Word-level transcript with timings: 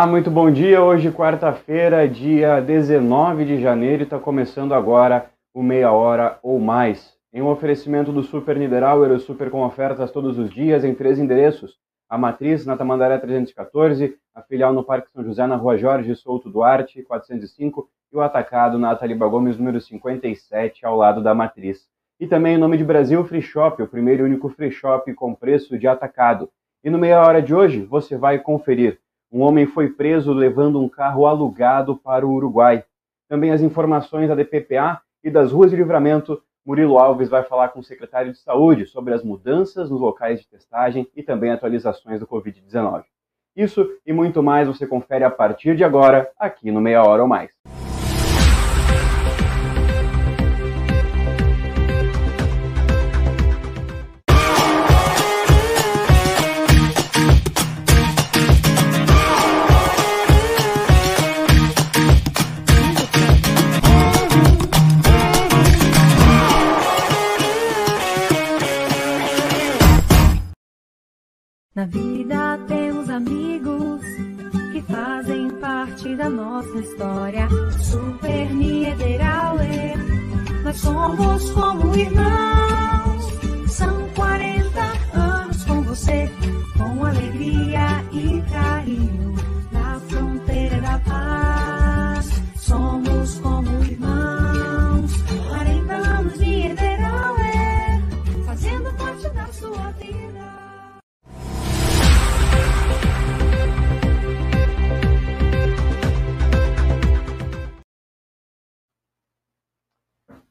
Olá, 0.00 0.06
muito 0.06 0.30
bom 0.30 0.50
dia. 0.50 0.82
Hoje, 0.82 1.12
quarta-feira, 1.12 2.08
dia 2.08 2.58
19 2.58 3.44
de 3.44 3.60
janeiro, 3.60 4.04
está 4.04 4.18
começando 4.18 4.72
agora 4.72 5.30
o 5.52 5.62
Meia 5.62 5.92
Hora 5.92 6.38
ou 6.42 6.58
Mais. 6.58 7.14
Em 7.30 7.42
um 7.42 7.48
oferecimento 7.48 8.10
do 8.10 8.22
Super 8.22 8.56
Niederauer, 8.56 9.12
o 9.12 9.20
Super 9.20 9.50
com 9.50 9.62
ofertas 9.62 10.10
todos 10.10 10.38
os 10.38 10.48
dias 10.48 10.84
em 10.84 10.94
três 10.94 11.18
endereços. 11.18 11.76
A 12.08 12.16
Matriz, 12.16 12.64
na 12.64 12.78
Tamandaré 12.78 13.18
314, 13.18 14.16
a 14.34 14.40
filial 14.40 14.72
no 14.72 14.82
Parque 14.82 15.12
São 15.12 15.22
José, 15.22 15.46
na 15.46 15.56
Rua 15.56 15.76
Jorge 15.76 16.16
Souto 16.16 16.48
Duarte, 16.48 17.02
405, 17.02 17.86
e 18.10 18.16
o 18.16 18.22
Atacado 18.22 18.78
na 18.78 18.92
Ataliba 18.92 19.28
Gomes, 19.28 19.58
número 19.58 19.82
57, 19.82 20.86
ao 20.86 20.96
lado 20.96 21.22
da 21.22 21.34
Matriz. 21.34 21.86
E 22.18 22.26
também 22.26 22.54
em 22.54 22.58
nome 22.58 22.78
de 22.78 22.84
Brasil 22.84 23.22
Free 23.26 23.42
Shop, 23.42 23.82
o 23.82 23.86
primeiro 23.86 24.22
e 24.22 24.30
único 24.30 24.48
free 24.48 24.70
shop 24.70 25.12
com 25.12 25.34
preço 25.34 25.78
de 25.78 25.86
atacado. 25.86 26.48
E 26.82 26.88
no 26.88 26.96
Meia 26.96 27.20
Hora 27.20 27.42
de 27.42 27.54
hoje, 27.54 27.82
você 27.82 28.16
vai 28.16 28.38
conferir 28.38 28.98
um 29.32 29.42
homem 29.42 29.66
foi 29.66 29.88
preso 29.88 30.32
levando 30.32 30.80
um 30.80 30.88
carro 30.88 31.26
alugado 31.26 31.96
para 31.96 32.26
o 32.26 32.32
Uruguai. 32.32 32.84
Também 33.28 33.52
as 33.52 33.62
informações 33.62 34.28
da 34.28 34.34
DPPA 34.34 35.00
e 35.22 35.30
das 35.30 35.52
ruas 35.52 35.70
de 35.70 35.76
livramento. 35.76 36.42
Murilo 36.66 36.98
Alves 36.98 37.28
vai 37.28 37.42
falar 37.42 37.68
com 37.68 37.80
o 37.80 37.84
secretário 37.84 38.32
de 38.32 38.38
Saúde 38.38 38.86
sobre 38.86 39.14
as 39.14 39.24
mudanças 39.24 39.88
nos 39.88 40.00
locais 40.00 40.40
de 40.40 40.48
testagem 40.48 41.08
e 41.14 41.22
também 41.22 41.50
atualizações 41.50 42.20
do 42.20 42.26
Covid-19. 42.26 43.04
Isso 43.56 43.88
e 44.06 44.12
muito 44.12 44.42
mais 44.42 44.68
você 44.68 44.86
confere 44.86 45.24
a 45.24 45.30
partir 45.30 45.76
de 45.76 45.84
agora, 45.84 46.30
aqui 46.38 46.70
no 46.70 46.80
Meia 46.80 47.02
Hora 47.02 47.22
ou 47.22 47.28
Mais. 47.28 47.50
Na 71.80 71.86
vida 71.86 72.58
temos 72.68 73.08
amigos 73.08 74.02
que 74.70 74.82
fazem 74.82 75.48
parte 75.62 76.14
da 76.14 76.28
nossa 76.28 76.78
história. 76.78 77.48
Super 77.90 78.54
Niederauer, 78.54 79.96
nós 80.62 80.76
somos 80.76 81.50
como 81.52 81.96
irmãos. 81.96 82.69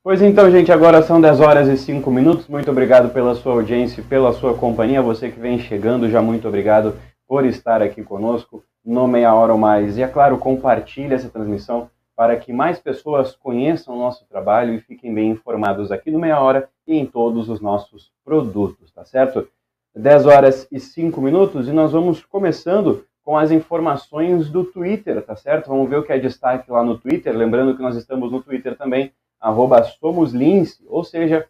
Pois 0.09 0.23
então, 0.23 0.49
gente, 0.49 0.71
agora 0.71 1.03
são 1.03 1.21
10 1.21 1.39
horas 1.39 1.67
e 1.67 1.77
5 1.77 2.09
minutos. 2.09 2.47
Muito 2.47 2.71
obrigado 2.71 3.13
pela 3.13 3.35
sua 3.35 3.53
audiência 3.53 4.03
pela 4.09 4.33
sua 4.33 4.55
companhia. 4.55 5.03
Você 5.03 5.29
que 5.29 5.39
vem 5.39 5.59
chegando, 5.59 6.09
já 6.09 6.19
muito 6.19 6.47
obrigado 6.47 6.95
por 7.27 7.45
estar 7.45 7.79
aqui 7.83 8.01
conosco 8.01 8.63
no 8.83 9.07
Meia 9.07 9.31
Hora 9.35 9.53
ou 9.53 9.59
Mais. 9.59 9.99
E 9.99 10.01
é 10.01 10.07
claro, 10.07 10.39
compartilhe 10.39 11.13
essa 11.13 11.29
transmissão 11.29 11.91
para 12.15 12.35
que 12.37 12.51
mais 12.51 12.79
pessoas 12.79 13.35
conheçam 13.35 13.93
o 13.93 13.99
nosso 13.99 14.27
trabalho 14.27 14.73
e 14.73 14.79
fiquem 14.79 15.13
bem 15.13 15.29
informados 15.29 15.91
aqui 15.91 16.09
no 16.09 16.17
Meia 16.17 16.39
Hora 16.39 16.67
e 16.87 16.97
em 16.97 17.05
todos 17.05 17.47
os 17.47 17.61
nossos 17.61 18.11
produtos, 18.25 18.91
tá 18.91 19.05
certo? 19.05 19.47
10 19.95 20.25
horas 20.25 20.67
e 20.71 20.79
5 20.79 21.21
minutos 21.21 21.67
e 21.67 21.71
nós 21.71 21.91
vamos 21.91 22.25
começando 22.25 23.05
com 23.23 23.37
as 23.37 23.51
informações 23.51 24.49
do 24.49 24.63
Twitter, 24.63 25.21
tá 25.21 25.35
certo? 25.35 25.67
Vamos 25.67 25.87
ver 25.87 25.99
o 25.99 26.03
que 26.03 26.11
é 26.11 26.17
destaque 26.17 26.71
lá 26.71 26.83
no 26.83 26.97
Twitter. 26.97 27.37
Lembrando 27.37 27.75
que 27.75 27.83
nós 27.83 27.95
estamos 27.95 28.31
no 28.31 28.41
Twitter 28.41 28.75
também, 28.75 29.11
arroba 29.39 29.83
somoslince, 29.83 30.83
ou 30.87 31.03
seja, 31.03 31.47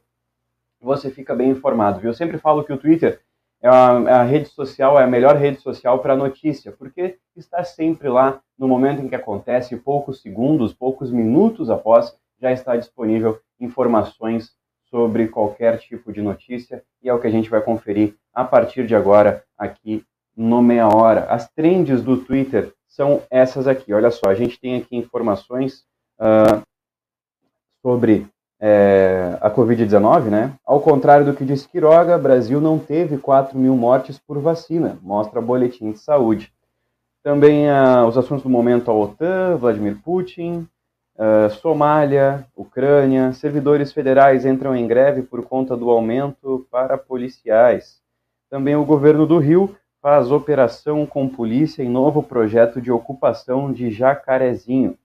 você 0.81 1.09
fica 1.09 1.35
bem 1.35 1.49
informado. 1.49 2.05
Eu 2.05 2.13
sempre 2.13 2.37
falo 2.37 2.63
que 2.63 2.73
o 2.73 2.77
Twitter 2.77 3.21
é 3.61 3.67
a, 3.67 4.03
é 4.07 4.13
a 4.13 4.23
rede 4.23 4.49
social, 4.49 4.99
é 4.99 5.03
a 5.03 5.07
melhor 5.07 5.35
rede 5.35 5.59
social 5.59 5.99
para 5.99 6.15
notícia, 6.15 6.71
porque 6.71 7.17
está 7.35 7.63
sempre 7.63 8.07
lá 8.07 8.41
no 8.57 8.67
momento 8.67 9.01
em 9.01 9.09
que 9.09 9.15
acontece, 9.15 9.75
poucos 9.75 10.21
segundos, 10.21 10.73
poucos 10.73 11.11
minutos 11.11 11.69
após, 11.69 12.15
já 12.39 12.51
está 12.51 12.75
disponível 12.75 13.39
informações 13.59 14.53
sobre 14.89 15.27
qualquer 15.27 15.77
tipo 15.79 16.11
de 16.11 16.21
notícia 16.21 16.83
e 17.03 17.09
é 17.09 17.13
o 17.13 17.19
que 17.19 17.27
a 17.27 17.31
gente 17.31 17.49
vai 17.49 17.61
conferir 17.61 18.15
a 18.33 18.43
partir 18.43 18.87
de 18.87 18.95
agora 18.95 19.43
aqui 19.57 20.03
no 20.35 20.61
Meia 20.61 20.87
Hora. 20.87 21.25
As 21.25 21.49
trends 21.51 22.01
do 22.01 22.17
Twitter 22.17 22.73
são 22.87 23.21
essas 23.29 23.67
aqui. 23.67 23.93
Olha 23.93 24.09
só, 24.09 24.29
a 24.29 24.35
gente 24.35 24.59
tem 24.59 24.77
aqui 24.77 24.95
informações 24.95 25.85
uh, 26.19 26.61
sobre 27.81 28.27
é, 28.59 29.37
a 29.41 29.49
Covid-19, 29.49 30.25
né? 30.25 30.53
Ao 30.65 30.81
contrário 30.81 31.25
do 31.25 31.33
que 31.33 31.45
diz 31.45 31.65
Quiroga, 31.65 32.17
Brasil 32.17 32.59
não 32.59 32.77
teve 32.77 33.17
4 33.17 33.57
mil 33.57 33.75
mortes 33.75 34.19
por 34.19 34.39
vacina, 34.39 34.97
mostra 35.01 35.41
boletim 35.41 35.91
de 35.91 35.99
saúde. 35.99 36.51
Também 37.23 37.69
uh, 37.69 38.05
os 38.07 38.17
assuntos 38.17 38.43
do 38.43 38.49
momento 38.49 38.89
a 38.89 38.93
OTAN, 38.93 39.57
Vladimir 39.57 39.97
Putin, 40.03 40.67
uh, 41.17 41.49
Somália, 41.49 42.45
Ucrânia, 42.55 43.33
servidores 43.33 43.91
federais 43.91 44.45
entram 44.45 44.75
em 44.75 44.87
greve 44.87 45.21
por 45.21 45.43
conta 45.43 45.75
do 45.75 45.89
aumento 45.89 46.65
para 46.71 46.97
policiais. 46.97 48.01
Também 48.49 48.75
o 48.75 48.85
governo 48.85 49.27
do 49.27 49.37
Rio 49.37 49.75
faz 50.01 50.31
operação 50.31 51.05
com 51.05 51.27
polícia 51.27 51.83
em 51.83 51.89
novo 51.89 52.23
projeto 52.23 52.81
de 52.81 52.91
ocupação 52.91 53.71
de 53.71 53.91
Jacarezinho. 53.91 54.97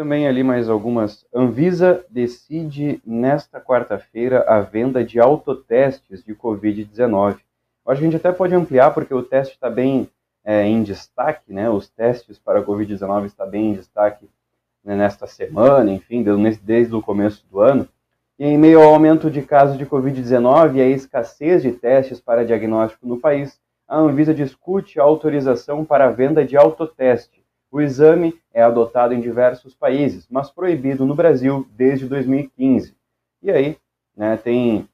Também 0.00 0.26
ali 0.26 0.42
mais 0.42 0.66
algumas. 0.66 1.26
Anvisa 1.30 2.02
decide 2.08 3.02
nesta 3.04 3.60
quarta-feira 3.60 4.46
a 4.48 4.58
venda 4.58 5.04
de 5.04 5.20
autotestes 5.20 6.24
de 6.24 6.34
Covid-19. 6.34 7.32
Acho 7.34 7.42
que 7.84 7.90
a 7.90 7.94
gente 7.94 8.16
até 8.16 8.32
pode 8.32 8.54
ampliar, 8.54 8.94
porque 8.94 9.12
o 9.12 9.22
teste 9.22 9.56
está 9.56 9.68
bem 9.68 10.08
é, 10.42 10.64
em 10.64 10.82
destaque, 10.82 11.52
né? 11.52 11.68
Os 11.68 11.90
testes 11.90 12.38
para 12.38 12.62
Covid-19 12.62 13.26
estão 13.26 13.46
bem 13.46 13.72
em 13.72 13.72
destaque 13.74 14.26
né, 14.82 14.96
nesta 14.96 15.26
semana, 15.26 15.92
enfim, 15.92 16.22
desde, 16.22 16.62
desde 16.64 16.94
o 16.94 17.02
começo 17.02 17.46
do 17.50 17.60
ano. 17.60 17.86
E 18.38 18.46
em 18.46 18.56
meio 18.56 18.80
ao 18.80 18.94
aumento 18.94 19.30
de 19.30 19.42
casos 19.42 19.76
de 19.76 19.84
Covid-19 19.84 20.76
e 20.76 20.80
a 20.80 20.88
escassez 20.88 21.60
de 21.60 21.72
testes 21.72 22.18
para 22.18 22.46
diagnóstico 22.46 23.06
no 23.06 23.20
país, 23.20 23.60
a 23.86 23.98
Anvisa 23.98 24.32
discute 24.32 24.98
a 24.98 25.02
autorização 25.02 25.84
para 25.84 26.06
a 26.06 26.10
venda 26.10 26.42
de 26.42 26.56
autoteste 26.56 27.39
o 27.70 27.80
exame 27.80 28.38
é 28.52 28.62
adotado 28.62 29.14
em 29.14 29.20
diversos 29.20 29.74
países, 29.74 30.26
mas 30.30 30.50
proibido 30.50 31.06
no 31.06 31.14
Brasil 31.14 31.66
desde 31.76 32.06
2015. 32.06 32.94
E 33.42 33.50
aí, 33.50 33.76
né, 34.16 34.36
tem, 34.36 34.88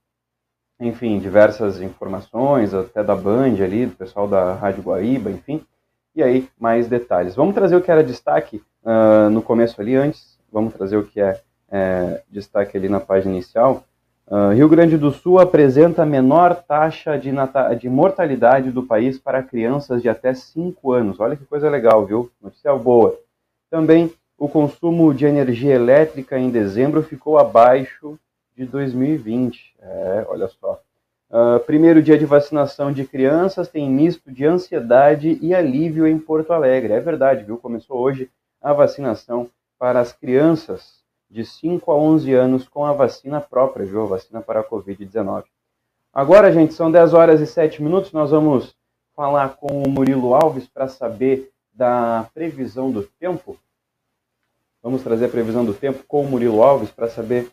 enfim, 0.78 1.18
diversas 1.18 1.80
informações, 1.80 2.74
até 2.74 3.02
da 3.02 3.16
Band 3.16 3.62
ali, 3.64 3.86
do 3.86 3.96
pessoal 3.96 4.28
da 4.28 4.54
Rádio 4.54 4.82
Guaíba, 4.82 5.30
enfim. 5.30 5.64
E 6.14 6.22
aí, 6.22 6.48
mais 6.58 6.88
detalhes. 6.88 7.34
Vamos 7.34 7.54
trazer 7.54 7.76
o 7.76 7.82
que 7.82 7.90
era 7.90 8.04
destaque 8.04 8.62
uh, 8.84 9.30
no 9.30 9.42
começo 9.42 9.80
ali, 9.80 9.96
antes, 9.96 10.38
vamos 10.52 10.74
trazer 10.74 10.96
o 10.96 11.04
que 11.04 11.20
é, 11.20 11.40
é 11.70 12.22
destaque 12.30 12.76
ali 12.76 12.88
na 12.88 13.00
página 13.00 13.34
inicial. 13.34 13.84
Uh, 14.28 14.50
Rio 14.52 14.68
Grande 14.68 14.98
do 14.98 15.12
Sul 15.12 15.38
apresenta 15.38 16.02
a 16.02 16.06
menor 16.06 16.56
taxa 16.56 17.16
de, 17.16 17.30
de, 17.78 17.88
mortalidade 17.88 18.72
do 18.72 18.82
país 18.82 19.20
para 19.20 19.40
crianças 19.40 20.02
de 20.02 20.08
até 20.08 20.34
5 20.34 20.92
anos. 20.92 21.20
Olha 21.20 21.36
que 21.36 21.44
coisa 21.44 21.70
legal, 21.70 22.04
viu? 22.04 22.28
Notícia 22.42 22.74
boa. 22.74 23.16
Também 23.70 24.12
o 24.36 24.48
consumo 24.48 25.14
de 25.14 25.26
energia 25.26 25.74
elétrica 25.74 26.36
em 26.36 26.50
dezembro 26.50 27.04
ficou 27.04 27.38
abaixo 27.38 28.18
de 28.56 28.64
2020. 28.64 29.76
É, 29.80 30.26
olha 30.28 30.48
só. 30.48 30.82
Uh, 31.30 31.60
primeiro 31.60 32.02
dia 32.02 32.18
de 32.18 32.26
vacinação 32.26 32.92
de 32.92 33.04
crianças 33.04 33.68
tem 33.68 33.88
misto 33.88 34.32
de 34.32 34.44
ansiedade 34.44 35.38
e 35.40 35.54
alívio 35.54 36.04
em 36.04 36.18
Porto 36.18 36.52
Alegre. 36.52 36.92
É 36.92 37.00
verdade, 37.00 37.44
viu? 37.44 37.58
Começou 37.58 37.98
hoje 37.98 38.28
a 38.60 38.72
vacinação 38.72 39.48
para 39.78 40.00
as 40.00 40.12
crianças 40.12 40.95
de 41.30 41.44
5 41.44 41.90
a 41.90 41.96
11 41.96 42.32
anos 42.34 42.68
com 42.68 42.84
a 42.84 42.92
vacina 42.92 43.40
própria, 43.40 43.84
viu? 43.84 44.06
Vacina 44.06 44.40
para 44.40 44.60
a 44.60 44.64
Covid-19. 44.64 45.44
Agora, 46.12 46.52
gente, 46.52 46.72
são 46.72 46.90
10 46.90 47.14
horas 47.14 47.40
e 47.40 47.46
7 47.46 47.82
minutos. 47.82 48.12
Nós 48.12 48.30
vamos 48.30 48.74
falar 49.14 49.56
com 49.56 49.82
o 49.82 49.88
Murilo 49.88 50.34
Alves 50.34 50.66
para 50.66 50.88
saber 50.88 51.50
da 51.74 52.28
previsão 52.32 52.90
do 52.90 53.02
tempo. 53.02 53.58
Vamos 54.82 55.02
trazer 55.02 55.26
a 55.26 55.28
previsão 55.28 55.64
do 55.64 55.74
tempo 55.74 56.04
com 56.06 56.22
o 56.22 56.28
Murilo 56.28 56.62
Alves 56.62 56.90
para 56.90 57.08
saber. 57.08 57.50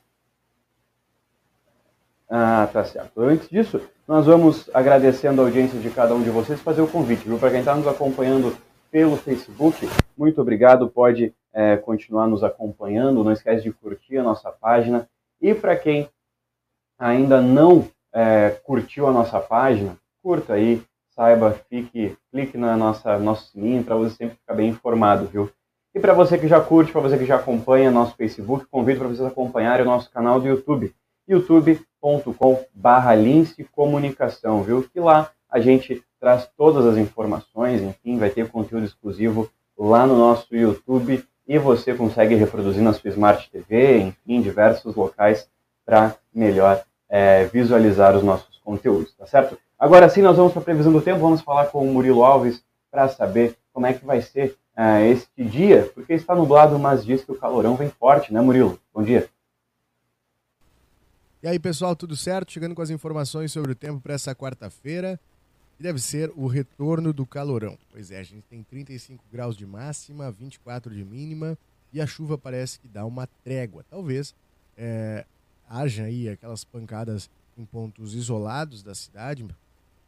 Ah, 2.30 2.70
tá 2.72 2.86
certo. 2.86 3.22
Antes 3.22 3.50
disso, 3.50 3.82
nós 4.08 4.26
vamos 4.26 4.70
agradecendo 4.74 5.42
a 5.42 5.46
audiência 5.46 5.80
de 5.80 5.90
cada 5.90 6.14
um 6.14 6.22
de 6.22 6.30
vocês 6.30 6.60
fazer 6.62 6.82
o 6.82 6.88
convite, 6.88 7.28
viu? 7.28 7.38
Para 7.38 7.52
quem 7.52 7.60
está 7.60 7.76
nos 7.76 7.88
acompanhando 7.88 8.56
pelo 8.92 9.18
Facebook, 9.18 9.90
muito 10.18 10.42
obrigado. 10.42 10.90
Pode 10.90 11.34
é, 11.54 11.78
continuar 11.78 12.28
nos 12.28 12.44
acompanhando. 12.44 13.24
Não 13.24 13.32
esquece 13.32 13.64
de 13.64 13.72
curtir 13.72 14.18
a 14.18 14.24
nossa 14.24 14.52
página. 14.52 15.08
E 15.40 15.54
para 15.54 15.76
quem 15.76 16.10
ainda 16.98 17.42
não 17.42 17.88
é, 18.14 18.50
curtiu 18.64 19.08
a 19.08 19.12
nossa 19.12 19.40
página, 19.40 19.98
curta 20.22 20.54
aí, 20.54 20.82
saiba, 21.16 21.52
fique, 21.70 22.18
clique 22.32 22.58
na 22.58 22.76
nossa 22.76 23.20
nosso 23.20 23.52
sininho 23.52 23.84
para 23.84 23.96
você 23.96 24.16
sempre 24.16 24.38
ficar 24.38 24.54
bem 24.54 24.70
informado, 24.70 25.26
viu? 25.26 25.50
E 25.94 26.00
para 26.00 26.14
você 26.14 26.38
que 26.38 26.48
já 26.48 26.60
curte, 26.60 26.92
para 26.92 27.02
você 27.02 27.18
que 27.18 27.26
já 27.26 27.36
acompanha 27.36 27.92
nosso 27.92 28.16
Facebook, 28.16 28.66
convido 28.72 29.00
para 29.00 29.10
vocês 29.10 29.28
acompanharem 29.28 29.86
o 29.86 29.90
nosso 29.90 30.10
canal 30.10 30.40
do 30.40 30.48
YouTube, 30.48 30.92
youtube.com/lince 31.28 33.64
comunicação, 33.66 34.64
viu? 34.64 34.88
Que 34.92 35.00
lá 35.00 35.30
a 35.50 35.60
gente 35.60 36.04
traz 36.20 36.50
todas 36.58 36.84
as 36.86 36.98
informações, 36.98 37.82
enfim, 37.82 38.18
vai 38.18 38.32
ter 38.32 38.50
conteúdo 38.50 38.86
exclusivo 38.86 39.52
lá 39.78 40.08
no 40.08 40.18
nosso 40.18 40.56
YouTube 40.56 41.24
e 41.48 41.58
você 41.58 41.94
consegue 41.94 42.36
reproduzir 42.36 42.82
na 42.82 42.94
sua 42.94 43.10
Smart 43.10 43.50
TV, 43.52 44.00
enfim, 44.00 44.42
diversos 44.42 44.96
locais 44.96 45.48
para 45.86 46.16
melhor 46.34 46.84
é, 47.10 47.46
visualizar 47.46 48.16
os 48.16 48.24
nossos 48.24 48.58
conteúdos, 48.64 49.14
tá 49.16 49.28
certo? 49.28 49.58
Agora 49.78 50.08
sim, 50.08 50.22
nós 50.22 50.38
vamos 50.38 50.54
para 50.54 50.62
a 50.62 50.66
previsão 50.66 50.92
do 50.92 51.02
tempo, 51.02 51.20
vamos 51.20 51.42
falar 51.42 51.66
com 51.66 51.88
o 51.88 51.94
Murilo 51.94 52.24
Alves 52.24 52.64
para 52.90 53.10
saber 53.10 53.58
como 53.74 53.86
é 53.86 53.94
que 53.94 54.06
vai 54.06 54.22
ser 54.22 54.56
uh, 54.78 55.04
este 55.04 55.44
dia, 55.44 55.92
porque 55.94 56.14
está 56.14 56.36
nublado, 56.36 56.78
mas 56.80 57.04
diz 57.04 57.24
que 57.24 57.32
o 57.32 57.38
calorão 57.38 57.76
vem 57.76 57.90
forte, 57.90 58.34
né, 58.34 58.40
Murilo? 58.40 58.80
Bom 58.94 59.04
dia. 59.04 59.28
E 61.42 61.48
aí, 61.48 61.60
pessoal, 61.60 61.96
tudo 61.96 62.16
certo? 62.16 62.54
Chegando 62.54 62.74
com 62.74 62.82
as 62.82 62.90
informações 62.90 63.52
sobre 63.52 63.74
o 63.74 63.76
tempo 63.76 64.00
para 64.00 64.14
essa 64.14 64.34
quarta-feira, 64.34 65.20
que 65.78 65.84
deve 65.84 66.00
ser 66.00 66.32
o 66.36 66.48
retorno 66.48 67.12
do 67.14 67.26
calorão. 67.26 67.78
Pois 67.92 68.12
é, 68.12 68.20
a 68.20 68.24
gente 68.24 68.44
tem 68.50 68.64
35 68.64 69.24
graus 69.32 69.56
de 69.56 69.66
máxima, 69.66 70.32
24 70.32 70.94
de 70.94 71.04
mínima, 71.04 71.58
e 71.92 72.02
a 72.02 72.08
chuva 72.08 72.38
parece 72.38 72.80
que 72.80 72.88
dá 72.88 73.06
uma 73.06 73.28
trégua. 73.44 73.84
Talvez 73.90 74.36
é, 74.78 75.26
haja 75.70 76.06
aí 76.06 76.30
aquelas 76.30 76.64
pancadas 76.64 77.30
em 77.58 77.66
pontos 77.66 78.16
isolados 78.16 78.82
da 78.82 78.96
cidade, 78.96 79.46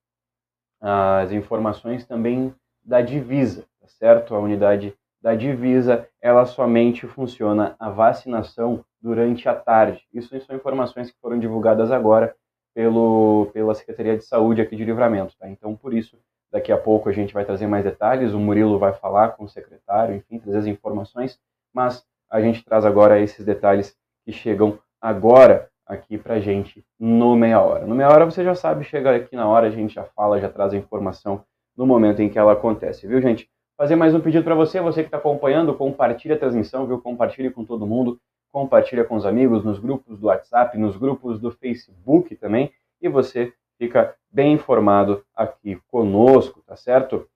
as 0.80 1.32
informações 1.32 2.04
também 2.04 2.54
da 2.84 3.00
divisa, 3.00 3.64
tá 3.80 3.88
certo? 3.88 4.34
A 4.34 4.40
unidade 4.40 4.94
da 5.22 5.34
divisa, 5.34 6.08
ela 6.20 6.44
somente 6.44 7.06
funciona 7.06 7.74
a 7.78 7.88
vacinação 7.88 8.84
durante 9.00 9.48
a 9.48 9.54
tarde. 9.54 10.04
Isso 10.12 10.38
são 10.40 10.54
informações 10.54 11.10
que 11.10 11.20
foram 11.20 11.38
divulgadas 11.38 11.90
agora 11.90 12.34
pelo, 12.76 13.48
pela 13.54 13.74
Secretaria 13.74 14.18
de 14.18 14.24
Saúde 14.26 14.60
aqui 14.60 14.76
de 14.76 14.84
Livramento. 14.84 15.34
Tá? 15.38 15.48
Então, 15.48 15.74
por 15.74 15.94
isso, 15.94 16.18
daqui 16.52 16.70
a 16.70 16.76
pouco 16.76 17.08
a 17.08 17.12
gente 17.12 17.32
vai 17.32 17.42
trazer 17.42 17.66
mais 17.66 17.82
detalhes, 17.82 18.34
o 18.34 18.38
Murilo 18.38 18.78
vai 18.78 18.92
falar 18.92 19.30
com 19.30 19.44
o 19.44 19.48
secretário, 19.48 20.14
enfim, 20.14 20.38
trazer 20.38 20.58
as 20.58 20.66
informações, 20.66 21.40
mas 21.72 22.04
a 22.30 22.38
gente 22.38 22.62
traz 22.62 22.84
agora 22.84 23.18
esses 23.18 23.46
detalhes 23.46 23.96
que 24.26 24.30
chegam 24.30 24.78
agora 25.00 25.70
aqui 25.86 26.18
para 26.18 26.38
gente 26.38 26.84
no 27.00 27.34
Meia 27.34 27.62
Hora. 27.62 27.86
No 27.86 27.94
Meia 27.94 28.10
Hora 28.10 28.26
você 28.26 28.44
já 28.44 28.54
sabe, 28.54 28.84
chega 28.84 29.16
aqui 29.16 29.34
na 29.34 29.48
hora, 29.48 29.68
a 29.68 29.70
gente 29.70 29.94
já 29.94 30.04
fala, 30.04 30.38
já 30.38 30.50
traz 30.50 30.74
a 30.74 30.76
informação 30.76 31.42
no 31.74 31.86
momento 31.86 32.20
em 32.20 32.28
que 32.28 32.38
ela 32.38 32.52
acontece, 32.52 33.06
viu, 33.06 33.22
gente? 33.22 33.48
Fazer 33.78 33.96
mais 33.96 34.14
um 34.14 34.20
pedido 34.20 34.44
para 34.44 34.54
você, 34.54 34.82
você 34.82 35.00
que 35.00 35.08
está 35.08 35.16
acompanhando, 35.16 35.74
compartilhe 35.74 36.34
a 36.34 36.38
transmissão, 36.38 36.86
viu? 36.86 37.00
Compartilhe 37.00 37.50
com 37.50 37.64
todo 37.64 37.86
mundo 37.86 38.20
compartilha 38.56 39.04
com 39.04 39.16
os 39.16 39.26
amigos 39.26 39.62
nos 39.62 39.78
grupos 39.78 40.18
do 40.18 40.28
WhatsApp, 40.28 40.78
nos 40.78 40.96
grupos 40.96 41.38
do 41.38 41.50
Facebook 41.50 42.34
também, 42.36 42.72
e 43.02 43.06
você 43.06 43.52
fica 43.76 44.14
bem 44.30 44.54
informado 44.54 45.22
aqui 45.36 45.78
conosco, 45.90 46.62
tá 46.66 46.74
certo? 46.74 47.28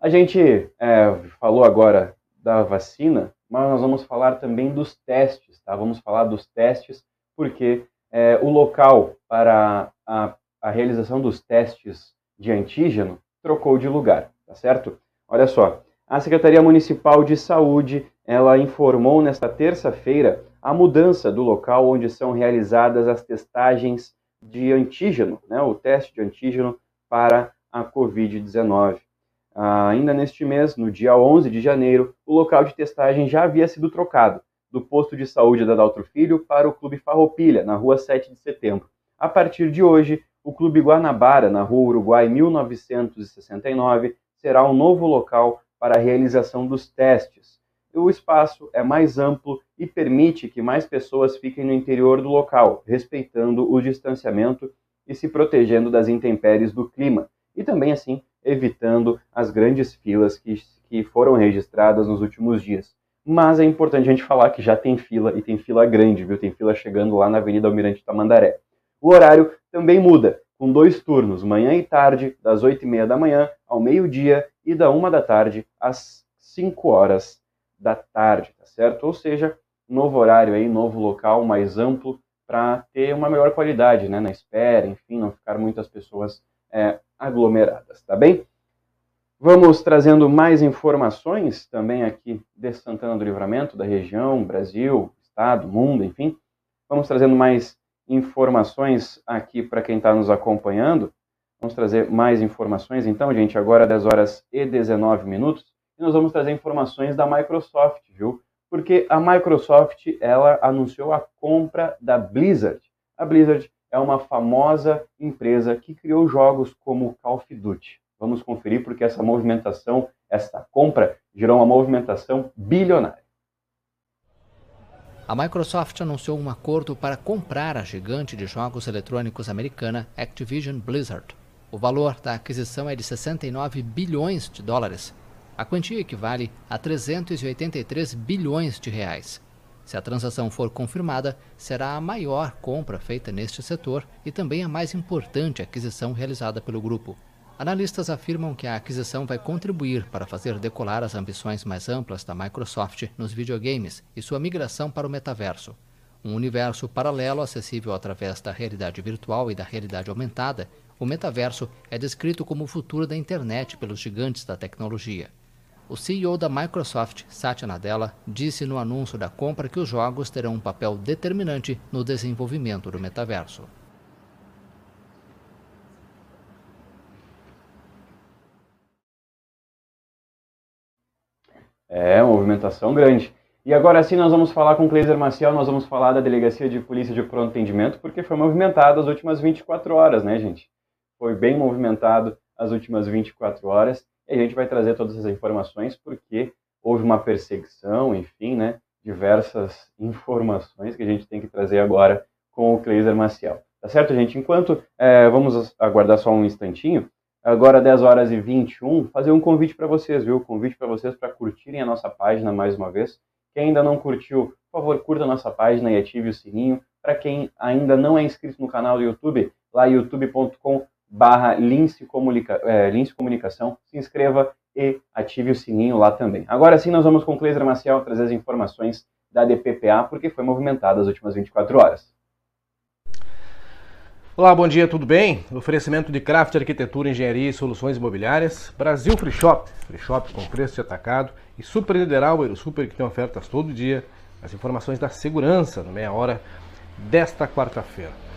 A 0.00 0.08
gente 0.08 0.40
é, 0.80 1.14
falou 1.38 1.64
agora 1.64 2.16
da 2.42 2.62
vacina, 2.62 3.34
mas 3.46 3.68
nós 3.68 3.82
vamos 3.82 4.04
falar 4.04 4.36
também 4.36 4.72
dos 4.72 4.96
testes, 5.04 5.60
tá? 5.60 5.76
Vamos 5.76 5.98
falar 5.98 6.24
dos 6.24 6.46
testes 6.46 7.04
porque 7.36 7.84
é, 8.10 8.38
o 8.40 8.48
local 8.48 9.16
para 9.28 9.92
a, 10.06 10.34
a 10.62 10.70
realização 10.70 11.20
dos 11.20 11.42
testes 11.42 12.14
de 12.38 12.50
antígeno 12.50 13.18
trocou 13.42 13.76
de 13.76 13.86
lugar, 13.86 14.32
tá 14.46 14.54
certo? 14.54 14.98
Olha 15.28 15.46
só, 15.46 15.82
a 16.06 16.20
Secretaria 16.20 16.62
Municipal 16.62 17.22
de 17.22 17.36
Saúde, 17.36 18.10
ela 18.28 18.58
informou 18.58 19.22
nesta 19.22 19.48
terça-feira 19.48 20.44
a 20.60 20.74
mudança 20.74 21.32
do 21.32 21.42
local 21.42 21.88
onde 21.88 22.10
são 22.10 22.32
realizadas 22.32 23.08
as 23.08 23.24
testagens 23.24 24.14
de 24.42 24.70
antígeno, 24.70 25.40
né, 25.48 25.62
o 25.62 25.74
teste 25.74 26.12
de 26.12 26.20
antígeno 26.20 26.78
para 27.08 27.52
a 27.72 27.82
Covid-19. 27.82 28.98
ainda 29.54 30.12
neste 30.12 30.44
mês, 30.44 30.76
no 30.76 30.90
dia 30.90 31.16
11 31.16 31.48
de 31.48 31.58
janeiro, 31.62 32.14
o 32.26 32.34
local 32.34 32.64
de 32.64 32.74
testagem 32.74 33.26
já 33.26 33.44
havia 33.44 33.66
sido 33.66 33.90
trocado 33.90 34.42
do 34.70 34.82
posto 34.82 35.16
de 35.16 35.26
saúde 35.26 35.64
da 35.64 35.74
Daltro 35.74 36.04
Filho 36.04 36.40
para 36.40 36.68
o 36.68 36.72
Clube 36.74 36.98
Farroupilha, 36.98 37.64
na 37.64 37.76
rua 37.76 37.96
7 37.96 38.30
de 38.30 38.38
setembro. 38.38 38.90
A 39.18 39.26
partir 39.26 39.70
de 39.70 39.82
hoje, 39.82 40.22
o 40.44 40.52
Clube 40.52 40.80
Guanabara, 40.82 41.48
na 41.48 41.62
rua 41.62 41.88
Uruguai 41.88 42.28
1969, 42.28 44.16
será 44.36 44.68
um 44.68 44.74
novo 44.74 45.06
local 45.06 45.62
para 45.80 45.96
a 45.96 46.02
realização 46.02 46.66
dos 46.66 46.86
testes. 46.92 47.57
O 47.94 48.10
espaço 48.10 48.68
é 48.72 48.82
mais 48.82 49.18
amplo 49.18 49.60
e 49.78 49.86
permite 49.86 50.48
que 50.48 50.62
mais 50.62 50.86
pessoas 50.86 51.36
fiquem 51.36 51.64
no 51.64 51.72
interior 51.72 52.20
do 52.20 52.28
local, 52.28 52.82
respeitando 52.86 53.70
o 53.70 53.80
distanciamento 53.80 54.70
e 55.06 55.14
se 55.14 55.28
protegendo 55.28 55.90
das 55.90 56.06
intempéries 56.06 56.72
do 56.72 56.88
clima, 56.88 57.28
e 57.56 57.64
também 57.64 57.92
assim 57.92 58.22
evitando 58.44 59.20
as 59.34 59.50
grandes 59.50 59.94
filas 59.94 60.38
que, 60.38 60.62
que 60.88 61.02
foram 61.02 61.34
registradas 61.34 62.06
nos 62.06 62.20
últimos 62.20 62.62
dias. 62.62 62.94
Mas 63.24 63.58
é 63.58 63.64
importante 63.64 64.08
a 64.08 64.12
gente 64.12 64.22
falar 64.22 64.50
que 64.50 64.62
já 64.62 64.76
tem 64.76 64.96
fila 64.96 65.36
e 65.36 65.42
tem 65.42 65.58
fila 65.58 65.84
grande, 65.84 66.24
viu? 66.24 66.38
Tem 66.38 66.50
fila 66.52 66.74
chegando 66.74 67.16
lá 67.16 67.28
na 67.28 67.38
Avenida 67.38 67.68
Almirante 67.68 68.04
Tamandaré. 68.04 68.58
O 69.00 69.12
horário 69.12 69.52
também 69.70 69.98
muda, 69.98 70.40
com 70.58 70.72
dois 70.72 71.02
turnos, 71.02 71.42
manhã 71.42 71.74
e 71.74 71.82
tarde, 71.82 72.36
das 72.42 72.62
8 72.62 72.82
e 72.84 72.86
meia 72.86 73.06
da 73.06 73.16
manhã 73.16 73.50
ao 73.66 73.80
meio-dia 73.80 74.46
e 74.64 74.74
da 74.74 74.90
uma 74.90 75.10
da 75.10 75.20
tarde 75.20 75.66
às 75.78 76.24
5 76.38 76.88
horas 76.88 77.40
da 77.78 77.94
tarde, 77.94 78.52
tá 78.58 78.66
certo? 78.66 79.04
Ou 79.04 79.12
seja, 79.12 79.58
novo 79.88 80.18
horário 80.18 80.54
aí, 80.54 80.68
novo 80.68 80.98
local 80.98 81.44
mais 81.44 81.78
amplo 81.78 82.20
para 82.46 82.84
ter 82.92 83.14
uma 83.14 83.28
melhor 83.28 83.52
qualidade, 83.52 84.08
né, 84.08 84.20
na 84.20 84.30
espera, 84.30 84.86
enfim, 84.86 85.18
não 85.18 85.30
ficar 85.30 85.58
muitas 85.58 85.86
pessoas 85.86 86.42
é, 86.72 86.98
aglomeradas, 87.18 88.02
tá 88.02 88.16
bem? 88.16 88.46
Vamos 89.40 89.82
trazendo 89.82 90.28
mais 90.28 90.62
informações 90.62 91.66
também 91.66 92.02
aqui 92.02 92.42
de 92.56 92.72
Santana 92.72 93.16
do 93.16 93.24
Livramento, 93.24 93.76
da 93.76 93.84
região, 93.84 94.42
Brasil, 94.42 95.12
estado, 95.22 95.68
mundo, 95.68 96.02
enfim. 96.02 96.36
Vamos 96.88 97.06
trazendo 97.06 97.36
mais 97.36 97.78
informações 98.08 99.22
aqui 99.24 99.62
para 99.62 99.82
quem 99.82 99.98
está 99.98 100.12
nos 100.12 100.28
acompanhando. 100.28 101.12
Vamos 101.60 101.74
trazer 101.74 102.10
mais 102.10 102.42
informações, 102.42 103.06
então, 103.06 103.32
gente, 103.32 103.56
agora 103.56 103.86
10 103.86 104.06
horas 104.06 104.44
e 104.52 104.64
19 104.64 105.28
minutos. 105.28 105.77
E 105.98 106.02
nós 106.02 106.14
vamos 106.14 106.30
trazer 106.30 106.52
informações 106.52 107.16
da 107.16 107.26
Microsoft, 107.26 108.02
viu? 108.10 108.40
Porque 108.70 109.06
a 109.08 109.18
Microsoft, 109.18 110.06
ela 110.20 110.58
anunciou 110.62 111.12
a 111.12 111.20
compra 111.40 111.96
da 112.00 112.16
Blizzard. 112.16 112.80
A 113.16 113.24
Blizzard 113.24 113.68
é 113.90 113.98
uma 113.98 114.20
famosa 114.20 115.04
empresa 115.18 115.74
que 115.74 115.94
criou 115.94 116.28
jogos 116.28 116.72
como 116.84 117.16
Call 117.22 117.36
of 117.36 117.54
Duty. 117.54 118.00
Vamos 118.20 118.42
conferir 118.42 118.84
porque 118.84 119.02
essa 119.02 119.22
movimentação, 119.22 120.08
essa 120.30 120.66
compra, 120.70 121.16
gerou 121.34 121.56
uma 121.56 121.66
movimentação 121.66 122.52
bilionária. 122.54 123.22
A 125.26 125.34
Microsoft 125.34 126.00
anunciou 126.00 126.38
um 126.38 126.48
acordo 126.48 126.96
para 126.96 127.16
comprar 127.16 127.76
a 127.76 127.82
gigante 127.82 128.36
de 128.36 128.46
jogos 128.46 128.86
eletrônicos 128.86 129.48
americana 129.48 130.06
Activision 130.16 130.78
Blizzard. 130.78 131.36
O 131.70 131.76
valor 131.76 132.18
da 132.20 132.34
aquisição 132.34 132.88
é 132.88 132.96
de 132.96 133.02
69 133.02 133.82
bilhões 133.82 134.48
de 134.48 134.62
dólares. 134.62 135.14
A 135.58 135.64
quantia 135.64 135.98
equivale 135.98 136.52
a 136.70 136.78
383 136.78 138.14
bilhões 138.14 138.78
de 138.78 138.90
reais. 138.90 139.42
Se 139.84 139.96
a 139.96 140.00
transação 140.00 140.52
for 140.52 140.70
confirmada, 140.70 141.36
será 141.56 141.96
a 141.96 142.00
maior 142.00 142.52
compra 142.62 143.00
feita 143.00 143.32
neste 143.32 143.60
setor 143.60 144.06
e 144.24 144.30
também 144.30 144.62
a 144.62 144.68
mais 144.68 144.94
importante 144.94 145.60
aquisição 145.60 146.12
realizada 146.12 146.60
pelo 146.60 146.80
grupo. 146.80 147.18
Analistas 147.58 148.08
afirmam 148.08 148.54
que 148.54 148.68
a 148.68 148.76
aquisição 148.76 149.26
vai 149.26 149.36
contribuir 149.36 150.04
para 150.12 150.28
fazer 150.28 150.60
decolar 150.60 151.02
as 151.02 151.16
ambições 151.16 151.64
mais 151.64 151.88
amplas 151.88 152.22
da 152.22 152.36
Microsoft 152.36 153.08
nos 153.18 153.32
videogames 153.32 154.04
e 154.14 154.22
sua 154.22 154.38
migração 154.38 154.88
para 154.88 155.08
o 155.08 155.10
metaverso. 155.10 155.74
Um 156.24 156.36
universo 156.36 156.88
paralelo 156.88 157.42
acessível 157.42 157.92
através 157.92 158.40
da 158.40 158.52
realidade 158.52 159.02
virtual 159.02 159.50
e 159.50 159.56
da 159.56 159.64
realidade 159.64 160.08
aumentada, 160.08 160.68
o 161.00 161.04
metaverso 161.04 161.68
é 161.90 161.98
descrito 161.98 162.44
como 162.44 162.62
o 162.62 162.68
futuro 162.68 163.08
da 163.08 163.16
internet 163.16 163.76
pelos 163.76 163.98
gigantes 163.98 164.44
da 164.44 164.56
tecnologia. 164.56 165.28
O 165.88 165.96
CEO 165.96 166.36
da 166.36 166.50
Microsoft, 166.50 167.24
Satya 167.30 167.66
Nadella, 167.66 168.12
disse 168.26 168.66
no 168.66 168.76
anúncio 168.76 169.16
da 169.16 169.30
compra 169.30 169.70
que 169.70 169.80
os 169.80 169.88
jogos 169.88 170.28
terão 170.28 170.52
um 170.52 170.60
papel 170.60 170.98
determinante 170.98 171.80
no 171.90 172.04
desenvolvimento 172.04 172.90
do 172.90 173.00
metaverso. 173.00 173.66
É, 181.88 182.22
movimentação 182.22 182.92
grande. 182.92 183.32
E 183.64 183.72
agora 183.72 184.02
sim 184.02 184.16
nós 184.16 184.30
vamos 184.30 184.52
falar 184.52 184.76
com 184.76 184.84
o 184.84 184.88
Cleiser 184.90 185.16
Maciel, 185.16 185.52
nós 185.52 185.68
vamos 185.68 185.86
falar 185.86 186.12
da 186.12 186.20
Delegacia 186.20 186.68
de 186.68 186.80
Polícia 186.80 187.14
de 187.14 187.22
Pronto 187.22 187.48
Atendimento, 187.48 187.98
porque 187.98 188.22
foi 188.22 188.36
movimentado 188.36 189.00
as 189.00 189.06
últimas 189.06 189.40
24 189.40 189.94
horas, 189.94 190.22
né, 190.22 190.38
gente? 190.38 190.68
Foi 191.18 191.34
bem 191.34 191.56
movimentado 191.56 192.36
as 192.58 192.72
últimas 192.72 193.08
24 193.08 193.66
horas. 193.68 194.06
E 194.28 194.34
a 194.34 194.36
gente 194.36 194.54
vai 194.54 194.66
trazer 194.66 194.94
todas 194.94 195.16
as 195.16 195.24
informações, 195.24 195.96
porque 195.96 196.52
houve 196.82 197.02
uma 197.02 197.18
perseguição, 197.18 198.14
enfim, 198.14 198.56
né? 198.56 198.78
Diversas 199.02 199.90
informações 199.98 200.94
que 200.94 201.02
a 201.02 201.06
gente 201.06 201.26
tem 201.26 201.40
que 201.40 201.48
trazer 201.48 201.78
agora 201.78 202.26
com 202.52 202.74
o 202.74 202.80
Cleiser 202.80 203.14
Maciel. 203.14 203.62
Tá 203.80 203.88
certo, 203.88 204.14
gente? 204.14 204.36
Enquanto 204.36 204.82
é, 204.98 205.28
vamos 205.28 205.74
aguardar 205.78 206.18
só 206.18 206.30
um 206.30 206.44
instantinho, 206.44 207.08
agora 207.42 207.80
10 207.80 208.02
horas 208.02 208.30
e 208.30 208.40
21, 208.40 209.08
fazer 209.08 209.30
um 209.30 209.40
convite 209.40 209.74
para 209.74 209.86
vocês, 209.86 210.24
viu? 210.24 210.40
Convite 210.40 210.76
para 210.76 210.88
vocês 210.88 211.14
para 211.14 211.30
curtirem 211.30 211.80
a 211.80 211.86
nossa 211.86 212.10
página 212.10 212.52
mais 212.52 212.74
uma 212.74 212.90
vez. 212.90 213.20
Quem 213.54 213.68
ainda 213.68 213.82
não 213.82 213.96
curtiu, 213.96 214.52
por 214.70 214.80
favor, 214.80 214.98
curta 215.04 215.24
a 215.24 215.26
nossa 215.26 215.50
página 215.50 215.90
e 215.90 215.96
ative 215.96 216.28
o 216.28 216.34
sininho. 216.34 216.82
Para 217.00 217.14
quem 217.14 217.50
ainda 217.58 217.96
não 217.96 218.18
é 218.18 218.22
inscrito 218.22 218.60
no 218.60 218.68
canal 218.68 218.98
do 218.98 219.04
YouTube, 219.04 219.52
lá 219.72 219.86
youtube.com 219.86 220.86
barra 221.08 221.54
Lince, 221.54 222.04
Comunica, 222.04 222.60
é, 222.64 222.90
Lince 222.90 223.14
Comunicação, 223.14 223.78
se 223.84 223.96
inscreva 223.96 224.52
e 224.76 225.00
ative 225.14 225.50
o 225.50 225.54
sininho 225.54 225.96
lá 225.96 226.10
também. 226.10 226.44
Agora 226.46 226.78
sim, 226.78 226.90
nós 226.90 227.04
vamos 227.04 227.24
com 227.24 227.38
Cleiser 227.38 227.64
Maciel 227.64 228.04
trazer 228.04 228.24
as 228.24 228.30
informações 228.30 229.06
da 229.30 229.44
DPPA, 229.44 230.04
porque 230.04 230.30
foi 230.30 230.44
movimentada 230.44 231.00
as 231.00 231.06
últimas 231.06 231.34
24 231.34 231.78
horas. 231.78 232.18
Olá, 234.36 234.54
bom 234.54 234.68
dia, 234.68 234.86
tudo 234.86 235.04
bem? 235.04 235.44
Oferecimento 235.50 236.12
de 236.12 236.20
craft, 236.20 236.54
arquitetura, 236.54 237.10
engenharia 237.10 237.50
e 237.50 237.52
soluções 237.52 237.96
imobiliárias. 237.96 238.72
Brasil 238.78 239.16
Free 239.16 239.32
Shop, 239.32 239.68
Free 239.88 239.98
Shop 239.98 240.32
com 240.32 240.46
preço 240.46 240.76
de 240.76 240.80
atacado. 240.80 241.32
E 241.58 241.62
Super 241.64 241.96
Niederauer, 241.96 242.48
o 242.52 242.54
Super 242.54 242.88
que 242.88 242.94
tem 242.94 243.04
ofertas 243.04 243.48
todo 243.48 243.72
dia. 243.72 244.04
As 244.40 244.54
informações 244.54 244.96
da 244.96 245.08
segurança 245.08 245.82
no 245.82 245.90
meia 245.90 246.12
hora 246.12 246.40
desta 247.10 247.48
quarta-feira. 247.48 248.27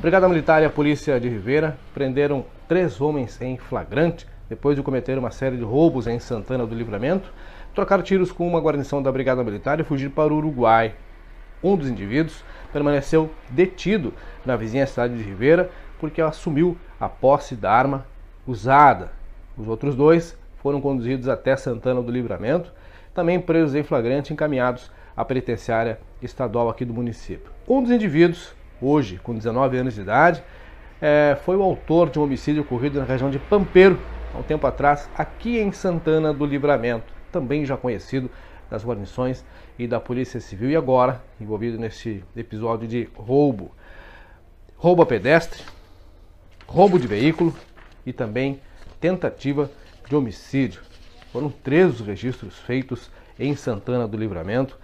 Brigada 0.00 0.26
Militar 0.26 0.62
e 0.62 0.64
a 0.64 0.70
Polícia 0.70 1.20
de 1.20 1.28
Ribeira 1.28 1.76
prenderam 1.92 2.46
três 2.66 3.02
homens 3.02 3.38
em 3.38 3.58
flagrante 3.58 4.26
depois 4.48 4.74
de 4.74 4.82
cometer 4.82 5.18
uma 5.18 5.30
série 5.30 5.58
de 5.58 5.62
roubos 5.62 6.06
em 6.06 6.18
Santana 6.18 6.66
do 6.66 6.74
Livramento, 6.74 7.30
trocar 7.74 8.02
tiros 8.02 8.32
com 8.32 8.48
uma 8.48 8.60
guarnição 8.60 9.02
da 9.02 9.12
Brigada 9.12 9.44
Militar 9.44 9.78
e 9.78 9.84
fugir 9.84 10.08
para 10.08 10.32
o 10.32 10.38
Uruguai. 10.38 10.94
Um 11.62 11.76
dos 11.76 11.86
indivíduos 11.86 12.42
permaneceu 12.72 13.30
detido 13.50 14.14
na 14.42 14.56
vizinha 14.56 14.86
cidade 14.86 15.18
de 15.18 15.22
Ribeira 15.22 15.68
porque 15.98 16.22
assumiu 16.22 16.78
a 16.98 17.06
posse 17.06 17.54
da 17.54 17.70
arma 17.70 18.06
usada. 18.46 19.12
Os 19.54 19.68
outros 19.68 19.94
dois 19.94 20.34
foram 20.62 20.80
conduzidos 20.80 21.28
até 21.28 21.54
Santana 21.56 22.00
do 22.00 22.10
Livramento, 22.10 22.72
também 23.12 23.38
presos 23.38 23.74
em 23.74 23.82
flagrante 23.82 24.32
encaminhados 24.32 24.90
à 25.14 25.26
penitenciária 25.26 26.00
estadual 26.22 26.70
aqui 26.70 26.86
do 26.86 26.94
município. 26.94 27.52
Um 27.68 27.82
dos 27.82 27.92
indivíduos, 27.92 28.54
hoje 28.80 29.18
com 29.22 29.34
19 29.34 29.76
anos 29.76 29.94
de 29.94 30.00
idade, 30.00 30.42
é, 31.00 31.38
foi 31.44 31.56
o 31.56 31.62
autor 31.62 32.10
de 32.10 32.18
um 32.18 32.22
homicídio 32.22 32.62
ocorrido 32.62 32.98
na 32.98 33.04
região 33.04 33.30
de 33.30 33.38
Pampeiro, 33.38 33.98
há 34.34 34.38
um 34.38 34.42
tempo 34.42 34.66
atrás, 34.66 35.08
aqui 35.16 35.58
em 35.58 35.72
Santana 35.72 36.32
do 36.32 36.44
Livramento, 36.44 37.12
também 37.32 37.64
já 37.64 37.76
conhecido 37.76 38.30
das 38.70 38.84
guarnições 38.84 39.44
e 39.78 39.86
da 39.86 39.98
Polícia 39.98 40.40
Civil 40.40 40.70
e 40.70 40.76
agora 40.76 41.22
envolvido 41.40 41.78
nesse 41.78 42.22
episódio 42.36 42.86
de 42.86 43.08
roubo. 43.14 43.72
Roubo 44.76 45.02
a 45.02 45.06
pedestre, 45.06 45.62
roubo 46.66 46.98
de 46.98 47.06
veículo 47.06 47.54
e 48.06 48.12
também 48.12 48.60
tentativa 49.00 49.70
de 50.08 50.14
homicídio. 50.14 50.82
Foram 51.32 51.50
três 51.50 52.00
os 52.00 52.06
registros 52.06 52.58
feitos 52.58 53.10
em 53.38 53.54
Santana 53.54 54.06
do 54.06 54.16
Livramento 54.16 54.78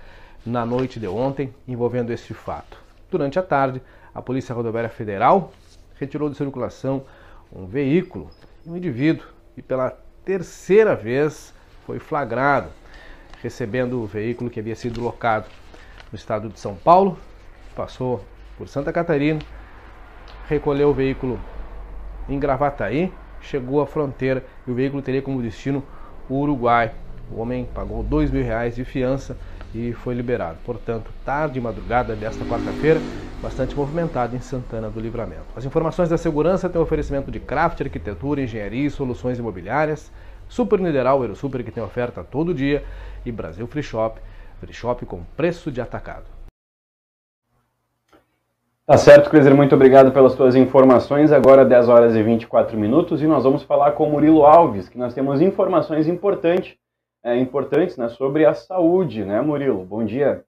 na 0.44 0.64
noite 0.64 1.00
de 1.00 1.06
ontem, 1.06 1.52
envolvendo 1.66 2.12
este 2.12 2.32
fato. 2.32 2.85
Durante 3.16 3.38
a 3.38 3.42
tarde, 3.42 3.80
a 4.14 4.20
Polícia 4.20 4.54
Rodoviária 4.54 4.90
Federal 4.90 5.50
retirou 5.98 6.28
de 6.28 6.36
circulação 6.36 7.04
um 7.50 7.64
veículo, 7.64 8.28
um 8.66 8.76
indivíduo, 8.76 9.24
e 9.56 9.62
pela 9.62 9.98
terceira 10.22 10.94
vez 10.94 11.54
foi 11.86 11.98
flagrado 11.98 12.68
recebendo 13.42 14.02
o 14.02 14.06
veículo 14.06 14.50
que 14.50 14.60
havia 14.60 14.76
sido 14.76 15.00
locado 15.00 15.46
no 16.12 16.16
estado 16.16 16.50
de 16.50 16.60
São 16.60 16.74
Paulo, 16.74 17.16
passou 17.74 18.22
por 18.58 18.68
Santa 18.68 18.92
Catarina, 18.92 19.40
recolheu 20.46 20.90
o 20.90 20.92
veículo 20.92 21.40
em 22.28 22.38
Gravataí, 22.38 23.10
chegou 23.40 23.80
à 23.80 23.86
fronteira 23.86 24.44
e 24.66 24.70
o 24.70 24.74
veículo 24.74 25.00
teria 25.00 25.22
como 25.22 25.40
destino 25.40 25.82
o 26.28 26.34
Uruguai. 26.34 26.92
O 27.32 27.40
homem 27.40 27.66
pagou 27.74 28.02
dois 28.02 28.30
mil 28.30 28.44
reais 28.44 28.76
de 28.76 28.84
fiança 28.84 29.38
e 29.74 29.92
foi 29.92 30.14
liberado. 30.14 30.58
Portanto, 30.64 31.10
tarde 31.24 31.58
e 31.58 31.62
madrugada 31.62 32.14
desta 32.14 32.44
quarta-feira, 32.44 33.00
bastante 33.42 33.74
movimentado 33.74 34.34
em 34.34 34.40
Santana 34.40 34.88
do 34.88 35.00
Livramento. 35.00 35.46
As 35.54 35.64
informações 35.64 36.08
da 36.08 36.16
segurança 36.16 36.68
têm 36.68 36.80
oferecimento 36.80 37.30
de 37.30 37.40
craft, 37.40 37.80
arquitetura, 37.80 38.40
engenharia 38.40 38.86
e 38.86 38.90
soluções 38.90 39.38
imobiliárias, 39.38 40.10
Super 40.48 40.80
Nideral, 40.80 41.34
Super 41.34 41.62
que 41.62 41.70
tem 41.70 41.82
oferta 41.82 42.24
todo 42.24 42.54
dia 42.54 42.84
e 43.24 43.32
Brasil 43.32 43.66
Free 43.66 43.82
Shop, 43.82 44.20
Free 44.60 44.72
Shop 44.72 45.04
com 45.04 45.22
preço 45.36 45.70
de 45.70 45.80
atacado. 45.80 46.36
Tá 48.86 48.96
certo, 48.96 49.28
Cleiser, 49.30 49.52
muito 49.52 49.74
obrigado 49.74 50.12
pelas 50.12 50.34
suas 50.34 50.54
informações. 50.54 51.32
Agora 51.32 51.64
10 51.64 51.88
horas 51.88 52.14
e 52.14 52.22
24 52.22 52.78
minutos 52.78 53.20
e 53.20 53.26
nós 53.26 53.42
vamos 53.42 53.64
falar 53.64 53.90
com 53.92 54.08
Murilo 54.08 54.44
Alves, 54.44 54.88
que 54.88 54.96
nós 54.96 55.12
temos 55.12 55.40
informações 55.40 56.06
importantes, 56.06 56.76
é, 57.26 57.36
importantes 57.36 57.96
né, 57.96 58.08
sobre 58.08 58.46
a 58.46 58.54
saúde, 58.54 59.24
né, 59.24 59.40
Murilo? 59.40 59.84
Bom 59.84 60.04
dia. 60.04 60.44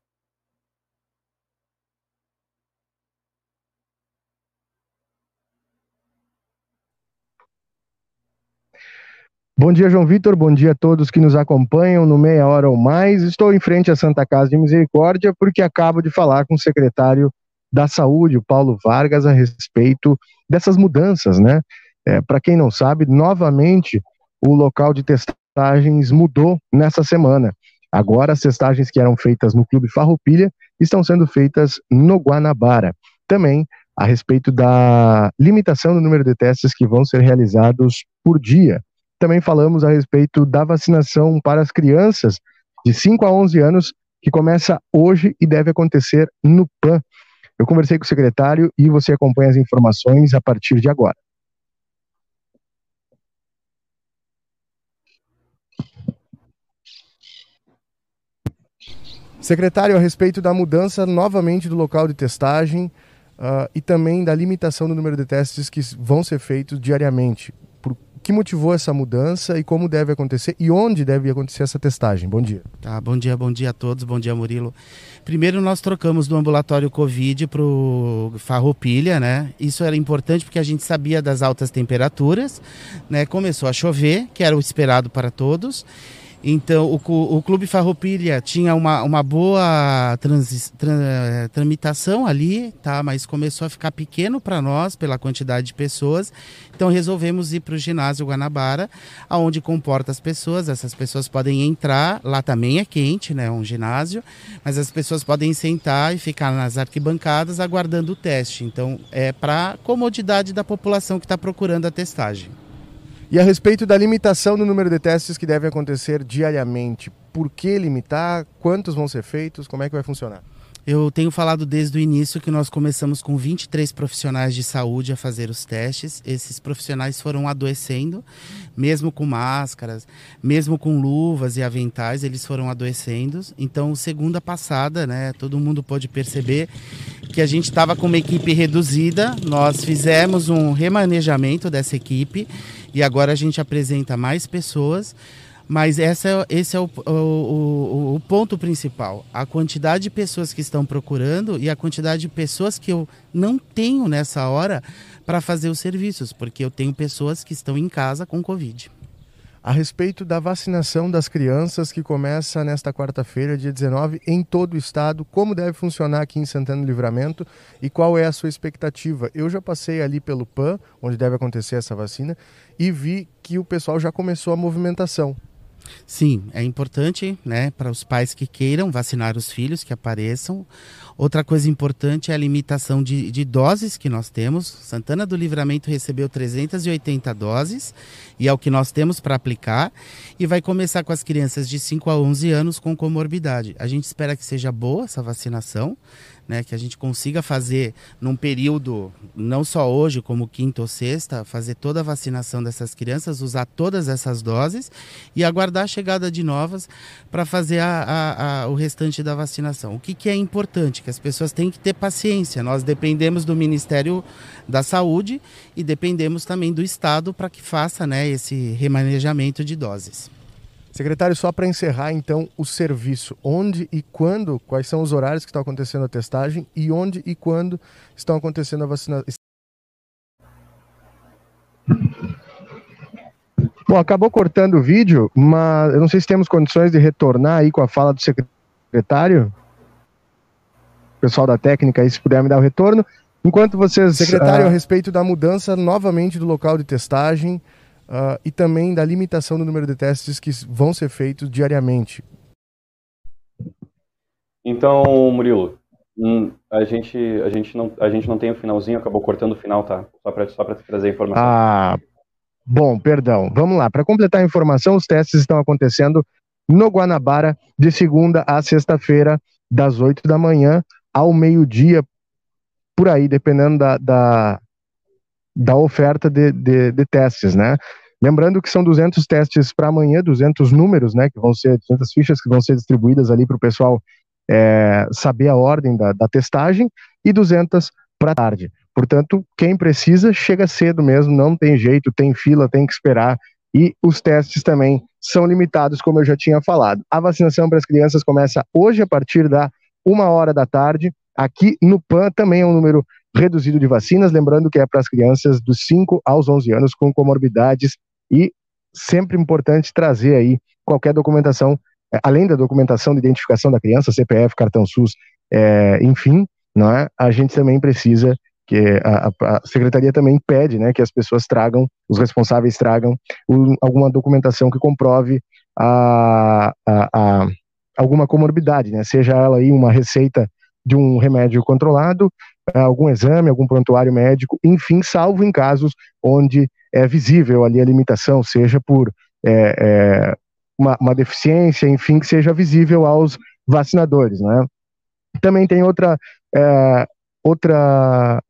Bom 9.59 9.73
dia, 9.73 9.91
João 9.91 10.07
Vitor. 10.07 10.37
Bom 10.37 10.55
dia 10.55 10.71
a 10.71 10.75
todos 10.77 11.11
que 11.11 11.19
nos 11.19 11.35
acompanham 11.35 12.07
no 12.07 12.17
Meia 12.17 12.47
Hora 12.47 12.71
ou 12.71 12.77
Mais. 12.77 13.25
Estou 13.25 13.53
em 13.53 13.59
frente 13.59 13.91
à 13.91 13.97
Santa 13.97 14.25
Casa 14.25 14.49
de 14.49 14.57
Misericórdia 14.57 15.35
porque 15.37 15.61
acabo 15.61 16.01
de 16.01 16.11
falar 16.11 16.47
com 16.47 16.55
o 16.55 16.61
secretário 16.61 17.29
da 17.73 17.89
Saúde, 17.89 18.39
o 18.39 18.43
Paulo 18.43 18.79
Vargas, 18.85 19.27
a 19.27 19.33
respeito 19.33 20.17
dessas 20.49 20.77
mudanças, 20.77 21.41
né? 21.41 21.61
É, 22.07 22.23
Para 22.23 22.41
quem 22.41 22.57
não 22.57 22.71
sabe, 22.71 23.05
novamente 23.05 24.01
o 24.41 24.55
local 24.55 24.95
de 24.95 25.03
testagens 25.59 26.13
mudou 26.13 26.57
nessa 26.73 27.03
semana. 27.03 27.53
Agora, 27.91 28.33
as 28.33 28.41
testagens 28.41 28.91
que 28.91 29.01
eram 29.01 29.17
feitas 29.17 29.55
no 29.55 29.67
Clube 29.67 29.91
Farroupilha 29.91 30.53
estão 30.79 31.03
sendo 31.03 31.27
feitas 31.27 31.81
no 31.91 32.19
Guanabara. 32.19 32.95
Também 33.27 33.67
a 33.99 34.05
respeito 34.05 34.53
da 34.53 35.31
limitação 35.39 35.95
do 35.95 36.01
número 36.01 36.23
de 36.23 36.35
testes 36.37 36.73
que 36.73 36.87
vão 36.87 37.05
ser 37.05 37.23
realizados 37.23 38.05
por 38.23 38.39
dia. 38.39 38.81
Também 39.19 39.41
falamos 39.41 39.83
a 39.83 39.91
respeito 39.91 40.47
da 40.47 40.65
vacinação 40.65 41.41
para 41.43 41.61
as 41.61 41.73
crianças 41.73 42.39
de 42.87 42.95
5 42.95 43.27
a 43.27 43.33
11 43.33 43.59
anos, 43.59 43.93
que 44.23 44.31
começa 44.31 44.79
hoje 44.93 45.35
e 45.41 45.47
deve 45.47 45.71
acontecer 45.71 46.29
no 46.45 46.69
PAN. 46.81 47.01
Eu 47.59 47.67
conversei 47.67 47.99
com 47.99 48.05
o 48.05 48.09
secretário 48.09 48.71
e 48.79 48.89
você 48.89 49.13
acompanha 49.13 49.51
as 49.51 49.57
informações 49.57 50.35
a 50.35 50.41
partir 50.41 50.81
de 50.81 50.89
agora. 50.89 51.17
Secretário, 59.49 59.97
a 59.97 59.99
respeito 59.99 60.43
da 60.43 60.53
mudança 60.53 61.07
novamente 61.07 61.71
do 61.71 61.75
local 61.75 62.07
de 62.07 62.13
testagem 62.13 62.93
uh, 63.39 63.67
e 63.75 63.81
também 63.81 64.23
da 64.23 64.35
limitação 64.35 64.87
do 64.87 64.95
número 64.95 65.17
de 65.17 65.25
testes 65.25 65.71
que 65.71 65.81
vão 65.99 66.23
ser 66.23 66.39
feitos 66.39 66.79
diariamente 66.79 67.55
que 68.29 68.33
motivou 68.33 68.75
essa 68.75 68.93
mudança 68.93 69.59
e 69.59 69.65
como 69.65 69.89
deve 69.89 70.13
acontecer 70.13 70.55
e 70.61 70.71
onde 70.71 71.03
deve 71.03 71.31
acontecer 71.31 71.63
essa 71.63 71.79
testagem? 71.79 72.29
Bom 72.29 72.43
dia. 72.43 72.61
Tá, 72.79 73.01
bom 73.01 73.17
dia, 73.17 73.35
bom 73.35 73.51
dia 73.51 73.71
a 73.71 73.73
todos, 73.73 74.05
bom 74.05 74.21
dia 74.21 74.35
Murilo. 74.35 74.75
Primeiro 75.25 75.63
nós 75.63 75.81
trocamos 75.81 76.29
do 76.29 76.37
ambulatório 76.37 76.91
Covid 76.91 77.47
para 77.47 77.63
o 77.63 78.35
Farroupilha, 78.37 79.19
né? 79.19 79.55
Isso 79.59 79.83
era 79.83 79.97
importante 79.97 80.45
porque 80.45 80.59
a 80.59 80.63
gente 80.63 80.83
sabia 80.83 81.23
das 81.23 81.41
altas 81.41 81.71
temperaturas, 81.71 82.61
né? 83.09 83.25
Começou 83.25 83.67
a 83.67 83.73
chover, 83.73 84.27
que 84.35 84.45
era 84.45 84.55
o 84.55 84.61
esperado 84.61 85.09
para 85.09 85.31
todos. 85.31 85.87
Então, 86.43 86.87
o, 86.87 87.37
o 87.37 87.43
Clube 87.43 87.67
Farroupilha 87.67 88.41
tinha 88.41 88.73
uma, 88.75 89.03
uma 89.03 89.23
boa 89.25 90.17
transi, 90.21 90.71
tra, 90.73 91.49
tramitação 91.53 92.27
ali, 92.27 92.73
tá? 92.81 93.03
mas 93.03 93.27
começou 93.27 93.67
a 93.67 93.69
ficar 93.69 93.91
pequeno 93.91 94.41
para 94.41 94.63
nós 94.63 94.95
pela 94.95 95.19
quantidade 95.19 95.69
de 95.69 95.75
pessoas. 95.75 96.33
Então, 96.75 96.89
resolvemos 96.89 97.53
ir 97.53 97.61
para 97.61 97.75
o 97.75 97.79
ginásio 97.79 98.27
Guanabara, 98.27 98.89
aonde 99.29 99.61
comporta 99.61 100.13
as 100.13 100.21
pessoas. 100.21 100.69
Essas 100.69 100.95
pessoas 100.95 101.27
podem 101.27 101.67
entrar, 101.67 102.21
lá 102.23 102.41
também 102.41 102.79
é 102.79 102.85
quente, 102.85 103.35
né? 103.35 103.51
um 103.51 103.65
ginásio, 103.65 104.23
mas 104.65 104.79
as 104.79 104.93
pessoas 104.93 105.25
podem 105.25 105.53
sentar 105.53 106.15
e 106.15 106.19
ficar 106.19 106.53
nas 106.53 106.79
arquibancadas 106.79 107.59
aguardando 107.59 108.13
o 108.13 108.17
teste. 108.17 108.63
Então, 108.63 109.01
é 109.11 109.33
para 109.33 109.77
comodidade 109.83 110.53
da 110.53 110.63
população 110.63 111.19
que 111.19 111.25
está 111.25 111.37
procurando 111.37 111.87
a 111.87 111.91
testagem. 111.91 112.49
E 113.31 113.39
a 113.39 113.43
respeito 113.43 113.85
da 113.85 113.95
limitação 113.95 114.57
do 114.57 114.65
número 114.65 114.89
de 114.89 114.99
testes 114.99 115.37
que 115.37 115.45
devem 115.45 115.69
acontecer 115.69 116.25
diariamente, 116.25 117.13
por 117.31 117.51
que 117.51 117.79
limitar? 117.79 118.47
Quantos 118.59 118.95
vão 118.95 119.07
ser 119.07 119.23
feitos? 119.23 119.69
Como 119.69 119.83
é 119.83 119.89
que 119.91 119.95
vai 119.95 120.03
funcionar? 120.03 120.43
Eu 120.87 121.11
tenho 121.11 121.31
falado 121.31 121.67
desde 121.67 121.99
o 121.99 122.01
início 122.01 122.41
que 122.41 122.51
nós 122.51 122.71
começamos 122.71 123.21
com 123.21 123.37
23 123.37 123.93
profissionais 123.93 124.55
de 124.55 124.63
saúde 124.63 125.13
a 125.13 125.17
fazer 125.17 125.51
os 125.51 125.67
testes. 125.67 126.23
Esses 126.25 126.59
profissionais 126.59 127.21
foram 127.21 127.47
adoecendo, 127.47 128.25
mesmo 128.75 129.13
com 129.13 129.27
máscaras, 129.27 130.09
mesmo 130.43 130.79
com 130.79 130.99
luvas 130.99 131.59
e 131.59 131.63
aventais, 131.63 132.25
eles 132.25 132.47
foram 132.47 132.71
adoecendo. 132.71 133.43
Então, 133.59 133.95
segunda 133.95 134.41
passada, 134.41 135.07
né, 135.07 135.35
todo 135.35 135.61
mundo 135.61 135.83
pôde 135.83 136.09
perceber 136.09 136.71
que 137.31 137.43
a 137.43 137.47
gente 137.47 137.65
estava 137.65 137.95
com 137.95 138.07
uma 138.07 138.17
equipe 138.17 138.55
reduzida. 138.55 139.37
Nós 139.45 139.85
fizemos 139.85 140.49
um 140.49 140.73
remanejamento 140.73 141.69
dessa 141.69 141.97
equipe 141.97 142.49
e 142.93 143.03
agora 143.03 143.33
a 143.33 143.35
gente 143.35 143.61
apresenta 143.61 144.17
mais 144.17 144.47
pessoas. 144.47 145.15
Mas 145.69 145.99
essa, 145.99 146.47
esse 146.49 146.75
é 146.75 146.81
o, 146.81 146.89
o, 147.05 147.11
o, 147.13 148.15
o, 148.15 148.21
ponto 148.21 148.57
principal. 148.57 149.27
A 149.35 149.45
quantidade 149.45 150.05
de 150.05 150.11
pessoas 150.11 150.55
que 150.55 150.63
estão 150.63 150.83
procurando 150.85 151.59
e 151.59 151.69
a 151.69 151.77
quantidade 151.77 152.23
de 152.23 152.29
pessoas 152.29 152.79
que 152.79 152.91
eu 152.91 153.07
não 153.35 153.59
tenho 153.59 154.09
nessa 154.09 154.49
hora 154.49 154.83
para 155.27 155.43
fazer 155.43 155.69
os 155.69 155.79
serviços, 155.79 156.33
porque 156.33 156.65
eu 156.65 156.71
tenho 156.71 156.95
pessoas 156.95 157.45
que 157.45 157.53
estão 157.53 157.77
em 157.77 157.87
casa 157.87 158.25
com 158.25 158.43
Covid. 158.43 158.91
A 159.63 159.73
respeito 159.73 160.25
da 160.25 160.39
vacinação 160.39 161.11
das 161.11 161.29
crianças 161.29 161.91
que 161.91 162.01
começa 162.01 162.63
nesta 162.63 162.93
quarta-feira, 162.93 163.59
dia 163.59 163.73
19, 163.73 164.21
em 164.25 164.43
todo 164.43 164.75
o 164.75 164.77
estado, 164.77 165.25
como 165.25 165.55
deve 165.55 165.73
funcionar 165.73 166.23
aqui 166.23 166.39
em 166.39 166.47
Santana 166.47 166.81
do 166.81 166.87
Livramento 166.87 167.45
e 167.83 167.91
qual 167.91 168.17
é 168.17 168.25
a 168.25 168.33
sua 168.33 168.49
expectativa? 168.49 169.29
Eu 169.35 169.51
já 169.51 169.61
passei 169.61 170.01
ali 170.01 170.21
pelo 170.21 170.47
PAN, 170.47 170.79
onde 171.03 171.17
deve 171.17 171.35
acontecer 171.35 171.75
essa 171.75 171.95
vacina, 171.95 172.37
e 172.79 172.93
vi 172.93 173.29
que 173.43 173.59
o 173.59 173.65
pessoal 173.65 173.99
já 173.99 174.13
começou 174.13 174.53
a 174.53 174.57
movimentação. 174.57 175.37
Sim, 176.07 176.45
é 176.53 176.63
importante, 176.63 177.39
né, 177.45 177.71
para 177.71 177.91
os 177.91 178.05
pais 178.05 178.35
que 178.35 178.47
queiram 178.47 178.91
vacinar 178.91 179.37
os 179.37 179.51
filhos 179.51 179.85
que 179.85 179.93
apareçam. 179.93 180.67
Outra 181.17 181.43
coisa 181.43 181.69
importante 181.69 182.31
é 182.31 182.35
a 182.35 182.39
limitação 182.39 183.03
de, 183.03 183.31
de 183.33 183.45
doses 183.45 183.97
que 183.97 184.09
nós 184.09 184.31
temos. 184.31 184.67
Santana 184.67 185.27
do 185.27 185.35
Livramento 185.35 185.91
recebeu 185.91 186.29
380 186.29 187.35
doses 187.35 187.93
e 188.39 188.47
é 188.47 188.53
o 188.53 188.59
que 188.59 188.71
nós 188.71 188.93
temos 188.93 189.19
para 189.19 189.35
aplicar. 189.35 189.93
E 190.39 190.47
vai 190.47 190.63
começar 190.63 191.03
com 191.03 191.13
as 191.13 191.25
crianças 191.25 191.69
de 191.69 191.79
5 191.79 192.09
a 192.09 192.17
11 192.17 192.53
anos 192.53 192.79
com 192.79 192.97
comorbidade. 192.97 193.75
A 193.81 193.89
gente 193.89 194.05
espera 194.05 194.37
que 194.37 194.45
seja 194.45 194.71
boa 194.71 195.07
essa 195.07 195.21
vacinação 195.21 195.97
né, 196.49 196.65
que 196.65 196.75
a 196.75 196.79
gente 196.79 196.97
consiga 196.97 197.43
fazer 197.43 197.95
num 198.19 198.35
período, 198.35 199.13
não 199.37 199.63
só 199.63 199.93
hoje, 199.93 200.23
como 200.23 200.49
quinta 200.49 200.81
ou 200.81 200.89
sexta, 200.89 201.45
fazer 201.45 201.75
toda 201.75 202.01
a 202.01 202.03
vacinação 202.03 202.63
dessas 202.63 202.95
crianças, 202.95 203.43
usar 203.43 203.67
todas 203.67 204.09
essas 204.09 204.41
doses 204.41 204.91
e 205.37 205.45
aguardar 205.45 205.85
a 205.85 205.87
chegada 205.87 206.31
de 206.31 206.43
novas 206.43 206.89
para 207.31 207.45
fazer 207.45 207.81
a, 207.81 208.03
a, 208.03 208.63
a, 208.63 208.69
o 208.69 208.75
restante 208.75 209.23
da 209.23 209.35
vacinação. 209.35 209.95
O 209.95 210.01
que, 210.01 210.15
que 210.15 210.31
é 210.31 210.35
importante? 210.35 211.03
Que 211.03 211.11
as 211.11 211.19
pessoas 211.19 211.53
têm 211.53 211.71
que 211.71 211.79
ter 211.79 211.93
paciência. 211.93 212.63
Nós 212.63 212.83
dependemos 212.83 213.45
do 213.45 213.55
Ministério 213.55 214.25
da 214.67 214.83
Saúde 214.83 215.43
e 215.77 215.85
dependemos 215.85 216.47
também 216.47 216.73
do 216.73 216.83
Estado 216.83 217.35
para 217.35 217.51
que 217.51 217.61
faça 217.61 218.07
né, 218.07 218.27
esse 218.27 218.73
remanejamento 218.73 219.63
de 219.63 219.77
doses. 219.77 220.31
Secretário, 220.99 221.37
só 221.37 221.53
para 221.53 221.65
encerrar 221.65 222.13
então 222.13 222.49
o 222.57 222.65
serviço, 222.65 223.39
onde 223.41 223.89
e 223.93 224.03
quando, 224.03 224.59
quais 224.67 224.89
são 224.89 225.01
os 225.01 225.13
horários 225.13 225.45
que 225.45 225.49
estão 225.49 225.63
acontecendo 225.63 226.05
a 226.05 226.09
testagem 226.09 226.67
e 226.75 226.91
onde 226.91 227.23
e 227.25 227.37
quando 227.37 227.81
estão 228.17 228.35
acontecendo 228.35 228.83
a 228.83 228.87
vacinação? 228.89 229.25
Bom, 233.89 233.97
acabou 233.97 234.29
cortando 234.29 234.75
o 234.75 234.83
vídeo, 234.83 235.31
mas 235.37 235.95
eu 235.95 236.01
não 236.01 236.09
sei 236.09 236.21
se 236.21 236.27
temos 236.27 236.49
condições 236.49 236.91
de 236.91 236.99
retornar 236.99 237.61
aí 237.61 237.71
com 237.71 237.81
a 237.81 237.87
fala 237.87 238.13
do 238.13 238.21
secretário. 238.21 239.55
Pessoal 241.21 241.47
da 241.47 241.57
técnica 241.57 242.03
aí, 242.03 242.11
se 242.11 242.21
puder 242.21 242.43
me 242.43 242.49
dar 242.49 242.59
o 242.59 242.61
retorno. 242.61 243.07
Enquanto 243.45 243.79
vocês. 243.79 244.17
Secretário, 244.17 244.65
uh... 244.65 244.69
a 244.69 244.73
respeito 244.73 245.13
da 245.13 245.23
mudança 245.23 245.77
novamente 245.77 246.41
do 246.41 246.45
local 246.45 246.77
de 246.77 246.83
testagem 246.83 247.63
uh, 248.09 248.39
e 248.45 248.51
também 248.51 248.95
da 248.95 249.05
limitação 249.05 249.59
do 249.59 249.65
número 249.65 249.87
de 249.87 249.95
testes 249.95 250.41
que 250.41 250.51
vão 250.69 250.93
ser 250.93 251.09
feitos 251.09 251.51
diariamente. 251.51 252.23
Então, 254.65 255.03
Murilo, 255.31 255.79
hum, 256.17 256.53
a 256.71 256.85
gente, 256.85 257.17
a, 257.43 257.49
gente 257.51 257.77
não, 257.77 257.93
a 258.01 258.11
gente 258.11 258.29
não 258.29 258.39
tem 258.39 258.51
o 258.51 258.57
finalzinho, 258.57 258.99
acabou 258.99 259.21
cortando 259.21 259.53
o 259.53 259.57
final, 259.57 259.85
tá? 259.85 260.05
Só 260.23 260.33
para 260.33 260.49
só 260.49 260.65
trazer 260.65 261.09
a 261.09 261.13
informação. 261.13 261.45
Ah, 261.45 261.99
Bom, 262.71 262.99
perdão. 262.99 263.51
Vamos 263.55 263.79
lá. 263.79 263.91
Para 263.91 264.05
completar 264.05 264.43
a 264.43 264.45
informação, 264.45 264.95
os 264.95 265.07
testes 265.07 265.41
estão 265.41 265.59
acontecendo 265.59 266.23
no 266.69 266.89
Guanabara 266.89 267.57
de 267.79 267.91
segunda 267.91 268.45
a 268.47 268.61
sexta-feira, 268.61 269.41
das 269.71 270.03
8 270.03 270.23
da 270.25 270.37
manhã 270.37 270.85
ao 271.13 271.33
meio-dia, 271.33 272.03
por 272.95 273.09
aí, 273.09 273.27
dependendo 273.27 273.79
da, 273.79 273.97
da, 273.97 274.61
da 275.55 275.77
oferta 275.77 276.31
de, 276.31 276.53
de, 276.53 276.93
de, 276.93 277.07
testes, 277.07 277.55
né? 277.55 277.77
Lembrando 278.21 278.61
que 278.61 278.69
são 278.69 278.83
200 278.83 279.25
testes 279.27 279.73
para 279.73 279.89
amanhã, 279.89 280.23
200 280.23 280.73
números, 280.73 281.15
né? 281.15 281.29
Que 281.31 281.41
vão 281.41 281.55
ser 281.55 281.79
200 281.89 282.13
fichas 282.13 282.41
que 282.41 282.49
vão 282.49 282.61
ser 282.61 282.75
distribuídas 282.77 283.31
ali 283.31 283.47
para 283.47 283.57
o 283.57 283.61
pessoal 283.61 284.03
é, 284.51 285.07
saber 285.13 285.49
a 285.49 285.57
ordem 285.57 285.97
da, 285.97 286.13
da 286.13 286.29
testagem 286.29 286.91
e 287.25 287.33
200 287.33 287.91
para 288.19 288.35
tarde. 288.35 288.71
Portanto, 288.95 289.45
quem 289.57 289.77
precisa 289.77 290.33
chega 290.33 290.67
cedo 290.67 291.03
mesmo, 291.03 291.33
não 291.33 291.57
tem 291.57 291.77
jeito, 291.77 292.11
tem 292.13 292.35
fila, 292.35 292.69
tem 292.69 292.87
que 292.87 292.93
esperar. 292.93 293.39
E 293.75 293.95
os 294.03 294.21
testes 294.21 294.63
também 294.63 295.03
são 295.21 295.47
limitados, 295.47 296.01
como 296.01 296.21
eu 296.21 296.25
já 296.25 296.37
tinha 296.37 296.61
falado. 296.61 297.03
A 297.11 297.21
vacinação 297.21 297.69
para 297.69 297.79
as 297.79 297.85
crianças 297.85 298.25
começa 298.25 298.65
hoje 298.75 299.03
a 299.03 299.07
partir 299.07 299.49
da 299.49 299.71
uma 300.05 300.29
hora 300.31 300.53
da 300.53 300.67
tarde. 300.67 301.13
Aqui 301.37 301.77
no 301.81 302.01
PAN 302.01 302.31
também 302.35 302.63
é 302.63 302.67
um 302.67 302.73
número 302.73 303.05
reduzido 303.39 303.79
de 303.79 303.87
vacinas, 303.87 304.33
lembrando 304.33 304.69
que 304.69 304.79
é 304.79 304.87
para 304.87 305.01
as 305.01 305.09
crianças 305.09 305.61
dos 305.61 305.87
5 305.87 306.21
aos 306.25 306.49
11 306.49 306.73
anos 306.73 306.95
com 306.95 307.13
comorbidades 307.13 307.97
e 308.31 308.53
sempre 308.95 309.39
importante 309.39 309.93
trazer 309.95 310.35
aí 310.35 310.59
qualquer 310.85 311.13
documentação, 311.13 311.79
é, 312.13 312.19
além 312.23 312.47
da 312.47 312.57
documentação 312.57 313.15
de 313.15 313.21
identificação 313.21 313.71
da 313.71 313.81
criança, 313.81 314.13
CPF, 314.13 314.55
cartão 314.57 314.85
SUS, 314.85 315.13
é, 315.53 315.99
enfim, 316.03 316.47
não 316.75 316.91
é? 316.91 317.09
a 317.19 317.31
gente 317.31 317.55
também 317.55 317.79
precisa 317.79 318.35
que 318.67 319.01
a, 319.03 319.29
a, 319.29 319.61
secretaria 319.65 320.13
também 320.13 320.39
pede, 320.47 320.79
né, 320.79 320.93
que 320.93 321.01
as 321.01 321.11
pessoas 321.11 321.45
tragam, 321.47 321.87
os 322.09 322.19
responsáveis 322.19 322.77
tragam 322.77 323.17
um, 323.49 323.75
alguma 323.81 324.11
documentação 324.11 324.69
que 324.71 324.79
comprove 324.79 325.41
a, 325.79 326.75
a, 326.87 327.47
alguma 327.97 328.27
comorbidade, 328.27 328.91
né, 328.91 329.03
seja 329.05 329.33
ela 329.33 329.57
aí 329.57 329.73
uma 329.73 329.91
receita 329.91 330.47
de 330.85 330.97
um 330.97 331.19
remédio 331.19 331.63
controlado, 331.63 332.33
algum 332.75 333.09
exame, 333.09 333.49
algum 333.49 333.67
prontuário 333.67 334.13
médico, 334.13 334.59
enfim, 334.65 335.03
salvo 335.03 335.45
em 335.45 335.53
casos 335.53 335.95
onde 336.23 336.71
é 336.93 337.07
visível 337.07 337.65
ali 337.65 337.81
a 337.81 337.85
limitação, 337.85 338.43
seja 338.43 338.81
por 338.81 339.13
é, 339.45 339.75
é, 339.79 340.37
uma, 340.79 340.97
uma, 341.01 341.15
deficiência, 341.15 341.87
enfim, 341.87 342.19
que 342.19 342.27
seja 342.27 342.53
visível 342.53 343.07
aos 343.07 343.39
vacinadores, 343.67 344.41
né. 344.41 344.67
Também 345.41 345.67
tem 345.67 345.83
outra 345.83 346.19
é, 346.55 347.07
outra 347.43 348.43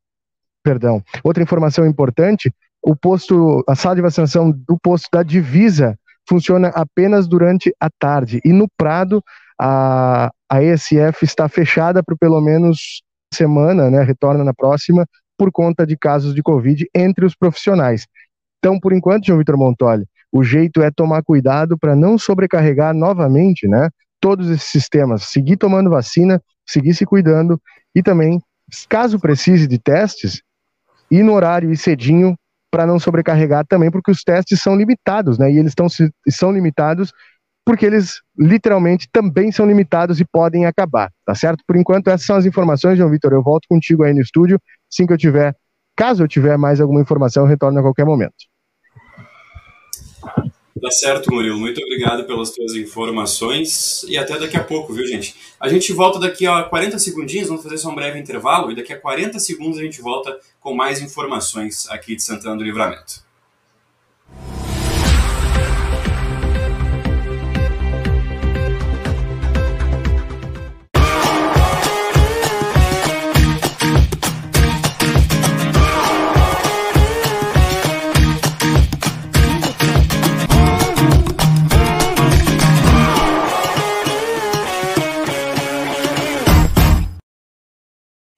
perdão. 0.63 1.03
Outra 1.23 1.43
informação 1.43 1.87
importante: 1.87 2.53
o 2.83 2.95
posto, 2.95 3.65
a 3.67 3.75
sala 3.75 3.97
de 3.97 4.03
vacinação 4.03 4.51
do 4.51 4.79
posto 4.79 5.09
da 5.13 5.23
divisa 5.23 5.99
funciona 6.29 6.69
apenas 6.69 7.27
durante 7.27 7.75
a 7.81 7.89
tarde 7.99 8.41
e 8.45 8.53
no 8.53 8.69
Prado 8.77 9.23
a, 9.59 10.31
a 10.49 10.63
ESF 10.63 11.25
está 11.25 11.49
fechada 11.49 12.03
por 12.03 12.17
pelo 12.17 12.41
menos 12.41 13.03
semana, 13.33 13.91
né? 13.91 14.03
Retorna 14.03 14.45
na 14.45 14.55
próxima 14.55 15.07
por 15.37 15.53
conta 15.53 15.87
de 15.87 15.97
casos 15.97 16.35
de 16.35 16.43
Covid 16.43 16.89
entre 16.95 17.25
os 17.25 17.35
profissionais. 17.35 18.07
Então, 18.59 18.79
por 18.79 18.93
enquanto, 18.93 19.27
João 19.27 19.39
Vitor 19.39 19.57
Montoli, 19.57 20.05
o 20.33 20.43
jeito 20.43 20.83
é 20.83 20.91
tomar 20.91 21.23
cuidado 21.23 21.79
para 21.79 21.95
não 21.95 22.19
sobrecarregar 22.19 22.95
novamente, 22.95 23.69
né? 23.69 23.89
Todos 24.21 24.51
esses 24.51 24.69
sistemas, 24.69 25.25
seguir 25.25 25.57
tomando 25.57 25.91
vacina, 25.91 26.43
seguir 26.67 26.95
se 26.95 27.07
cuidando 27.07 27.61
e 27.95 28.03
também, 28.03 28.41
caso 28.89 29.19
precise 29.19 29.67
de 29.67 29.79
testes, 29.79 30.43
ir 31.11 31.23
no 31.23 31.33
horário 31.33 31.73
e 31.73 31.77
cedinho 31.77 32.37
para 32.71 32.87
não 32.87 32.99
sobrecarregar 32.99 33.65
também, 33.67 33.91
porque 33.91 34.11
os 34.11 34.23
testes 34.23 34.61
são 34.61 34.77
limitados, 34.77 35.39
né? 35.39 35.51
E 35.51 35.59
eles 35.59 35.71
estão 35.71 35.87
são 36.29 36.53
limitados 36.53 37.13
porque 37.69 37.85
eles 37.85 38.23
literalmente 38.35 39.07
também 39.13 39.53
são 39.53 39.67
limitados 39.67 40.19
e 40.19 40.25
podem 40.25 40.65
acabar, 40.65 41.13
tá 41.23 41.35
certo? 41.35 41.63
Por 41.67 41.77
enquanto, 41.77 42.09
essas 42.09 42.25
são 42.25 42.35
as 42.35 42.47
informações, 42.47 42.97
João 42.97 43.11
Vitor. 43.11 43.31
Eu 43.35 43.43
volto 43.43 43.67
contigo 43.69 44.05
aí 44.05 44.15
no 44.15 44.23
estúdio, 44.23 44.59
assim 44.91 45.07
que 45.07 45.13
eu 45.13 45.19
tiver, 45.19 45.55
caso 45.95 46.23
eu 46.23 46.29
tiver 46.29 46.57
mais 46.57 46.81
alguma 46.81 47.03
informação, 47.03 47.43
eu 47.43 47.47
retorno 47.47 47.79
a 47.79 47.83
qualquer 47.83 48.07
momento. 48.07 48.33
Tá 50.81 50.91
certo, 50.91 51.31
Murilo. 51.31 51.59
Muito 51.59 51.79
obrigado 51.83 52.25
pelas 52.25 52.53
tuas 52.53 52.75
informações 52.75 54.03
e 54.05 54.17
até 54.17 54.39
daqui 54.39 54.57
a 54.57 54.65
pouco, 54.65 54.95
viu, 54.95 55.07
gente? 55.07 55.37
A 55.61 55.69
gente 55.69 55.93
volta 55.93 56.19
daqui 56.19 56.47
a 56.47 56.63
40 56.63 56.99
segundinhos, 56.99 57.49
vamos 57.49 57.63
fazer 57.63 57.77
só 57.77 57.91
um 57.91 57.95
breve 57.95 58.19
intervalo 58.19 58.73
e 58.73 58.77
daqui 58.77 58.95
a 58.95 58.99
40 58.99 59.39
segundos 59.39 59.79
a 59.79 59.83
gente 59.83 60.01
volta 60.01 60.39
com 60.59 60.75
mais 60.75 61.03
informações 61.03 61.87
aqui 61.91 62.17
de 62.17 62.23
Santana 62.23 62.57
do 62.57 62.65
Livramento. 62.65 63.29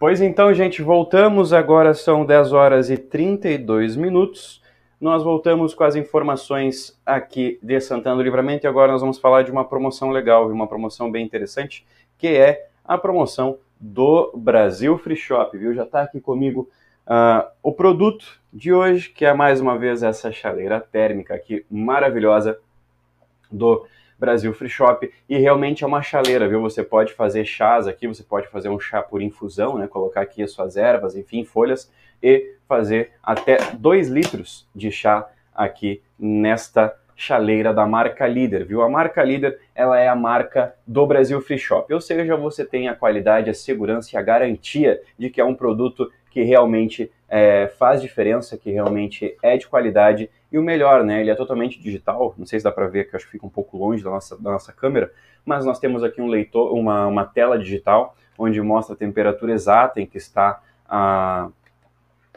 Pois 0.00 0.22
então, 0.22 0.54
gente, 0.54 0.80
voltamos. 0.80 1.52
Agora 1.52 1.92
são 1.92 2.24
10 2.24 2.54
horas 2.54 2.88
e 2.88 2.96
32 2.96 3.96
minutos. 3.96 4.62
Nós 4.98 5.22
voltamos 5.22 5.74
com 5.74 5.84
as 5.84 5.94
informações 5.94 6.98
aqui 7.04 7.58
de 7.62 7.78
Santana 7.82 8.16
do 8.16 8.22
Livramento 8.22 8.64
e 8.64 8.66
agora 8.66 8.92
nós 8.92 9.02
vamos 9.02 9.18
falar 9.18 9.42
de 9.42 9.50
uma 9.50 9.62
promoção 9.62 10.08
legal, 10.08 10.48
uma 10.48 10.66
promoção 10.66 11.12
bem 11.12 11.22
interessante, 11.22 11.86
que 12.16 12.28
é 12.28 12.68
a 12.82 12.96
promoção 12.96 13.58
do 13.78 14.32
Brasil 14.34 14.96
Free 14.96 15.16
Shop, 15.16 15.54
viu? 15.58 15.74
Já 15.74 15.82
está 15.82 16.00
aqui 16.00 16.18
comigo 16.18 16.70
uh, 17.06 17.46
o 17.62 17.70
produto 17.70 18.40
de 18.50 18.72
hoje, 18.72 19.10
que 19.10 19.26
é 19.26 19.34
mais 19.34 19.60
uma 19.60 19.76
vez 19.76 20.02
essa 20.02 20.32
chaleira 20.32 20.80
térmica 20.80 21.34
aqui 21.34 21.66
maravilhosa 21.70 22.58
do 23.50 23.86
Brasil 24.18 24.52
Free 24.52 24.68
Shop 24.68 25.10
e 25.28 25.38
realmente 25.38 25.82
é 25.82 25.86
uma 25.86 26.02
chaleira, 26.02 26.46
viu? 26.46 26.60
Você 26.60 26.84
pode 26.84 27.14
fazer 27.14 27.44
chás 27.44 27.88
aqui, 27.88 28.06
você 28.06 28.22
pode 28.22 28.48
fazer 28.48 28.68
um 28.68 28.78
chá 28.78 29.02
por 29.02 29.22
infusão, 29.22 29.78
né? 29.78 29.86
Colocar 29.86 30.20
aqui 30.20 30.42
as 30.42 30.52
suas 30.52 30.76
ervas, 30.76 31.16
enfim, 31.16 31.44
folhas 31.44 31.90
e 32.22 32.54
fazer 32.68 33.12
até 33.22 33.56
2 33.72 34.08
litros 34.08 34.68
de 34.74 34.90
chá 34.90 35.26
aqui 35.54 36.02
nesta 36.18 36.94
chaleira 37.16 37.72
da 37.72 37.86
marca 37.86 38.26
Líder, 38.26 38.64
viu? 38.64 38.82
A 38.82 38.88
marca 38.88 39.22
Líder, 39.22 39.58
ela 39.74 39.98
é 39.98 40.08
a 40.08 40.16
marca 40.16 40.74
do 40.86 41.06
Brasil 41.06 41.40
Free 41.40 41.58
Shop, 41.58 41.92
ou 41.92 42.00
seja, 42.00 42.34
você 42.36 42.64
tem 42.64 42.88
a 42.88 42.94
qualidade, 42.94 43.50
a 43.50 43.54
segurança 43.54 44.14
e 44.14 44.18
a 44.18 44.22
garantia 44.22 45.00
de 45.18 45.28
que 45.28 45.40
é 45.40 45.44
um 45.44 45.54
produto 45.54 46.10
que 46.30 46.42
realmente 46.42 47.10
é, 47.28 47.68
faz 47.78 48.00
diferença, 48.00 48.56
que 48.56 48.70
realmente 48.70 49.36
é 49.42 49.56
de 49.56 49.68
qualidade 49.68 50.30
e 50.52 50.58
o 50.58 50.62
melhor, 50.62 51.04
né? 51.04 51.20
Ele 51.20 51.30
é 51.30 51.34
totalmente 51.34 51.80
digital. 51.80 52.34
Não 52.36 52.44
sei 52.44 52.58
se 52.58 52.64
dá 52.64 52.72
para 52.72 52.86
ver 52.86 53.08
que 53.08 53.16
acho 53.16 53.26
que 53.26 53.32
fica 53.32 53.46
um 53.46 53.50
pouco 53.50 53.76
longe 53.76 54.02
da 54.02 54.10
nossa, 54.10 54.36
da 54.36 54.50
nossa 54.50 54.72
câmera, 54.72 55.12
mas 55.44 55.64
nós 55.64 55.78
temos 55.78 56.02
aqui 56.02 56.20
um 56.20 56.26
leitor, 56.26 56.72
uma, 56.74 57.06
uma 57.06 57.24
tela 57.24 57.58
digital 57.58 58.16
onde 58.38 58.60
mostra 58.60 58.94
a 58.94 58.98
temperatura 58.98 59.52
exata 59.52 60.00
em 60.00 60.06
que 60.06 60.16
está 60.16 60.62
a, 60.88 61.48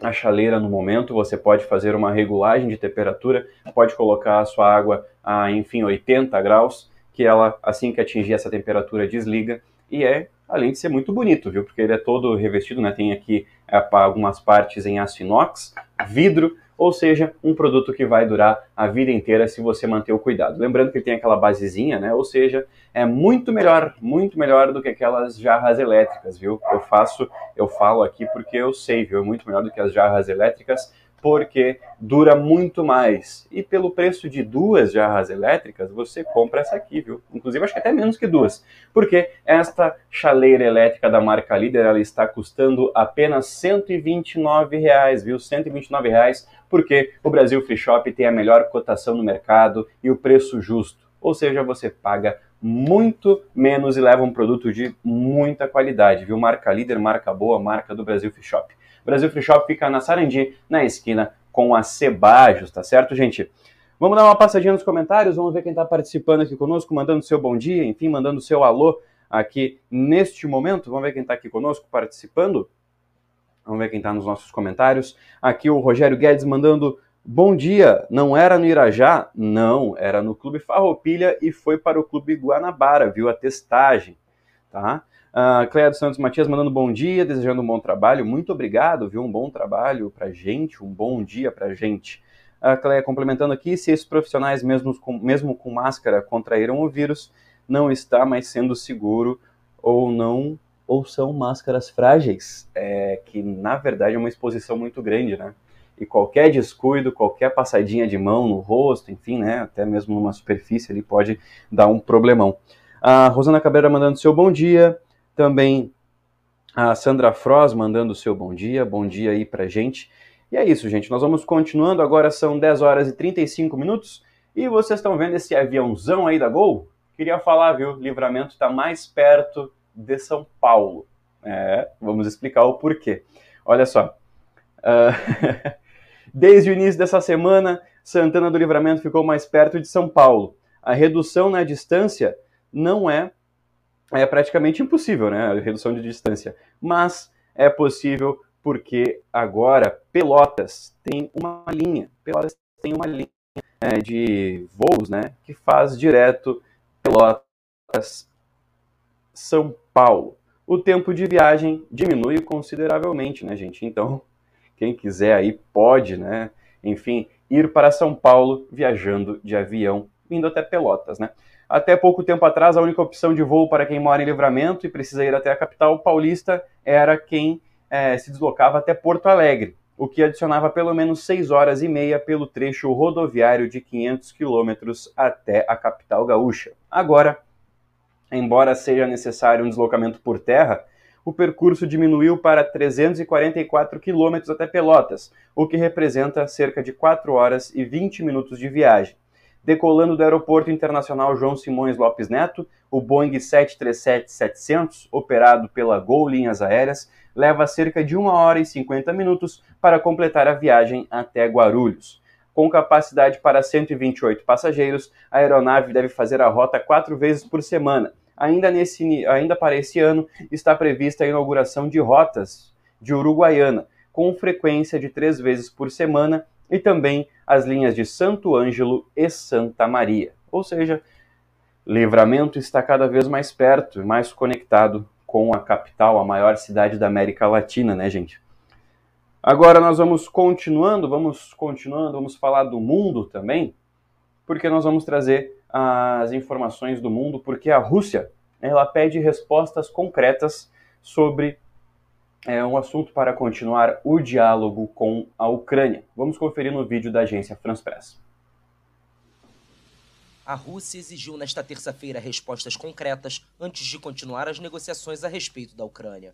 a 0.02 0.12
chaleira 0.12 0.60
no 0.60 0.69
momento. 0.69 1.13
Você 1.13 1.38
pode 1.38 1.65
fazer 1.65 1.95
uma 1.95 2.12
regulagem 2.12 2.67
de 2.67 2.78
temperatura, 2.78 3.47
pode 3.73 3.95
colocar 3.95 4.39
a 4.39 4.45
sua 4.45 4.73
água 4.73 5.08
a, 5.23 5.49
enfim, 5.49 5.84
80 5.84 6.39
graus, 6.41 6.91
que 7.13 7.23
ela, 7.23 7.58
assim 7.63 7.93
que 7.93 8.02
atingir 8.02 8.34
essa 8.34 8.49
temperatura, 8.49 9.08
desliga. 9.08 9.62
E 9.89 10.04
é, 10.04 10.28
além 10.47 10.71
de 10.71 10.78
ser 10.78 10.89
muito 10.89 11.13
bonito, 11.13 11.49
viu? 11.49 11.63
Porque 11.63 11.82
ele 11.82 11.93
é 11.93 11.97
todo 11.97 12.36
revestido, 12.36 12.82
né? 12.82 12.91
Tem 12.91 13.13
aqui 13.13 13.47
é, 13.67 13.82
algumas 13.91 14.39
partes 14.39 14.86
em 14.86 14.99
aço 14.99 15.23
inox, 15.23 15.73
vidro, 16.08 16.58
ou 16.78 16.92
seja, 16.92 17.34
um 17.44 17.54
produto 17.54 17.94
que 17.94 18.06
vai 18.06 18.26
durar 18.26 18.64
a 18.76 18.88
vida 18.88 19.12
inteira 19.12 19.48
se 19.48 19.62
você 19.62 19.86
manter 19.88 20.12
o 20.12 20.20
cuidado. 20.20 20.60
Lembrando 20.60 20.92
que 20.92 20.98
ele 20.98 21.06
tem 21.06 21.16
aquela 21.16 21.38
basezinha, 21.38 22.00
né? 22.00 22.14
Ou 22.14 22.24
seja, 22.24 22.66
é 22.94 23.06
muito 23.06 23.52
melhor, 23.52 23.96
muito 24.02 24.38
melhor 24.38 24.72
do 24.72 24.82
que 24.82 24.90
aquelas 24.90 25.38
jarras 25.38 25.80
elétricas, 25.80 26.38
viu? 26.38 26.60
Eu 26.72 26.80
faço, 26.82 27.30
eu 27.56 27.68
falo 27.68 28.04
aqui 28.04 28.26
porque 28.34 28.58
eu 28.58 28.74
sei, 28.74 29.06
viu? 29.06 29.20
É 29.20 29.24
muito 29.24 29.46
melhor 29.48 29.64
do 29.64 29.72
que 29.72 29.80
as 29.80 29.94
jarras 29.94 30.30
elétricas 30.30 30.94
porque 31.24 31.80
dura 31.98 32.36
muito 32.36 32.84
mais. 32.84 33.48
E 33.50 33.64
pelo 33.64 33.92
preço 33.92 34.30
de 34.30 34.44
duas 34.44 34.92
jarras 34.92 35.30
elétricas, 35.30 35.90
você 35.90 36.22
compra 36.22 36.60
essa 36.60 36.76
aqui, 36.76 37.00
viu? 37.00 37.22
Inclusive, 37.34 37.64
acho 37.64 37.74
que 37.74 37.80
até 37.80 37.94
menos 37.94 38.18
que 38.18 38.28
duas. 38.28 38.62
Porque 38.94 39.30
esta 39.46 39.96
chaleira 40.12 40.66
elétrica 40.66 41.10
da 41.10 41.22
marca 41.22 41.56
Líder, 41.56 41.86
ela 41.86 42.00
está 42.02 42.28
custando 42.28 42.92
apenas 42.94 43.46
129 43.48 44.76
reais, 44.76 45.24
viu? 45.24 45.40
129 45.40 46.10
reais, 46.10 46.46
porque 46.70 47.14
o 47.24 47.30
Brasil 47.30 47.66
Free 47.66 47.78
Shop 47.78 48.12
tem 48.12 48.26
a 48.26 48.32
melhor 48.32 48.68
cotação 48.68 49.16
no 49.16 49.24
mercado 49.24 49.88
e 50.04 50.12
o 50.12 50.18
preço 50.18 50.62
justo. 50.62 51.08
Ou 51.22 51.34
seja, 51.34 51.64
você 51.64 51.90
paga 51.90 52.38
muito 52.62 53.42
menos 53.56 53.96
e 53.96 54.02
leva 54.02 54.24
um 54.24 54.34
produto 54.34 54.74
de 54.74 54.94
muita 55.02 55.70
qualidade, 55.70 56.26
viu? 56.26 56.38
Marca 56.38 56.74
líder, 56.74 57.00
marca 57.00 57.34
boa, 57.34 57.58
marca 57.58 57.96
do 57.96 58.04
Brasil 58.04 58.30
Free 58.30 58.44
Shop. 58.44 58.74
Brasil 59.06 59.30
Free 59.30 59.42
Shop 59.42 59.66
fica 59.66 59.89
na 59.89 60.00
Sarandi, 60.00 60.56
na 60.70 60.84
esquina 60.84 61.34
com 61.52 61.76
a 61.76 61.84
Cebajos, 61.84 62.72
tá 62.72 62.84
certo, 62.84 63.16
gente? 63.16 63.52
Vamos 64.00 64.18
dar 64.18 64.26
uma 64.26 64.36
passadinha 64.36 64.74
nos 64.74 64.84
comentários, 64.84 65.36
vamos 65.36 65.54
ver 65.54 65.62
quem 65.62 65.72
está 65.72 65.86
participando 65.86 66.42
aqui 66.42 66.56
conosco, 66.58 66.94
mandando 66.94 67.24
seu 67.24 67.39
bom 67.39 67.56
dia, 67.56 67.86
enfim, 67.86 68.10
mandando 68.10 68.42
seu 68.42 68.63
alô 68.63 69.00
aqui 69.30 69.80
neste 69.89 70.46
momento. 70.46 70.89
Vamos 70.89 71.06
ver 71.06 71.13
quem 71.13 71.22
está 71.22 71.36
aqui 71.36 71.50
conosco 71.50 71.88
participando. 71.89 72.70
Vamos 73.66 73.80
ver 73.80 73.89
quem 73.89 74.00
está 74.00 74.12
nos 74.12 74.26
nossos 74.26 74.52
comentários. 74.52 75.18
Aqui 75.42 75.70
o 75.70 75.80
Rogério 75.80 76.18
Guedes 76.18 76.44
mandando 76.44 77.00
bom 77.24 77.56
dia. 77.56 78.06
Não 78.10 78.36
era 78.36 78.60
no 78.60 78.66
Irajá? 78.66 79.30
Não, 79.34 79.96
era 79.98 80.22
no 80.22 80.36
Clube 80.36 80.60
Farroupilha 80.60 81.38
e 81.42 81.52
foi 81.52 81.78
para 81.78 82.00
o 82.00 82.04
Clube 82.04 82.36
Guanabara, 82.36 83.10
viu 83.10 83.30
a 83.30 83.34
testagem, 83.34 84.18
tá? 84.70 85.04
Uh, 85.34 85.67
Cleia 85.72 85.89
dos 85.89 85.98
Santos 85.98 86.19
Matias 86.19 86.48
mandando 86.48 86.69
bom 86.69 86.93
dia, 86.93 87.26
desejando 87.26 87.63
um 87.63 87.65
bom 87.65 87.80
trabalho. 87.80 88.24
Muito 88.24 88.52
obrigado, 88.52 89.10
viu? 89.10 89.24
Um 89.24 89.32
bom 89.32 89.50
trabalho 89.50 90.13
pra 90.15 90.32
gente, 90.32 90.84
um 90.84 90.88
bom 90.88 91.24
dia 91.24 91.52
pra 91.52 91.74
gente. 91.74 92.22
A 92.62 92.74
uh, 92.74 92.78
Cleia 92.78 93.02
complementando 93.02 93.52
aqui, 93.52 93.76
se 93.76 93.89
esses 93.89 94.06
profissionais, 94.06 94.62
mesmo 94.62 94.96
com, 95.00 95.17
mesmo 95.17 95.56
com 95.56 95.72
máscara, 95.72 96.22
contraíram 96.22 96.80
o 96.80 96.88
vírus, 96.88 97.32
não 97.67 97.91
está 97.91 98.28
mais 98.28 98.48
sendo 98.48 98.76
seguro 98.76 99.41
ou 99.82 100.12
não, 100.12 100.58
ou 100.86 101.04
são 101.04 101.34
máscaras 101.34 101.89
frágeis, 101.89 102.69
é, 102.76 103.19
que 103.26 103.41
na 103.41 103.76
verdade 103.76 104.15
é 104.15 104.19
uma 104.19 104.30
exposição 104.30 104.78
muito 104.78 105.02
grande, 105.02 105.36
né? 105.36 105.56
E 106.00 106.06
qualquer 106.06 106.52
descuido, 106.52 107.12
qualquer 107.12 107.50
passadinha 107.50 108.08
de 108.08 108.19
mão 108.19 108.48
no 108.48 108.60
rosto, 108.60 109.12
enfim, 109.12 109.39
né? 109.39 109.62
Até 109.62 109.84
mesmo 109.84 110.13
numa 110.13 110.32
superfície, 110.32 110.91
ele 110.91 111.02
pode 111.02 111.39
dar 111.72 111.88
um 111.88 112.00
problemão. 112.00 112.56
A 113.02 113.28
Rosana 113.30 113.60
Cabreira 113.60 113.89
mandando 113.89 114.19
seu 114.19 114.34
bom 114.34 114.52
dia. 114.52 115.00
Também 115.36 115.91
a 116.76 116.96
Sandra 116.96 117.34
Froz 117.34 117.74
mandando 117.74 118.13
o 118.13 118.15
seu 118.15 118.36
bom 118.36 118.54
dia, 118.54 118.86
bom 118.86 119.08
dia 119.08 119.32
aí 119.32 119.46
pra 119.46 119.67
gente. 119.67 120.10
E 120.52 120.58
é 120.58 120.63
isso, 120.63 120.88
gente. 120.89 121.10
Nós 121.10 121.22
vamos 121.22 121.43
continuando. 121.43 122.02
Agora 122.02 122.30
são 122.30 122.60
10 122.60 122.82
horas 122.82 123.08
e 123.08 123.13
35 123.13 123.76
minutos. 123.76 124.24
E 124.56 124.67
vocês 124.67 125.00
estão 125.00 125.17
vendo 125.17 125.36
esse 125.36 125.56
aviãozão 125.56 126.28
aí 126.28 126.38
da 126.38 126.48
Gol? 126.48 126.88
Queria 127.15 127.39
falar, 127.39 127.74
viu? 127.74 127.93
Livramento 127.93 128.54
está 128.54 128.69
mais 128.69 129.08
perto 129.08 129.72
de 129.96 130.17
São 130.19 130.46
Paulo. 130.60 131.08
É, 131.43 131.89
vamos 132.00 132.28
explicar 132.28 132.63
o 132.65 132.76
porquê. 132.76 133.24
Olha 133.65 133.86
só. 133.86 134.15
Uh, 134.80 135.74
desde 136.34 136.69
o 136.69 136.74
início 136.74 137.00
dessa 137.00 137.19
semana, 137.19 137.82
Santana 138.04 138.52
do 138.52 138.58
Livramento 138.58 139.02
ficou 139.02 139.24
mais 139.24 139.46
perto 139.46 139.80
de 139.80 139.88
São 139.88 140.08
Paulo. 140.08 140.56
A 140.82 140.93
redução 140.93 141.50
na 141.50 141.63
distância 141.63 142.36
não 142.72 143.10
é 143.10 143.32
é 144.13 144.26
praticamente 144.26 144.82
impossível, 144.82 145.30
né? 145.30 145.47
A 145.47 145.60
redução 145.60 145.93
de 145.93 146.02
distância. 146.02 146.56
Mas 146.82 147.32
é 147.56 147.69
possível 147.69 148.39
porque 148.62 149.21
agora 149.32 149.99
Pelotas 150.12 150.95
tem 151.04 151.30
uma 151.34 151.65
linha. 151.69 152.10
Pelotas 152.23 152.56
tem 152.82 152.93
uma 152.93 153.06
linha 153.06 153.28
é, 153.82 153.99
de 153.99 154.65
voos, 154.73 155.10
né? 155.10 155.34
Que 155.43 155.54
faz 155.54 155.97
direto 155.99 156.62
Pelotas 157.02 158.30
São 159.34 159.76
Paulo. 159.93 160.38
O 160.65 160.78
tempo 160.78 161.13
de 161.13 161.26
viagem 161.26 161.86
diminui 161.91 162.39
consideravelmente, 162.39 163.45
né, 163.45 163.56
gente? 163.56 163.86
Então, 163.86 164.21
quem 164.78 164.95
quiser 164.95 165.34
aí 165.34 165.60
pode, 165.73 166.17
né? 166.17 166.52
Enfim, 166.84 167.28
ir 167.49 167.71
para 167.73 167.91
São 167.91 168.15
Paulo 168.15 168.67
viajando 168.71 169.39
de 169.43 169.56
avião, 169.56 170.08
indo 170.30 170.47
até 170.47 170.62
Pelotas, 170.62 171.19
né? 171.19 171.32
Até 171.74 171.98
pouco 171.98 172.24
tempo 172.24 172.46
atrás, 172.46 172.78
a 172.78 172.82
única 172.84 173.02
opção 173.02 173.34
de 173.34 173.42
voo 173.42 173.68
para 173.68 173.84
quem 173.84 174.00
mora 174.00 174.22
em 174.22 174.26
Livramento 174.28 174.86
e 174.86 174.90
precisa 174.92 175.26
ir 175.26 175.34
até 175.34 175.52
a 175.52 175.56
capital 175.56 175.98
paulista 175.98 176.64
era 176.86 177.18
quem 177.18 177.60
é, 177.90 178.16
se 178.16 178.30
deslocava 178.30 178.78
até 178.78 178.94
Porto 178.94 179.26
Alegre, 179.26 179.76
o 179.98 180.08
que 180.08 180.22
adicionava 180.22 180.70
pelo 180.70 180.94
menos 180.94 181.24
6 181.26 181.50
horas 181.50 181.82
e 181.82 181.88
meia 181.88 182.20
pelo 182.20 182.46
trecho 182.46 182.94
rodoviário 182.94 183.68
de 183.68 183.82
500 183.82 184.32
quilômetros 184.34 185.12
até 185.18 185.66
a 185.68 185.76
capital 185.76 186.24
gaúcha. 186.28 186.74
Agora, 186.92 187.40
embora 188.32 188.76
seja 188.76 189.08
necessário 189.08 189.66
um 189.66 189.70
deslocamento 189.70 190.22
por 190.22 190.40
terra, 190.40 190.86
o 191.26 191.34
percurso 191.34 191.88
diminuiu 191.88 192.38
para 192.38 192.64
344 192.64 194.00
quilômetros 194.00 194.52
até 194.52 194.68
Pelotas, 194.68 195.34
o 195.56 195.68
que 195.68 195.76
representa 195.76 196.48
cerca 196.48 196.84
de 196.84 196.94
4 196.94 197.34
horas 197.34 197.74
e 197.74 197.84
20 197.84 198.22
minutos 198.22 198.60
de 198.60 198.70
viagem. 198.70 199.16
Decolando 199.63 200.17
do 200.17 200.23
Aeroporto 200.23 200.69
Internacional 200.69 201.38
João 201.38 201.56
Simões 201.56 201.97
Lopes 201.97 202.28
Neto, 202.28 202.67
o 202.91 202.99
Boeing 202.99 203.32
737-700, 203.32 205.08
operado 205.10 205.69
pela 205.69 205.97
Gol 205.99 206.28
Linhas 206.28 206.62
Aéreas, 206.62 207.10
leva 207.34 207.65
cerca 207.65 208.04
de 208.04 208.17
1 208.17 208.26
hora 208.26 208.60
e 208.60 208.65
50 208.65 209.13
minutos 209.13 209.63
para 209.80 210.02
completar 210.02 210.49
a 210.49 210.54
viagem 210.54 211.08
até 211.10 211.45
Guarulhos. 211.47 212.21
Com 212.54 212.69
capacidade 212.69 213.39
para 213.39 213.63
128 213.63 214.43
passageiros, 214.43 215.13
a 215.32 215.38
aeronave 215.38 215.93
deve 215.93 216.10
fazer 216.10 216.41
a 216.41 216.49
rota 216.49 216.78
quatro 216.78 217.17
vezes 217.17 217.45
por 217.45 217.63
semana. 217.63 218.12
Ainda, 218.36 218.69
nesse, 218.69 219.26
ainda 219.28 219.56
para 219.56 219.78
esse 219.78 219.97
ano, 219.97 220.28
está 220.51 220.76
prevista 220.76 221.24
a 221.24 221.28
inauguração 221.28 221.88
de 221.88 221.99
rotas 221.99 222.74
de 223.01 223.14
Uruguaiana, 223.14 223.88
com 224.11 224.36
frequência 224.36 224.99
de 224.99 225.07
três 225.07 225.39
vezes 225.39 225.70
por 225.70 225.89
semana 225.89 226.45
e 226.74 226.80
também 226.80 227.28
as 227.45 227.65
linhas 227.65 227.93
de 227.93 228.03
Santo 228.03 228.55
Ângelo 228.55 229.05
e 229.15 229.30
Santa 229.30 229.88
Maria. 229.88 230.34
Ou 230.51 230.63
seja, 230.63 231.03
Livramento 231.86 232.57
está 232.57 232.82
cada 232.82 233.07
vez 233.07 233.28
mais 233.28 233.51
perto 233.51 234.01
e 234.01 234.03
mais 234.03 234.34
conectado 234.34 235.07
com 235.28 235.53
a 235.53 235.59
capital, 235.59 236.17
a 236.17 236.26
maior 236.26 236.57
cidade 236.57 236.97
da 236.97 237.05
América 237.05 237.47
Latina, 237.47 237.93
né, 237.93 238.09
gente? 238.09 238.41
Agora 239.41 239.80
nós 239.80 239.99
vamos 239.99 240.28
continuando, 240.28 241.07
vamos 241.07 241.53
continuando, 241.53 242.13
vamos 242.13 242.36
falar 242.36 242.63
do 242.63 242.80
mundo 242.80 243.26
também, 243.26 243.76
porque 244.43 244.67
nós 244.67 244.84
vamos 244.84 245.05
trazer 245.05 245.55
as 245.69 246.32
informações 246.32 246.99
do 246.99 247.09
mundo, 247.09 247.39
porque 247.39 247.69
a 247.69 247.78
Rússia 247.78 248.32
ela 248.59 248.84
pede 248.84 249.19
respostas 249.19 249.91
concretas 249.91 250.71
sobre 251.03 251.59
é 252.46 252.64
um 252.64 252.78
assunto 252.78 253.14
para 253.14 253.34
continuar 253.34 254.00
o 254.04 254.20
diálogo 254.20 254.88
com 254.89 255.28
a 255.38 255.48
Ucrânia. 255.48 256.04
Vamos 256.16 256.38
conferir 256.38 256.72
no 256.72 256.86
vídeo 256.86 257.12
da 257.12 257.22
agência 257.22 257.56
France 257.56 257.82
Press. 257.82 258.18
A 260.46 260.56
Rússia 260.56 261.00
exigiu 261.00 261.38
nesta 261.38 261.64
terça-feira 261.64 262.20
respostas 262.20 262.76
concretas 262.76 263.46
antes 263.60 263.86
de 263.86 263.98
continuar 263.98 264.50
as 264.50 264.60
negociações 264.60 265.24
a 265.24 265.30
respeito 265.30 265.74
da 265.76 265.86
Ucrânia. 265.86 266.34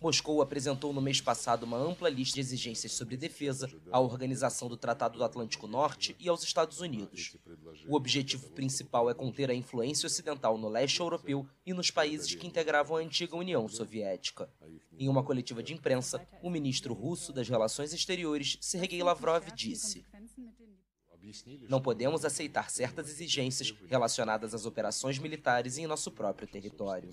Moscou 0.00 0.42
apresentou 0.42 0.92
no 0.92 1.00
mês 1.00 1.20
passado 1.20 1.62
uma 1.64 1.78
ampla 1.78 2.10
lista 2.10 2.34
de 2.34 2.40
exigências 2.40 2.92
sobre 2.92 3.16
defesa 3.16 3.70
à 3.90 3.98
Organização 3.98 4.68
do 4.68 4.76
Tratado 4.76 5.18
do 5.18 5.24
Atlântico 5.24 5.66
Norte 5.66 6.14
e 6.20 6.28
aos 6.28 6.42
Estados 6.42 6.80
Unidos. 6.80 7.36
O 7.88 7.96
objetivo 7.96 8.50
principal 8.50 9.08
é 9.08 9.14
conter 9.14 9.50
a 9.50 9.54
influência 9.54 10.06
ocidental 10.06 10.58
no 10.58 10.68
leste 10.68 11.00
europeu 11.00 11.46
e 11.64 11.72
nos 11.72 11.90
países 11.90 12.34
que 12.34 12.46
integravam 12.46 12.96
a 12.96 13.00
antiga 13.00 13.36
União 13.36 13.66
Soviética. 13.68 14.50
Em 14.98 15.08
uma 15.08 15.22
coletiva 15.22 15.62
de 15.62 15.72
imprensa, 15.72 16.26
o 16.42 16.50
ministro 16.50 16.92
russo 16.92 17.32
das 17.32 17.48
Relações 17.48 17.94
Exteriores, 17.94 18.58
Sergei 18.60 19.02
Lavrov, 19.02 19.50
disse: 19.54 20.04
Não 21.68 21.80
podemos 21.80 22.24
aceitar 22.24 22.70
certas 22.70 23.08
exigências 23.08 23.74
relacionadas 23.88 24.54
às 24.54 24.66
operações 24.66 25.18
militares 25.18 25.78
em 25.78 25.86
nosso 25.86 26.10
próprio 26.10 26.46
território. 26.46 27.10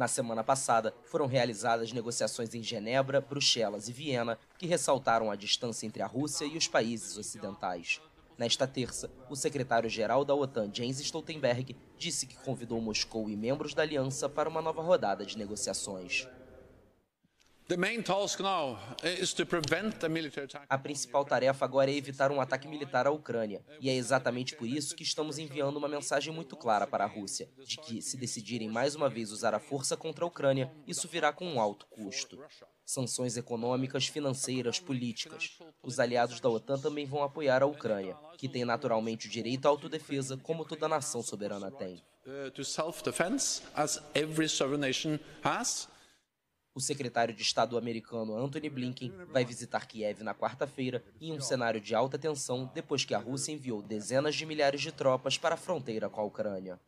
Na 0.00 0.08
semana 0.08 0.42
passada, 0.42 0.94
foram 1.04 1.26
realizadas 1.26 1.92
negociações 1.92 2.54
em 2.54 2.62
Genebra, 2.62 3.20
Bruxelas 3.20 3.86
e 3.86 3.92
Viena, 3.92 4.38
que 4.56 4.66
ressaltaram 4.66 5.30
a 5.30 5.36
distância 5.36 5.86
entre 5.86 6.00
a 6.00 6.06
Rússia 6.06 6.46
e 6.46 6.56
os 6.56 6.66
países 6.66 7.18
ocidentais. 7.18 8.00
Nesta 8.38 8.66
terça, 8.66 9.10
o 9.28 9.36
secretário-geral 9.36 10.24
da 10.24 10.34
OTAN, 10.34 10.70
Jens 10.72 11.00
Stoltenberg, 11.00 11.76
disse 11.98 12.26
que 12.26 12.38
convidou 12.38 12.80
Moscou 12.80 13.28
e 13.28 13.36
membros 13.36 13.74
da 13.74 13.82
aliança 13.82 14.26
para 14.26 14.48
uma 14.48 14.62
nova 14.62 14.80
rodada 14.80 15.26
de 15.26 15.36
negociações. 15.36 16.26
A 20.68 20.76
principal 20.76 21.24
tarefa 21.24 21.64
agora 21.64 21.88
é 21.88 21.94
evitar 21.94 22.32
um 22.32 22.40
ataque 22.40 22.66
militar 22.66 23.06
à 23.06 23.12
Ucrânia, 23.12 23.64
e 23.80 23.88
é 23.88 23.94
exatamente 23.94 24.56
por 24.56 24.66
isso 24.66 24.96
que 24.96 25.04
estamos 25.04 25.38
enviando 25.38 25.76
uma 25.76 25.86
mensagem 25.86 26.34
muito 26.34 26.56
clara 26.56 26.84
para 26.84 27.04
a 27.04 27.06
Rússia, 27.06 27.48
de 27.64 27.76
que, 27.76 28.02
se 28.02 28.16
decidirem 28.16 28.68
mais 28.68 28.96
uma 28.96 29.08
vez 29.08 29.30
usar 29.30 29.54
a 29.54 29.60
força 29.60 29.96
contra 29.96 30.24
a 30.24 30.28
Ucrânia, 30.28 30.72
isso 30.84 31.06
virá 31.06 31.32
com 31.32 31.46
um 31.46 31.60
alto 31.60 31.86
custo. 31.86 32.42
Sanções 32.84 33.36
econômicas, 33.36 34.08
financeiras, 34.08 34.80
políticas. 34.80 35.56
Os 35.80 36.00
aliados 36.00 36.40
da 36.40 36.48
OTAN 36.48 36.76
também 36.76 37.06
vão 37.06 37.22
apoiar 37.22 37.62
a 37.62 37.66
Ucrânia, 37.66 38.16
que 38.36 38.48
tem 38.48 38.64
naturalmente 38.64 39.28
o 39.28 39.30
direito 39.30 39.66
à 39.66 39.68
autodefesa, 39.68 40.36
como 40.36 40.64
toda 40.64 40.88
nação 40.88 41.22
soberana 41.22 41.70
tem. 41.70 42.02
O 46.80 46.82
secretário 46.82 47.34
de 47.34 47.42
Estado 47.42 47.76
americano 47.76 48.34
Antony 48.34 48.70
Blinken 48.70 49.12
vai 49.30 49.44
visitar 49.44 49.86
Kiev 49.86 50.22
na 50.22 50.34
quarta-feira 50.34 51.04
em 51.20 51.30
um 51.30 51.38
cenário 51.38 51.78
de 51.78 51.94
alta 51.94 52.18
tensão 52.18 52.70
depois 52.72 53.04
que 53.04 53.12
a 53.12 53.18
Rússia 53.18 53.52
enviou 53.52 53.82
dezenas 53.82 54.34
de 54.34 54.46
milhares 54.46 54.80
de 54.80 54.90
tropas 54.90 55.36
para 55.36 55.56
a 55.56 55.58
fronteira 55.58 56.08
com 56.08 56.22
a 56.22 56.24
Ucrânia. 56.24 56.80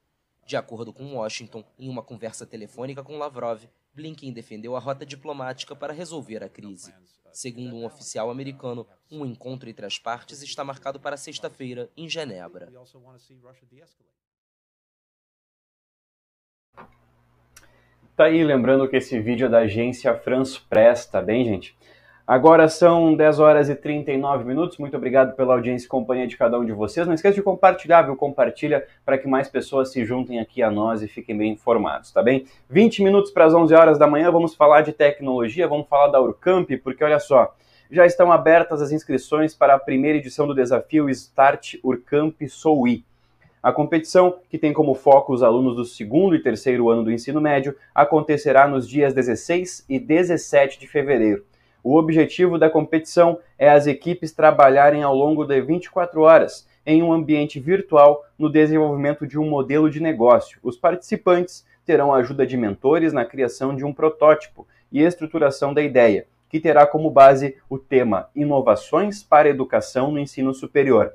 De 0.46 0.56
acordo 0.56 0.94
com 0.94 1.16
Washington, 1.16 1.62
em 1.78 1.90
uma 1.90 2.02
conversa 2.02 2.46
telefônica 2.46 3.02
com 3.04 3.18
Lavrov, 3.18 3.68
Blinken 3.92 4.32
defendeu 4.32 4.74
a 4.76 4.78
rota 4.78 5.04
diplomática 5.04 5.76
para 5.76 5.92
resolver 5.92 6.42
a 6.42 6.48
crise. 6.48 6.94
Segundo 7.30 7.76
um 7.76 7.84
oficial 7.84 8.30
americano, 8.30 8.86
um 9.10 9.26
encontro 9.26 9.68
entre 9.68 9.84
as 9.84 9.98
partes 9.98 10.40
está 10.40 10.64
marcado 10.64 10.98
para 10.98 11.18
sexta-feira, 11.18 11.90
em 11.94 12.08
Genebra. 12.08 12.72
Tá 18.14 18.24
aí, 18.24 18.44
lembrando 18.44 18.86
que 18.86 18.96
esse 18.96 19.18
vídeo 19.18 19.46
é 19.46 19.48
da 19.48 19.60
agência 19.60 20.14
France 20.14 20.60
Press, 20.68 21.06
tá 21.06 21.22
bem, 21.22 21.46
gente? 21.46 21.74
Agora 22.26 22.68
são 22.68 23.16
10 23.16 23.40
horas 23.40 23.70
e 23.70 23.74
39 23.74 24.44
minutos. 24.44 24.76
Muito 24.76 24.94
obrigado 24.94 25.34
pela 25.34 25.54
audiência 25.54 25.86
e 25.86 25.88
companhia 25.88 26.26
de 26.26 26.36
cada 26.36 26.58
um 26.58 26.64
de 26.64 26.72
vocês. 26.72 27.06
Não 27.06 27.14
esqueça 27.14 27.36
de 27.36 27.42
compartilhar, 27.42 28.02
viu? 28.02 28.14
Compartilha 28.14 28.86
para 29.02 29.16
que 29.16 29.26
mais 29.26 29.48
pessoas 29.48 29.90
se 29.90 30.04
juntem 30.04 30.40
aqui 30.40 30.62
a 30.62 30.70
nós 30.70 31.02
e 31.02 31.08
fiquem 31.08 31.36
bem 31.36 31.52
informados, 31.52 32.12
tá 32.12 32.22
bem? 32.22 32.44
20 32.68 33.02
minutos 33.02 33.30
para 33.30 33.46
as 33.46 33.54
11 33.54 33.74
horas 33.74 33.98
da 33.98 34.06
manhã, 34.06 34.30
vamos 34.30 34.54
falar 34.54 34.82
de 34.82 34.92
tecnologia, 34.92 35.66
vamos 35.66 35.88
falar 35.88 36.08
da 36.08 36.20
Urcamp, 36.20 36.70
porque 36.84 37.02
olha 37.02 37.18
só, 37.18 37.54
já 37.90 38.04
estão 38.04 38.30
abertas 38.30 38.82
as 38.82 38.92
inscrições 38.92 39.54
para 39.54 39.74
a 39.74 39.78
primeira 39.78 40.18
edição 40.18 40.46
do 40.46 40.54
desafio 40.54 41.08
Start 41.08 41.76
Urcamp 41.82 42.42
Soui. 42.46 43.04
A 43.62 43.72
competição, 43.72 44.38
que 44.50 44.58
tem 44.58 44.72
como 44.72 44.92
foco 44.92 45.32
os 45.32 45.40
alunos 45.40 45.76
do 45.76 45.84
segundo 45.84 46.34
e 46.34 46.42
terceiro 46.42 46.90
ano 46.90 47.04
do 47.04 47.12
ensino 47.12 47.40
médio, 47.40 47.76
acontecerá 47.94 48.66
nos 48.66 48.88
dias 48.88 49.14
16 49.14 49.86
e 49.88 50.00
17 50.00 50.80
de 50.80 50.88
fevereiro. 50.88 51.44
O 51.84 51.96
objetivo 51.96 52.58
da 52.58 52.68
competição 52.68 53.38
é 53.56 53.70
as 53.70 53.86
equipes 53.86 54.32
trabalharem 54.32 55.04
ao 55.04 55.14
longo 55.14 55.44
de 55.44 55.60
24 55.60 56.22
horas 56.22 56.66
em 56.84 57.04
um 57.04 57.12
ambiente 57.12 57.60
virtual 57.60 58.24
no 58.36 58.50
desenvolvimento 58.50 59.28
de 59.28 59.38
um 59.38 59.48
modelo 59.48 59.88
de 59.88 60.00
negócio. 60.00 60.58
Os 60.60 60.76
participantes 60.76 61.64
terão 61.86 62.12
a 62.12 62.18
ajuda 62.18 62.44
de 62.44 62.56
mentores 62.56 63.12
na 63.12 63.24
criação 63.24 63.76
de 63.76 63.84
um 63.84 63.92
protótipo 63.92 64.66
e 64.90 65.02
estruturação 65.02 65.72
da 65.72 65.82
ideia, 65.82 66.26
que 66.48 66.58
terá 66.58 66.84
como 66.84 67.10
base 67.10 67.56
o 67.70 67.78
tema 67.78 68.28
Inovações 68.34 69.22
para 69.22 69.46
a 69.46 69.50
Educação 69.50 70.10
no 70.10 70.18
Ensino 70.18 70.52
Superior. 70.52 71.12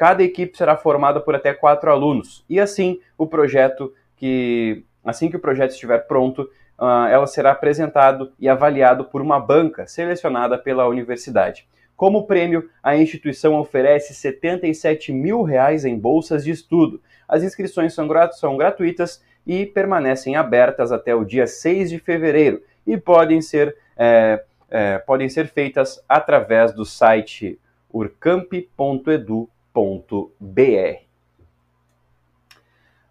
Cada 0.00 0.22
equipe 0.22 0.56
será 0.56 0.78
formada 0.78 1.20
por 1.20 1.34
até 1.34 1.52
quatro 1.52 1.90
alunos 1.90 2.42
e 2.48 2.58
assim 2.58 3.00
o 3.18 3.26
projeto 3.26 3.92
que 4.16 4.82
assim 5.04 5.28
que 5.28 5.36
o 5.36 5.40
projeto 5.40 5.72
estiver 5.72 5.98
pronto, 6.06 6.50
uh, 6.78 7.06
ela 7.10 7.26
será 7.26 7.50
apresentado 7.50 8.32
e 8.40 8.48
avaliado 8.48 9.04
por 9.04 9.20
uma 9.20 9.38
banca 9.38 9.86
selecionada 9.86 10.56
pela 10.56 10.88
universidade. 10.88 11.68
Como 11.98 12.26
prêmio, 12.26 12.70
a 12.82 12.96
instituição 12.96 13.56
oferece 13.56 14.14
77 14.14 15.12
mil 15.12 15.42
reais 15.42 15.84
em 15.84 15.98
bolsas 15.98 16.44
de 16.44 16.50
estudo. 16.50 17.02
As 17.28 17.42
inscrições 17.42 17.92
são, 17.92 18.08
grat 18.08 18.32
são 18.32 18.56
gratuitas 18.56 19.22
e 19.46 19.66
permanecem 19.66 20.34
abertas 20.34 20.92
até 20.92 21.14
o 21.14 21.26
dia 21.26 21.46
6 21.46 21.90
de 21.90 21.98
fevereiro 21.98 22.62
e 22.86 22.96
podem 22.96 23.42
ser, 23.42 23.76
é, 23.98 24.42
é, 24.70 24.96
podem 24.96 25.28
ser 25.28 25.46
feitas 25.48 26.02
através 26.08 26.72
do 26.72 26.86
site 26.86 27.60
urcamp.edu 27.92 29.46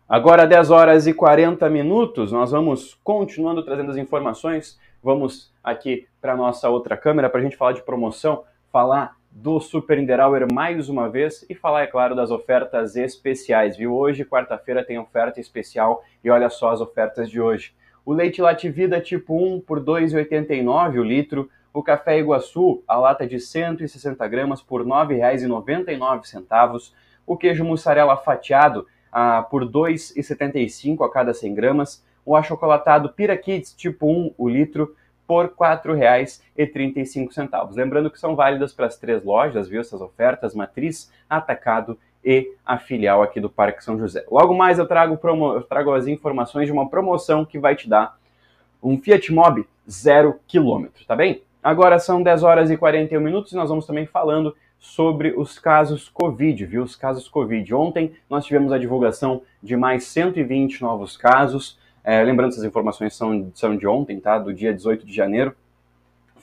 Agora, 0.07 0.47
10 0.47 0.71
horas 0.71 1.05
e 1.05 1.13
40 1.13 1.69
minutos, 1.69 2.31
nós 2.31 2.51
vamos 2.51 2.99
continuando 3.03 3.63
trazendo 3.63 3.91
as 3.91 3.97
informações. 3.97 4.79
Vamos 5.03 5.53
aqui 5.63 6.07
para 6.19 6.35
nossa 6.35 6.67
outra 6.67 6.97
câmera 6.97 7.29
para 7.29 7.39
a 7.39 7.43
gente 7.43 7.55
falar 7.55 7.73
de 7.73 7.83
promoção, 7.83 8.43
falar 8.71 9.15
do 9.31 9.59
Super 9.59 9.97
Niederauer 9.97 10.51
mais 10.51 10.89
uma 10.89 11.07
vez 11.07 11.45
e 11.49 11.53
falar, 11.53 11.83
é 11.83 11.87
claro, 11.87 12.15
das 12.15 12.31
ofertas 12.31 12.95
especiais, 12.95 13.77
viu? 13.77 13.95
Hoje, 13.95 14.25
quarta-feira, 14.25 14.83
tem 14.83 14.97
oferta 14.97 15.39
especial 15.39 16.03
e 16.23 16.29
olha 16.29 16.49
só 16.49 16.71
as 16.71 16.81
ofertas 16.81 17.29
de 17.29 17.39
hoje. 17.39 17.73
O 18.03 18.11
leite 18.11 18.41
Lativida 18.41 18.99
tipo 18.99 19.35
1 19.35 19.61
por 19.61 19.77
R$ 19.77 19.85
2,89 19.85 20.99
o 20.99 21.03
litro, 21.03 21.49
o 21.73 21.81
café 21.83 22.19
Iguaçu, 22.19 22.81
a 22.87 22.95
lata 22.97 23.27
de 23.27 23.39
160 23.39 24.27
gramas 24.27 24.61
por 24.61 24.81
R$ 24.81 24.87
9,99. 24.87 26.91
O 27.25 27.35
queijo 27.37 27.63
mussarela 27.63 28.17
fatiado 28.17 28.85
ah, 29.11 29.45
por 29.49 29.63
R$ 29.63 29.69
2,75 29.69 31.03
a 31.05 31.11
cada 31.11 31.33
100 31.33 31.53
gramas. 31.53 32.03
O 32.25 32.35
achocolatado 32.35 33.09
Pira 33.09 33.37
Kids 33.37 33.73
tipo 33.73 34.07
1, 34.07 34.33
o 34.37 34.49
litro, 34.49 34.95
por 35.27 35.45
R$ 35.45 35.51
4,35. 35.59 37.75
Lembrando 37.75 38.09
que 38.09 38.19
são 38.19 38.35
válidas 38.35 38.73
para 38.73 38.87
as 38.87 38.97
três 38.97 39.23
lojas, 39.23 39.67
viu? 39.67 39.79
Essas 39.79 40.01
ofertas, 40.01 40.55
Matriz, 40.55 41.11
Atacado 41.29 41.99
e 42.25 42.51
a 42.65 42.79
filial 42.79 43.21
aqui 43.21 43.39
do 43.39 43.49
Parque 43.49 43.83
São 43.83 43.97
José. 43.97 44.25
Logo 44.29 44.53
mais 44.55 44.79
eu 44.79 44.87
trago, 44.87 45.15
promo... 45.17 45.53
eu 45.53 45.61
trago 45.61 45.93
as 45.93 46.07
informações 46.07 46.65
de 46.65 46.71
uma 46.71 46.89
promoção 46.89 47.45
que 47.45 47.59
vai 47.59 47.75
te 47.75 47.87
dar 47.87 48.17
um 48.81 48.97
Fiat 48.97 49.31
Mobi 49.31 49.67
zero 49.89 50.39
quilômetro, 50.47 51.05
tá 51.05 51.15
bem? 51.15 51.41
Agora 51.61 51.99
são 51.99 52.23
10 52.23 52.43
horas 52.43 52.71
e 52.71 52.77
41 52.77 53.19
minutos 53.19 53.51
e 53.51 53.55
nós 53.55 53.69
vamos 53.69 53.85
também 53.85 54.05
falando 54.05 54.55
sobre 54.79 55.33
os 55.35 55.59
casos 55.59 56.07
Covid, 56.07 56.65
viu? 56.65 56.83
Os 56.83 56.95
casos 56.95 57.27
Covid. 57.27 57.75
Ontem 57.75 58.13
nós 58.29 58.45
tivemos 58.45 58.71
a 58.71 58.77
divulgação 58.77 59.41
de 59.61 59.75
mais 59.75 60.05
120 60.05 60.81
novos 60.81 61.17
casos. 61.17 61.77
É, 62.01 62.23
lembrando, 62.23 62.51
essas 62.51 62.63
informações 62.63 63.13
são, 63.13 63.51
são 63.53 63.75
de 63.75 63.85
ontem, 63.85 64.21
tá? 64.21 64.39
Do 64.39 64.53
dia 64.53 64.73
18 64.73 65.05
de 65.05 65.13
janeiro. 65.13 65.53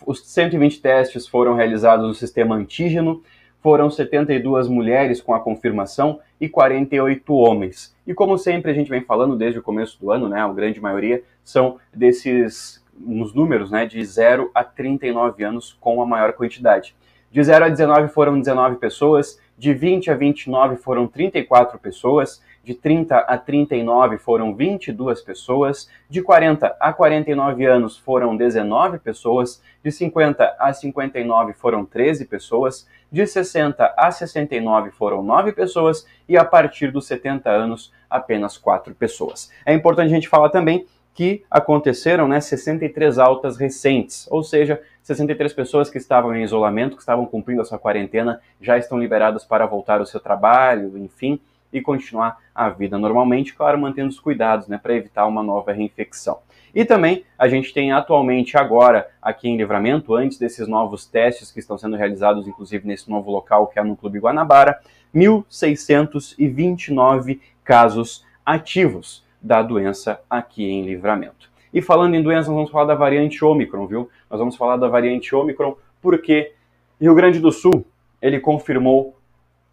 Os 0.05 0.21
120 0.27 0.83
testes 0.83 1.27
foram 1.27 1.55
realizados 1.55 2.07
no 2.07 2.15
sistema 2.15 2.55
antígeno, 2.55 3.23
foram 3.63 3.91
72 3.91 4.69
mulheres 4.69 5.23
com 5.23 5.35
a 5.35 5.41
confirmação 5.41 6.21
e 6.39 6.47
48 6.49 7.35
homens. 7.35 7.97
E 8.07 8.13
como 8.13 8.37
sempre 8.37 8.71
a 8.71 8.75
gente 8.75 8.91
vem 8.91 9.01
falando 9.01 9.35
desde 9.35 9.59
o 9.59 9.63
começo 9.63 9.99
do 9.99 10.13
ano, 10.13 10.29
né, 10.29 10.41
a 10.41 10.53
grande 10.53 10.81
maioria 10.81 11.25
são 11.43 11.79
desses 11.93 12.85
nos 12.99 13.35
números, 13.35 13.71
né, 13.71 13.87
de 13.87 14.03
0 14.05 14.51
a 14.55 14.65
39 14.65 15.45
anos 15.45 15.77
com 15.81 16.01
a 16.03 16.07
maior 16.07 16.33
quantidade. 16.33 16.95
De 17.31 17.43
0 17.43 17.65
a 17.67 17.69
19 17.69 18.09
foram 18.09 18.39
19 18.39 18.77
pessoas, 18.77 19.41
de 19.59 19.73
20 19.73 20.11
a 20.11 20.15
29 20.15 20.77
foram 20.77 21.07
34 21.07 21.79
pessoas, 21.79 22.43
de 22.63 22.75
30 22.75 23.17
a 23.17 23.39
39 23.39 24.19
foram 24.19 24.55
22 24.55 25.21
pessoas, 25.23 25.89
de 26.11 26.21
40 26.21 26.77
a 26.81 26.93
49 26.93 27.65
anos 27.65 27.97
foram 27.97 28.37
19 28.37 28.99
pessoas, 28.99 29.63
de 29.85 29.93
50 29.93 30.57
a 30.59 30.73
59 30.73 31.53
foram 31.53 31.85
13 31.85 32.25
pessoas, 32.25 32.89
de 33.11 33.27
60 33.27 33.95
a 33.97 34.11
69 34.11 34.91
foram 34.91 35.23
9 35.23 35.53
pessoas 35.53 36.07
e 36.29 36.37
a 36.37 36.45
partir 36.45 36.91
dos 36.91 37.07
70 37.07 37.49
anos 37.49 37.93
apenas 38.11 38.59
4 38.59 38.95
pessoas. 38.95 39.51
É 39.65 39.73
importante 39.73 40.11
a 40.11 40.15
gente 40.15 40.29
falar 40.29 40.49
também 40.49 40.87
que 41.17 41.43
aconteceram, 41.51 42.29
né, 42.29 42.41
63 42.43 43.19
altas 43.19 43.57
recentes, 43.57 44.29
ou 44.31 44.45
seja, 44.45 44.79
63 45.03 45.55
pessoas 45.55 45.89
que 45.89 45.97
estavam 45.97 46.37
em 46.37 46.45
isolamento, 46.45 46.95
que 46.95 47.01
estavam 47.01 47.25
cumprindo 47.25 47.63
a 47.63 47.65
sua 47.65 47.79
quarentena, 47.79 48.39
já 48.61 48.77
estão 48.77 48.99
liberadas 48.99 49.43
para 49.43 49.65
voltar 49.65 50.01
ao 50.01 50.05
seu 50.05 50.21
trabalho, 50.21 50.99
enfim, 50.99 51.41
e 51.73 51.81
continuar 51.81 52.37
a 52.55 52.69
vida 52.69 52.99
normalmente, 52.99 53.55
claro, 53.55 53.79
mantendo 53.79 54.11
os 54.11 54.21
cuidados, 54.21 54.69
né, 54.69 54.79
para 54.81 54.95
evitar 54.95 55.27
uma 55.27 55.43
nova 55.43 55.73
reinfecção. 55.73 56.41
E 56.75 56.85
também 56.85 57.25
a 57.39 57.49
gente 57.49 57.73
tem 57.73 57.93
atualmente 57.93 58.59
agora 58.59 59.09
aqui 59.23 59.49
em 59.49 59.57
Livramento, 59.57 60.15
antes 60.15 60.37
desses 60.37 60.69
novos 60.69 61.07
testes 61.07 61.51
que 61.51 61.61
estão 61.61 61.79
sendo 61.79 61.97
realizados, 61.97 62.47
inclusive 62.47 62.87
nesse 62.87 63.09
novo 63.09 63.31
local 63.31 63.69
que 63.69 63.79
é 63.79 63.83
no 63.83 63.97
Clube 63.97 64.19
Guanabara, 64.19 64.79
1.629 65.15 67.41
casos 67.65 68.23
ativos 68.45 69.25
da 69.47 69.63
doença 69.63 70.21
aqui 70.29 70.69
em 70.69 70.85
Livramento. 70.85 71.49
E 71.73 71.81
falando 71.81 72.15
em 72.15 72.23
doenças, 72.23 72.49
nós 72.49 72.57
vamos 72.57 72.71
falar 72.71 72.87
da 72.87 72.95
variante 72.95 73.45
Ômicron, 73.45 73.87
viu? 73.87 74.11
Nós 74.29 74.41
vamos 74.41 74.57
falar 74.57 74.77
da 74.77 74.89
variante 74.89 75.35
Ômicron 75.35 75.77
porque 76.03 76.53
Rio 77.01 77.15
Grande 77.15 77.39
do 77.39 77.53
Sul, 77.53 77.87
ele 78.21 78.41
confirmou 78.41 79.17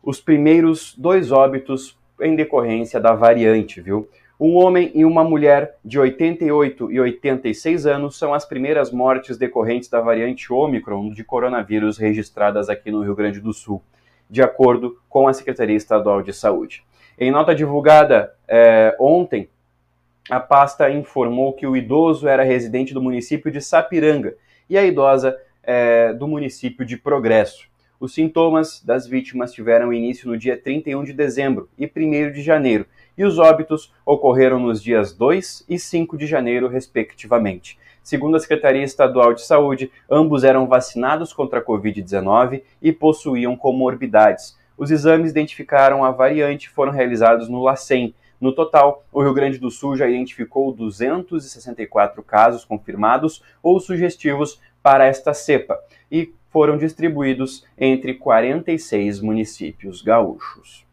os 0.04 0.22
primeiros 0.22 0.96
dois 0.96 1.32
óbitos 1.32 1.98
em 2.22 2.36
decorrência 2.36 3.00
da 3.00 3.14
variante, 3.14 3.82
viu? 3.82 4.08
Um 4.40 4.58
homem 4.58 4.92
e 4.94 5.06
uma 5.06 5.24
mulher 5.24 5.78
de 5.84 5.98
88 5.98 6.92
e 6.92 7.00
86 7.00 7.86
anos 7.86 8.18
são 8.18 8.34
as 8.34 8.46
primeiras 8.46 8.92
mortes 8.92 9.38
decorrentes 9.38 9.90
da 9.90 10.02
variante 10.02 10.52
Ômicron 10.52 11.10
de 11.10 11.24
coronavírus 11.24 11.98
registradas 11.98 12.70
aqui 12.70 12.92
no 12.92 13.02
Rio 13.02 13.16
Grande 13.16 13.40
do 13.40 13.54
Sul, 13.54 13.82
de 14.30 14.42
acordo 14.42 14.98
com 15.08 15.28
a 15.28 15.34
Secretaria 15.34 15.78
Estadual 15.78 16.22
de 16.22 16.34
Saúde. 16.34 16.84
Em 17.18 17.32
nota 17.32 17.56
divulgada 17.56 18.34
é, 18.48 18.96
ontem, 19.00 19.48
a 20.30 20.40
pasta 20.40 20.90
informou 20.90 21.54
que 21.54 21.68
o 21.68 21.76
idoso 21.76 22.28
era 22.28 22.44
residente 22.44 22.94
do 22.94 23.02
município 23.02 23.52
de 23.52 23.62
Sapiranga 23.62 24.36
e 24.70 24.78
a 24.78 24.86
idosa 24.86 25.38
é, 25.62 26.14
do 26.14 26.28
município 26.28 26.86
de 26.86 26.98
Progresso. 26.98 27.68
Os 28.00 28.14
sintomas 28.14 28.82
das 28.84 29.08
vítimas 29.08 29.54
tiveram 29.54 29.94
início 29.94 30.28
no 30.28 30.38
dia 30.38 30.58
31 30.58 31.04
de 31.04 31.14
dezembro 31.14 31.70
e 31.78 31.86
1 31.86 32.32
de 32.32 32.42
janeiro, 32.42 32.86
e 33.18 33.24
os 33.24 33.40
óbitos 33.40 33.94
ocorreram 34.06 34.60
nos 34.60 34.82
dias 34.82 35.14
2 35.14 35.66
e 35.70 35.80
5 35.80 36.18
de 36.18 36.26
janeiro, 36.26 36.68
respectivamente. 36.68 37.78
Segundo 38.04 38.36
a 38.36 38.40
Secretaria 38.40 38.84
Estadual 38.84 39.34
de 39.34 39.44
Saúde, 39.44 39.90
ambos 40.10 40.44
eram 40.44 40.68
vacinados 40.68 41.32
contra 41.32 41.60
a 41.60 41.64
Covid-19 41.64 42.64
e 42.82 42.92
possuíam 42.92 43.56
comorbidades. 43.56 44.58
Os 44.78 44.92
exames 44.92 45.32
identificaram 45.32 46.04
a 46.04 46.12
variante 46.12 46.66
e 46.66 46.70
foram 46.70 46.92
realizados 46.92 47.48
no 47.48 47.64
LACEN. 47.64 48.14
No 48.44 48.52
total, 48.52 49.06
o 49.10 49.24
Rio 49.24 49.34
Grande 49.34 49.58
do 49.58 49.72
Sul 49.72 49.96
já 49.96 50.06
identificou 50.06 50.74
264 50.74 52.22
casos 52.22 52.66
confirmados 52.66 53.41
ou 53.64 53.80
sugestivos 53.80 54.60
para 54.82 55.06
esta 55.06 55.34
cepa 55.34 55.80
e 56.12 56.34
foram 56.50 56.78
distribuídos 56.78 57.66
entre 57.78 58.16
46 58.16 59.22
municípios 59.22 60.02
gaúchos. 60.02 60.86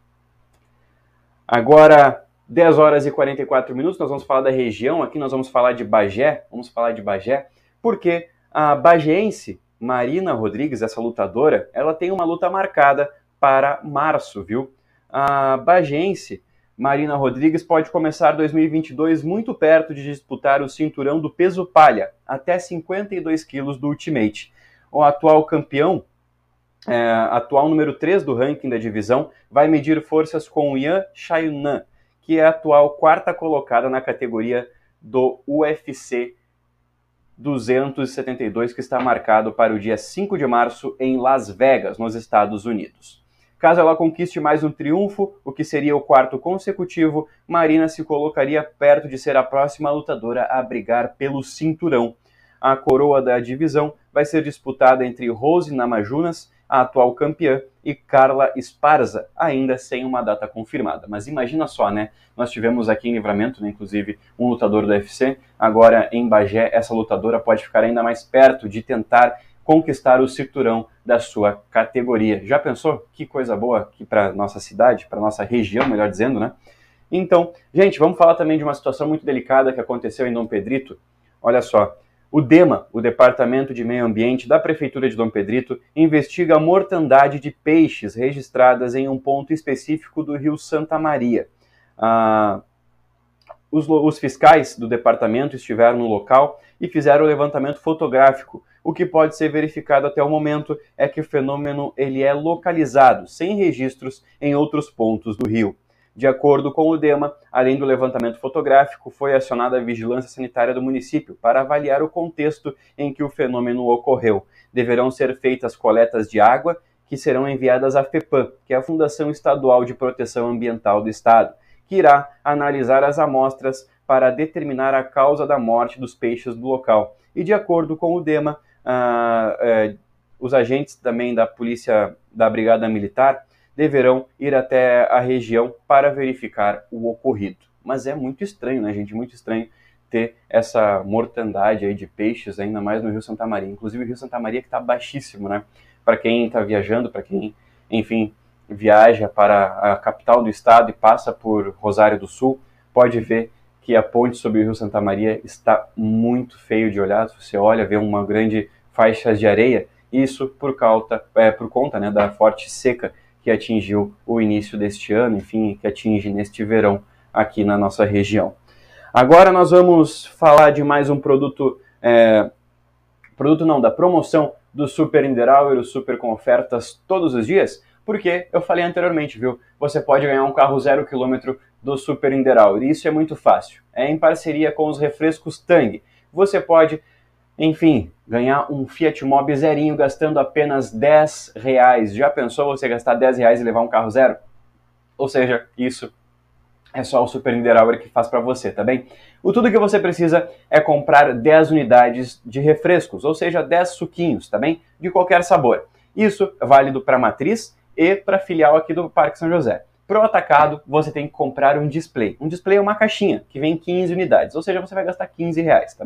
Agora, 1.44 2.24
10 2.48 2.78
horas 2.78 3.04
e 3.04 3.10
44 3.10 3.74
minutos, 3.74 3.98
nós 3.98 4.08
vamos 4.08 4.22
falar 4.22 4.42
da 4.42 4.50
região, 4.50 5.02
aqui 5.02 5.18
nós 5.18 5.32
vamos 5.32 5.48
falar 5.48 5.72
de 5.72 5.82
Bagé, 5.82 6.46
vamos 6.52 6.68
falar 6.68 6.92
de 6.92 7.02
Bagé, 7.02 7.48
porque 7.82 8.28
a 8.48 8.76
bagéense 8.76 9.60
Marina 9.80 10.32
Rodrigues, 10.34 10.82
essa 10.82 11.00
lutadora, 11.00 11.68
ela 11.72 11.94
tem 11.94 12.12
uma 12.12 12.24
luta 12.24 12.48
marcada 12.48 13.12
para 13.40 13.80
março, 13.82 14.44
viu? 14.44 14.72
A 15.08 15.56
bagéense 15.56 16.44
Marina 16.80 17.14
Rodrigues 17.14 17.62
pode 17.62 17.90
começar 17.90 18.32
2022 18.32 19.22
muito 19.22 19.52
perto 19.52 19.92
de 19.92 20.02
disputar 20.02 20.62
o 20.62 20.68
cinturão 20.68 21.20
do 21.20 21.28
peso 21.28 21.66
palha, 21.66 22.10
até 22.26 22.58
52 22.58 23.44
quilos 23.44 23.76
do 23.76 23.88
Ultimate. 23.88 24.50
O 24.90 25.02
atual 25.02 25.44
campeão 25.44 26.02
é, 26.88 27.10
atual 27.30 27.68
número 27.68 27.92
3 27.98 28.24
do 28.24 28.34
ranking 28.34 28.70
da 28.70 28.78
divisão, 28.78 29.30
vai 29.50 29.68
medir 29.68 30.02
forças 30.02 30.48
com 30.48 30.74
Yan 30.74 31.04
Chayunan, 31.12 31.82
que 32.22 32.38
é 32.38 32.46
a 32.46 32.48
atual 32.48 32.94
quarta 32.94 33.34
colocada 33.34 33.90
na 33.90 34.00
categoria 34.00 34.66
do 35.02 35.38
UFC 35.46 36.34
272, 37.36 38.72
que 38.72 38.80
está 38.80 38.98
marcado 38.98 39.52
para 39.52 39.74
o 39.74 39.78
dia 39.78 39.98
5 39.98 40.38
de 40.38 40.46
março 40.46 40.96
em 40.98 41.18
Las 41.18 41.50
Vegas, 41.50 41.98
nos 41.98 42.14
Estados 42.14 42.64
Unidos. 42.64 43.20
Caso 43.60 43.78
ela 43.78 43.94
conquiste 43.94 44.40
mais 44.40 44.64
um 44.64 44.72
triunfo, 44.72 45.34
o 45.44 45.52
que 45.52 45.62
seria 45.62 45.94
o 45.94 46.00
quarto 46.00 46.38
consecutivo, 46.38 47.28
Marina 47.46 47.88
se 47.88 48.02
colocaria 48.02 48.64
perto 48.64 49.06
de 49.06 49.18
ser 49.18 49.36
a 49.36 49.42
próxima 49.42 49.90
lutadora 49.90 50.44
a 50.50 50.62
brigar 50.62 51.14
pelo 51.18 51.42
cinturão. 51.42 52.16
A 52.58 52.74
coroa 52.74 53.20
da 53.20 53.38
divisão 53.38 53.92
vai 54.10 54.24
ser 54.24 54.42
disputada 54.42 55.04
entre 55.04 55.28
Rose 55.28 55.74
Namajunas 55.74 56.50
a 56.70 56.82
atual 56.82 57.12
campeã, 57.14 57.60
e 57.82 57.94
Carla 57.94 58.52
Esparza, 58.54 59.26
ainda 59.36 59.76
sem 59.76 60.04
uma 60.04 60.22
data 60.22 60.46
confirmada. 60.46 61.06
Mas 61.08 61.26
imagina 61.26 61.66
só, 61.66 61.90
né? 61.90 62.10
Nós 62.36 62.50
tivemos 62.52 62.88
aqui 62.88 63.08
em 63.08 63.14
Livramento, 63.14 63.62
né, 63.62 63.70
inclusive, 63.70 64.18
um 64.38 64.48
lutador 64.48 64.86
do 64.86 64.92
UFC, 64.92 65.38
agora 65.58 66.08
em 66.12 66.28
Bagé, 66.28 66.70
essa 66.72 66.94
lutadora 66.94 67.40
pode 67.40 67.64
ficar 67.64 67.82
ainda 67.82 68.02
mais 68.02 68.22
perto 68.22 68.68
de 68.68 68.82
tentar 68.82 69.36
conquistar 69.70 70.20
o 70.20 70.26
cinturão 70.26 70.88
da 71.06 71.20
sua 71.20 71.62
categoria. 71.70 72.44
Já 72.44 72.58
pensou? 72.58 73.06
Que 73.12 73.24
coisa 73.24 73.56
boa 73.56 73.82
aqui 73.82 74.04
para 74.04 74.32
nossa 74.32 74.58
cidade, 74.58 75.06
para 75.08 75.20
nossa 75.20 75.44
região, 75.44 75.88
melhor 75.88 76.10
dizendo, 76.10 76.40
né? 76.40 76.50
Então, 77.08 77.52
gente, 77.72 77.96
vamos 77.96 78.18
falar 78.18 78.34
também 78.34 78.58
de 78.58 78.64
uma 78.64 78.74
situação 78.74 79.06
muito 79.06 79.24
delicada 79.24 79.72
que 79.72 79.78
aconteceu 79.78 80.26
em 80.26 80.32
Dom 80.32 80.44
Pedrito. 80.44 80.98
Olha 81.40 81.62
só, 81.62 81.96
o 82.32 82.40
DEMA, 82.40 82.88
o 82.92 83.00
Departamento 83.00 83.72
de 83.72 83.84
Meio 83.84 84.04
Ambiente 84.04 84.48
da 84.48 84.58
Prefeitura 84.58 85.08
de 85.08 85.14
Dom 85.14 85.30
Pedrito, 85.30 85.80
investiga 85.94 86.56
a 86.56 86.60
mortandade 86.60 87.38
de 87.38 87.52
peixes 87.52 88.16
registradas 88.16 88.96
em 88.96 89.06
um 89.06 89.20
ponto 89.20 89.52
específico 89.52 90.24
do 90.24 90.36
rio 90.36 90.58
Santa 90.58 90.98
Maria. 90.98 91.46
Ah, 91.96 92.60
os, 93.70 93.88
os, 93.88 94.18
fiscais 94.18 94.76
do 94.76 94.88
departamento 94.88 95.54
estiveram 95.54 95.98
no 95.98 96.08
local 96.08 96.60
e 96.80 96.88
fizeram 96.88 97.24
o 97.24 97.28
levantamento 97.28 97.78
fotográfico. 97.78 98.64
O 98.82 98.94
que 98.94 99.04
pode 99.04 99.36
ser 99.36 99.50
verificado 99.50 100.06
até 100.06 100.22
o 100.22 100.28
momento 100.28 100.78
é 100.96 101.06
que 101.06 101.20
o 101.20 101.24
fenômeno 101.24 101.92
ele 101.96 102.22
é 102.22 102.32
localizado, 102.32 103.28
sem 103.28 103.56
registros, 103.56 104.24
em 104.40 104.54
outros 104.54 104.88
pontos 104.88 105.36
do 105.36 105.48
rio. 105.48 105.76
De 106.16 106.26
acordo 106.26 106.72
com 106.72 106.88
o 106.88 106.96
DEMA, 106.96 107.34
além 107.52 107.78
do 107.78 107.84
levantamento 107.84 108.38
fotográfico, 108.38 109.10
foi 109.10 109.34
acionada 109.34 109.76
a 109.76 109.82
vigilância 109.82 110.30
sanitária 110.30 110.74
do 110.74 110.82
município 110.82 111.36
para 111.40 111.60
avaliar 111.60 112.02
o 112.02 112.08
contexto 112.08 112.74
em 112.98 113.12
que 113.12 113.22
o 113.22 113.28
fenômeno 113.28 113.86
ocorreu. 113.88 114.44
Deverão 114.72 115.10
ser 115.10 115.38
feitas 115.38 115.76
coletas 115.76 116.28
de 116.28 116.40
água 116.40 116.76
que 117.06 117.16
serão 117.16 117.48
enviadas 117.48 117.96
à 117.96 118.04
FEPAM, 118.04 118.52
que 118.64 118.72
é 118.72 118.76
a 118.76 118.82
Fundação 118.82 119.30
Estadual 119.30 119.84
de 119.84 119.94
Proteção 119.94 120.48
Ambiental 120.48 121.02
do 121.02 121.08
Estado, 121.08 121.54
que 121.86 121.96
irá 121.96 122.28
analisar 122.44 123.02
as 123.02 123.18
amostras 123.18 123.88
para 124.06 124.30
determinar 124.30 124.94
a 124.94 125.04
causa 125.04 125.46
da 125.46 125.58
morte 125.58 126.00
dos 126.00 126.14
peixes 126.14 126.54
do 126.54 126.66
local. 126.66 127.16
E 127.34 127.42
de 127.42 127.52
acordo 127.52 127.96
com 127.96 128.14
o 128.14 128.20
DEMA, 128.20 128.58
ah, 128.84 129.56
eh, 129.60 129.94
os 130.38 130.54
agentes 130.54 130.94
também 130.96 131.34
da 131.34 131.46
Polícia 131.46 132.16
da 132.32 132.48
Brigada 132.48 132.88
Militar 132.88 133.46
deverão 133.76 134.26
ir 134.38 134.54
até 134.54 135.10
a 135.10 135.20
região 135.20 135.74
para 135.86 136.12
verificar 136.12 136.84
o 136.90 137.08
ocorrido. 137.10 137.58
Mas 137.84 138.06
é 138.06 138.14
muito 138.14 138.44
estranho, 138.44 138.82
né, 138.82 138.92
gente? 138.92 139.14
Muito 139.14 139.34
estranho 139.34 139.68
ter 140.10 140.36
essa 140.48 141.02
mortandade 141.04 141.86
aí 141.86 141.94
de 141.94 142.06
peixes, 142.06 142.58
ainda 142.58 142.80
mais 142.80 143.02
no 143.02 143.10
Rio 143.10 143.22
Santa 143.22 143.46
Maria. 143.46 143.70
Inclusive 143.70 144.02
o 144.02 144.06
Rio 144.06 144.16
Santa 144.16 144.38
Maria 144.38 144.60
que 144.60 144.66
está 144.66 144.80
baixíssimo, 144.80 145.48
né? 145.48 145.62
Para 146.04 146.16
quem 146.16 146.46
está 146.46 146.60
viajando, 146.60 147.10
para 147.10 147.22
quem, 147.22 147.54
enfim, 147.90 148.34
viaja 148.68 149.28
para 149.28 149.92
a 149.92 149.96
capital 149.96 150.42
do 150.42 150.48
estado 150.48 150.90
e 150.90 150.92
passa 150.92 151.32
por 151.32 151.74
Rosário 151.78 152.18
do 152.18 152.26
Sul, 152.26 152.60
pode 152.92 153.20
ver 153.20 153.52
que 153.90 153.96
a 153.96 154.04
ponte 154.04 154.36
sobre 154.36 154.60
o 154.60 154.62
Rio 154.62 154.74
Santa 154.76 155.00
Maria 155.00 155.40
está 155.42 155.88
muito 155.96 156.56
feio 156.60 156.92
de 156.92 157.00
olhar. 157.00 157.26
Você 157.30 157.56
olha, 157.56 157.84
vê 157.84 157.96
uma 157.96 158.24
grande 158.24 158.70
faixa 158.92 159.34
de 159.34 159.48
areia, 159.48 159.88
isso 160.12 160.46
por, 160.46 160.76
cauta, 160.76 161.20
é, 161.34 161.50
por 161.50 161.68
conta 161.68 161.98
né, 161.98 162.08
da 162.08 162.30
forte 162.30 162.70
seca 162.70 163.12
que 163.42 163.50
atingiu 163.50 164.14
o 164.24 164.40
início 164.40 164.78
deste 164.78 165.12
ano, 165.12 165.38
enfim, 165.38 165.76
que 165.80 165.88
atinge 165.88 166.30
neste 166.30 166.64
verão 166.64 167.02
aqui 167.34 167.64
na 167.64 167.76
nossa 167.76 168.04
região. 168.04 168.54
Agora 169.12 169.50
nós 169.50 169.72
vamos 169.72 170.24
falar 170.24 170.70
de 170.70 170.84
mais 170.84 171.10
um 171.10 171.18
produto, 171.18 171.80
é, 172.00 172.48
produto 173.36 173.66
não, 173.66 173.80
da 173.80 173.90
promoção 173.90 174.52
do 174.72 174.86
Super 174.86 175.24
Niederauer, 175.24 175.76
o 175.76 175.84
Super 175.84 176.16
com 176.16 176.30
ofertas 176.30 177.02
todos 177.08 177.34
os 177.34 177.44
dias, 177.44 177.82
porque 178.06 178.46
eu 178.52 178.60
falei 178.60 178.84
anteriormente, 178.84 179.36
viu? 179.36 179.58
Você 179.80 180.00
pode 180.00 180.26
ganhar 180.26 180.44
um 180.44 180.52
carro 180.52 180.78
zero 180.78 181.04
quilômetro 181.04 181.58
do 181.82 181.96
Super 181.96 182.32
Niederauer, 182.32 182.82
e 182.82 182.90
isso 182.90 183.06
é 183.08 183.10
muito 183.10 183.34
fácil. 183.34 183.82
É 183.92 184.10
em 184.10 184.18
parceria 184.18 184.70
com 184.70 184.88
os 184.88 184.98
refrescos 184.98 185.58
Tang. 185.58 186.02
Você 186.32 186.60
pode 186.60 187.02
enfim, 187.62 188.10
ganhar 188.26 188.72
um 188.72 188.88
Fiat 188.88 189.22
Mobi 189.22 189.54
zerinho 189.54 189.94
gastando 189.94 190.40
apenas 190.40 190.90
10 190.90 191.52
reais. 191.56 192.14
Já 192.14 192.30
pensou 192.30 192.74
você 192.74 192.88
gastar 192.88 193.16
10 193.16 193.36
reais 193.36 193.60
e 193.60 193.64
levar 193.64 193.82
um 193.82 193.88
carro 193.88 194.08
zero? 194.08 194.36
Ou 195.18 195.28
seja, 195.28 195.66
isso 195.76 196.10
é 196.94 197.04
só 197.04 197.22
o 197.22 197.28
Super 197.28 197.54
Niederauer 197.54 198.00
que 198.00 198.08
faz 198.08 198.28
para 198.28 198.40
você, 198.40 198.72
tá 198.72 198.82
bem? 198.82 199.06
O 199.42 199.52
tudo 199.52 199.70
que 199.70 199.78
você 199.78 200.00
precisa 200.00 200.48
é 200.70 200.80
comprar 200.80 201.34
10 201.34 201.70
unidades 201.70 202.40
de 202.46 202.60
refrescos, 202.60 203.26
ou 203.26 203.34
seja, 203.34 203.62
10 203.62 203.90
suquinhos, 203.90 204.48
tá 204.48 204.56
bem? 204.56 204.80
De 204.98 205.10
qualquer 205.10 205.44
sabor. 205.44 205.84
Isso 206.16 206.50
é 206.58 206.64
válido 206.64 207.02
para 207.02 207.18
matriz 207.18 207.76
e 207.94 208.16
para 208.16 208.38
filial 208.38 208.74
aqui 208.74 208.94
do 208.94 209.10
Parque 209.10 209.38
São 209.38 209.50
José. 209.50 209.84
Pro 210.10 210.22
atacado, 210.22 210.80
você 210.84 211.12
tem 211.12 211.28
que 211.28 211.32
comprar 211.32 211.78
um 211.78 211.86
display. 211.86 212.36
Um 212.40 212.48
display 212.48 212.78
é 212.78 212.80
uma 212.80 212.96
caixinha 212.96 213.44
que 213.48 213.60
vem 213.60 213.76
15 213.76 214.12
unidades, 214.12 214.56
ou 214.56 214.60
seja, 214.60 214.80
você 214.80 214.92
vai 214.92 215.04
gastar 215.04 215.28
15 215.28 215.62
reais, 215.62 215.94
tá? 215.94 216.04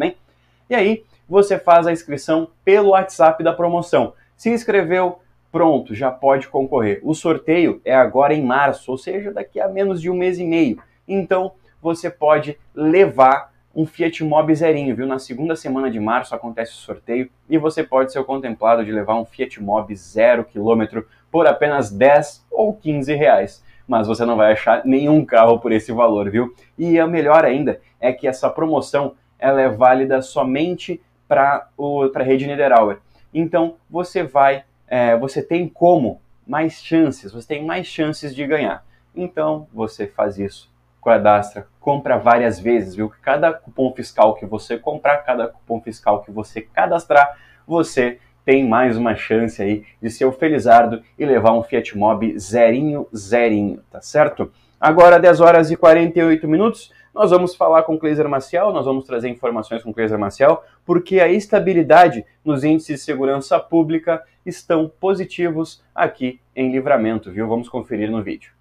E 0.69 0.75
aí, 0.75 1.03
você 1.27 1.59
faz 1.59 1.87
a 1.87 1.93
inscrição 1.93 2.49
pelo 2.63 2.91
WhatsApp 2.91 3.43
da 3.43 3.51
promoção. 3.51 4.13
Se 4.37 4.51
inscreveu, 4.51 5.21
pronto, 5.51 5.95
já 5.95 6.11
pode 6.11 6.49
concorrer. 6.49 7.01
O 7.03 7.15
sorteio 7.15 7.81
é 7.83 7.95
agora 7.95 8.35
em 8.35 8.45
março, 8.45 8.91
ou 8.91 8.99
seja, 8.99 9.33
daqui 9.33 9.59
a 9.59 9.69
menos 9.69 10.03
de 10.03 10.11
um 10.11 10.15
mês 10.15 10.39
e 10.39 10.45
meio. 10.45 10.83
Então, 11.09 11.53
você 11.81 12.11
pode 12.11 12.59
levar 12.75 13.55
um 13.75 13.87
Fiat 13.87 14.23
Mobi 14.23 14.55
zerinho, 14.55 14.95
viu? 14.95 15.07
Na 15.07 15.19
segunda 15.19 15.57
semana 15.57 15.91
de 15.91 15.99
março 15.99 16.35
acontece 16.35 16.73
o 16.73 16.77
sorteio 16.77 17.31
e 17.49 17.57
você 17.57 17.83
pode 17.83 18.13
ser 18.13 18.23
contemplado 18.25 18.85
de 18.85 18.93
levar 18.93 19.15
um 19.15 19.25
Fiat 19.25 19.63
Mobi 19.63 19.97
zero 19.97 20.45
quilômetro 20.45 21.09
por 21.31 21.47
apenas 21.47 21.91
10 21.91 22.45
ou 22.51 22.75
15 22.75 23.15
reais. 23.15 23.64
Mas 23.87 24.07
você 24.07 24.25
não 24.25 24.37
vai 24.37 24.53
achar 24.53 24.85
nenhum 24.85 25.25
carro 25.25 25.59
por 25.59 25.73
esse 25.73 25.93
valor, 25.93 26.31
viu? 26.31 26.55
E 26.79 26.99
a 26.99 27.07
melhor 27.07 27.45
ainda 27.45 27.81
é 28.01 28.13
que 28.13 28.27
essa 28.27 28.49
promoção 28.49 29.15
ela 29.39 29.61
é 29.61 29.69
válida 29.69 30.23
somente 30.23 31.01
para 31.29 31.69
a 32.15 32.23
rede 32.23 32.47
Niederauer. 32.47 32.99
Então 33.33 33.77
você 33.91 34.23
vai, 34.23 34.65
é, 34.87 35.17
você 35.17 35.43
tem 35.43 35.69
como 35.69 36.21
mais 36.47 36.83
chances, 36.83 37.33
você 37.33 37.49
tem 37.49 37.65
mais 37.65 37.87
chances 37.87 38.35
de 38.35 38.47
ganhar. 38.47 38.85
Então 39.15 39.67
você 39.73 40.07
faz 40.07 40.39
isso 40.39 40.73
cadastra, 41.05 41.69
compra 41.79 42.17
várias 42.17 42.59
vezes, 42.59 42.95
viu? 42.95 43.13
Cada 43.21 43.53
cupom 43.53 43.93
fiscal 43.93 44.35
que 44.35 44.47
você 44.47 44.79
comprar, 44.79 45.19
cada 45.19 45.49
cupom 45.49 45.81
fiscal 45.81 46.23
que 46.23 46.31
você 46.31 46.63
cadastrar, 46.63 47.37
você 47.67 48.19
tem 48.45 48.67
mais 48.67 48.97
uma 48.97 49.15
chance 49.15 49.63
aí 49.63 49.85
de 50.01 50.11
ser 50.11 50.25
o 50.27 50.33
Felizardo 50.33 51.03
e 51.19 51.25
levar 51.25 51.53
um 51.53 51.63
Fiat 51.63 51.97
Mobi 51.97 52.39
zerinho, 52.39 53.07
zerinho, 53.15 53.81
tá 53.91 54.01
certo? 54.01 54.53
Agora, 54.81 55.19
10 55.19 55.41
horas 55.41 55.71
e 55.71 55.77
48 55.77 56.47
minutos, 56.47 56.93
nós 57.15 57.31
vamos 57.31 57.55
falar 57.55 57.85
com 57.85 57.95
o 57.95 57.99
Cleiser 57.99 58.29
Maciel, 58.29 58.73
nós 58.73 58.85
vamos 58.85 59.07
trazer 59.07 59.29
informações 59.29 59.83
com 59.83 59.91
o 59.91 59.95
Cleiser 59.95 60.19
Maciel, 60.19 60.63
porque 60.85 61.21
a 61.21 61.29
estabilidade 61.29 62.25
nos 62.45 62.65
índices 62.65 62.99
de 62.99 63.05
segurança 63.05 63.59
pública 63.59 64.23
estão 64.45 64.91
positivos 65.01 65.83
aqui 65.95 66.41
em 66.55 66.71
Livramento, 66.71 67.31
viu? 67.31 67.47
Vamos 67.47 67.69
conferir 67.69 68.11
no 68.11 68.23
vídeo. 68.23 68.54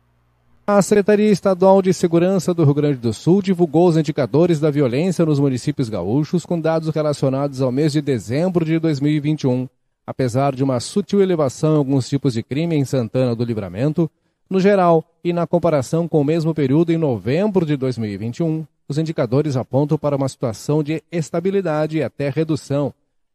A 0.66 0.82
Secretaria 0.82 1.30
Estadual 1.30 1.82
de 1.82 1.94
Segurança 1.94 2.54
do 2.54 2.64
Rio 2.64 2.74
Grande 2.74 2.98
do 2.98 3.12
Sul 3.12 3.42
divulgou 3.42 3.86
os 3.90 3.98
indicadores 3.98 4.62
da 4.62 4.72
violência 4.72 5.26
nos 5.26 5.38
municípios 5.38 5.90
gaúchos 5.90 6.46
com 6.46 6.58
dados 6.58 6.88
relacionados 6.88 7.62
ao 7.62 7.70
mês 7.70 7.92
de 7.92 8.02
dezembro 8.02 8.64
de 8.64 8.80
2021. 8.80 9.68
Apesar 10.08 10.56
de 10.56 10.64
uma 10.64 10.80
sutil 10.80 11.22
elevação 11.22 11.74
em 11.74 11.78
alguns 11.80 12.08
tipos 12.08 12.34
de 12.34 12.42
crime 12.42 12.78
em 12.78 12.86
Santana 12.86 13.36
do 13.36 13.44
Livramento, 13.44 14.10
no 14.50 14.58
geral 14.58 15.04
e 15.22 15.34
na 15.34 15.46
comparação 15.46 16.08
com 16.08 16.22
o 16.22 16.24
mesmo 16.24 16.54
período 16.54 16.94
em 16.94 16.98
novembro 16.98 17.66
de 17.66 17.76
2021, 17.76 18.66
os 18.88 18.98
indicadores 18.98 19.58
apontam 19.58 19.98
para 19.98 20.16
uma 20.16 20.30
situação 20.30 20.82
de 20.82 21.04
estabilidade 21.12 21.98
e 21.98 22.04
até 22.04 22.30
redução. 22.30 22.94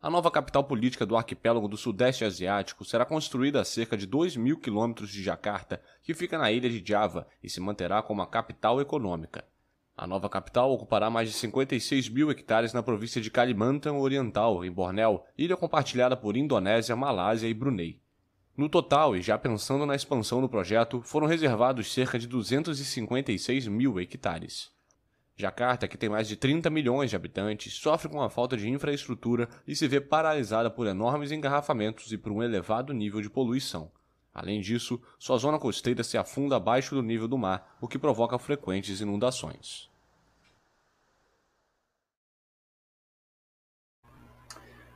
A 0.00 0.08
nova 0.08 0.30
capital 0.30 0.62
política 0.62 1.04
do 1.04 1.16
arquipélago 1.16 1.66
do 1.66 1.76
Sudeste 1.76 2.24
Asiático 2.24 2.84
será 2.84 3.04
construída 3.04 3.60
a 3.60 3.64
cerca 3.64 3.96
de 3.96 4.06
2 4.06 4.36
mil 4.36 4.56
quilômetros 4.56 5.10
de 5.10 5.20
Jakarta, 5.20 5.82
que 6.04 6.14
fica 6.14 6.38
na 6.38 6.52
ilha 6.52 6.70
de 6.70 6.80
Java 6.86 7.26
e 7.42 7.50
se 7.50 7.60
manterá 7.60 8.00
como 8.00 8.22
a 8.22 8.26
capital 8.26 8.80
econômica. 8.80 9.44
A 9.96 10.06
nova 10.06 10.28
capital 10.28 10.70
ocupará 10.70 11.10
mais 11.10 11.28
de 11.28 11.34
56 11.34 12.08
mil 12.10 12.30
hectares 12.30 12.72
na 12.72 12.80
província 12.80 13.20
de 13.20 13.28
Kalimantan 13.28 13.94
Oriental, 13.94 14.64
em 14.64 14.70
Bornéu, 14.70 15.24
ilha 15.36 15.56
compartilhada 15.56 16.16
por 16.16 16.36
Indonésia, 16.36 16.94
Malásia 16.94 17.48
e 17.48 17.54
Brunei. 17.54 18.00
No 18.56 18.68
total, 18.68 19.16
e 19.16 19.22
já 19.22 19.36
pensando 19.36 19.84
na 19.84 19.96
expansão 19.96 20.40
do 20.40 20.48
projeto, 20.48 21.02
foram 21.02 21.26
reservados 21.26 21.92
cerca 21.92 22.20
de 22.20 22.28
256 22.28 23.66
mil 23.66 23.98
hectares. 23.98 24.70
Jakarta, 25.40 25.86
que 25.86 25.96
tem 25.96 26.08
mais 26.08 26.26
de 26.26 26.34
30 26.34 26.68
milhões 26.68 27.10
de 27.10 27.14
habitantes, 27.14 27.72
sofre 27.74 28.08
com 28.08 28.20
a 28.20 28.28
falta 28.28 28.56
de 28.56 28.68
infraestrutura 28.68 29.48
e 29.68 29.76
se 29.76 29.86
vê 29.86 30.00
paralisada 30.00 30.68
por 30.68 30.84
enormes 30.84 31.30
engarrafamentos 31.30 32.10
e 32.10 32.18
por 32.18 32.32
um 32.32 32.42
elevado 32.42 32.92
nível 32.92 33.22
de 33.22 33.30
poluição. 33.30 33.88
Além 34.34 34.60
disso, 34.60 35.00
sua 35.16 35.38
zona 35.38 35.56
costeira 35.56 36.02
se 36.02 36.18
afunda 36.18 36.56
abaixo 36.56 36.96
do 36.96 37.04
nível 37.04 37.28
do 37.28 37.38
mar, 37.38 37.76
o 37.80 37.86
que 37.86 38.00
provoca 38.00 38.36
frequentes 38.36 39.00
inundações. 39.00 39.88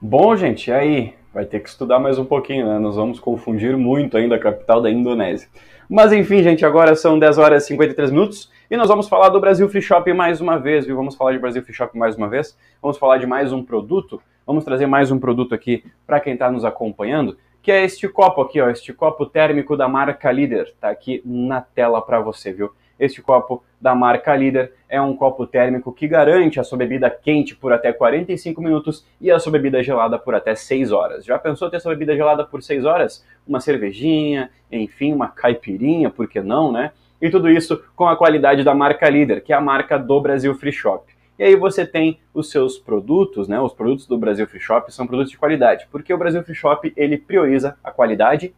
Bom, 0.01 0.35
gente, 0.35 0.73
aí 0.73 1.15
Vai 1.33 1.47
ter 1.47 1.61
que 1.61 1.69
estudar 1.69 1.99
mais 1.99 2.19
um 2.19 2.27
pouquinho, 2.27 2.67
né? 2.67 2.79
Nós 2.79 2.95
vamos 2.95 3.19
confundir 3.19 3.75
muito 3.75 4.19
ainda 4.19 4.35
a 4.35 4.39
capital 4.39 4.83
da 4.83 4.91
Indonésia. 4.91 5.49
Mas 5.89 6.13
enfim, 6.13 6.43
gente, 6.43 6.65
agora 6.65 6.95
são 6.95 7.19
10 7.19 7.39
horas 7.39 7.65
e 7.65 7.67
53 7.69 8.11
minutos 8.11 8.51
e 8.71 8.77
nós 8.77 8.89
vamos 8.89 9.09
falar 9.09 9.29
do 9.29 9.41
Brasil 9.41 9.69
Free 9.69 9.83
Shop 9.83 10.11
mais 10.13 10.41
uma 10.41 10.59
vez, 10.59 10.87
viu? 10.87 10.97
Vamos 10.97 11.15
falar 11.15 11.33
de 11.33 11.39
Brasil 11.39 11.63
Free 11.63 11.75
Shop 11.75 11.97
mais 11.99 12.17
uma 12.17 12.29
vez. 12.29 12.57
Vamos 12.81 12.97
falar 12.97 13.19
de 13.19 13.27
mais 13.27 13.53
um 13.53 13.63
produto. 13.63 14.23
Vamos 14.47 14.65
trazer 14.65 14.87
mais 14.87 15.11
um 15.11 15.19
produto 15.19 15.55
aqui 15.55 15.85
para 16.07 16.21
quem 16.21 16.33
está 16.33 16.51
nos 16.51 16.65
acompanhando, 16.65 17.37
que 17.61 17.71
é 17.71 17.85
este 17.85 18.09
copo 18.09 18.41
aqui, 18.41 18.61
ó, 18.61 18.71
este 18.71 18.93
copo 18.93 19.27
térmico 19.27 19.77
da 19.77 19.87
marca 19.87 20.33
Líder. 20.33 20.75
Tá 20.81 20.89
aqui 20.89 21.23
na 21.25 21.61
tela 21.61 22.01
para 22.01 22.21
você, 22.21 22.53
viu? 22.53 22.73
Este 23.03 23.21
copo 23.21 23.65
da 23.81 23.97
marca 23.97 24.33
Líder 24.37 24.75
é 24.89 25.03
um 25.03 25.17
copo 25.17 25.45
térmico 25.45 25.93
que 25.93 26.07
garante 26.07 26.61
a 26.61 26.63
sua 26.63 26.79
bebida 26.79 27.11
quente 27.11 27.53
por 27.53 27.73
até 27.73 27.93
45 27.93 28.63
minutos 28.63 29.05
e 29.21 29.29
a 29.29 29.41
sua 29.41 29.51
bebida 29.51 29.83
gelada 29.83 30.21
por 30.21 30.37
até 30.37 30.55
6 30.55 30.93
horas. 30.93 31.25
Já 31.25 31.37
pensou 31.37 31.69
ter 31.69 31.81
sua 31.81 31.95
bebida 31.95 32.15
gelada 32.15 32.45
por 32.45 32.63
6 32.63 32.85
horas? 32.85 33.27
Uma 33.45 33.59
cervejinha, 33.59 34.51
enfim, 34.71 35.13
uma 35.13 35.27
caipirinha, 35.27 36.11
por 36.11 36.29
que 36.29 36.41
não, 36.41 36.71
né? 36.71 36.93
E 37.21 37.29
tudo 37.29 37.51
isso 37.51 37.83
com 37.97 38.07
a 38.07 38.17
qualidade 38.17 38.63
da 38.63 38.73
marca 38.73 39.11
Líder, 39.11 39.43
que 39.43 39.53
é 39.53 39.57
a 39.57 39.61
marca 39.61 39.99
do 39.99 40.21
Brasil 40.21 40.55
Free 40.55 40.71
Shop. 40.71 41.05
E 41.37 41.43
aí 41.43 41.57
você 41.57 41.85
tem 41.85 42.21
os 42.33 42.53
seus 42.53 42.79
produtos, 42.79 43.49
né? 43.49 43.61
Os 43.61 43.73
produtos 43.73 44.07
do 44.07 44.17
Brasil 44.17 44.47
Free 44.47 44.61
Shop 44.61 44.95
são 44.95 45.09
produtos 45.09 45.33
de 45.33 45.39
qualidade, 45.39 45.89
porque 45.91 46.15
o 46.15 46.19
Brasil 46.19 46.45
Free 46.45 46.55
Shop 46.55 46.93
ele 46.97 47.19
prioriza 47.19 47.77
a 47.83 47.91
qualidade 47.91 48.55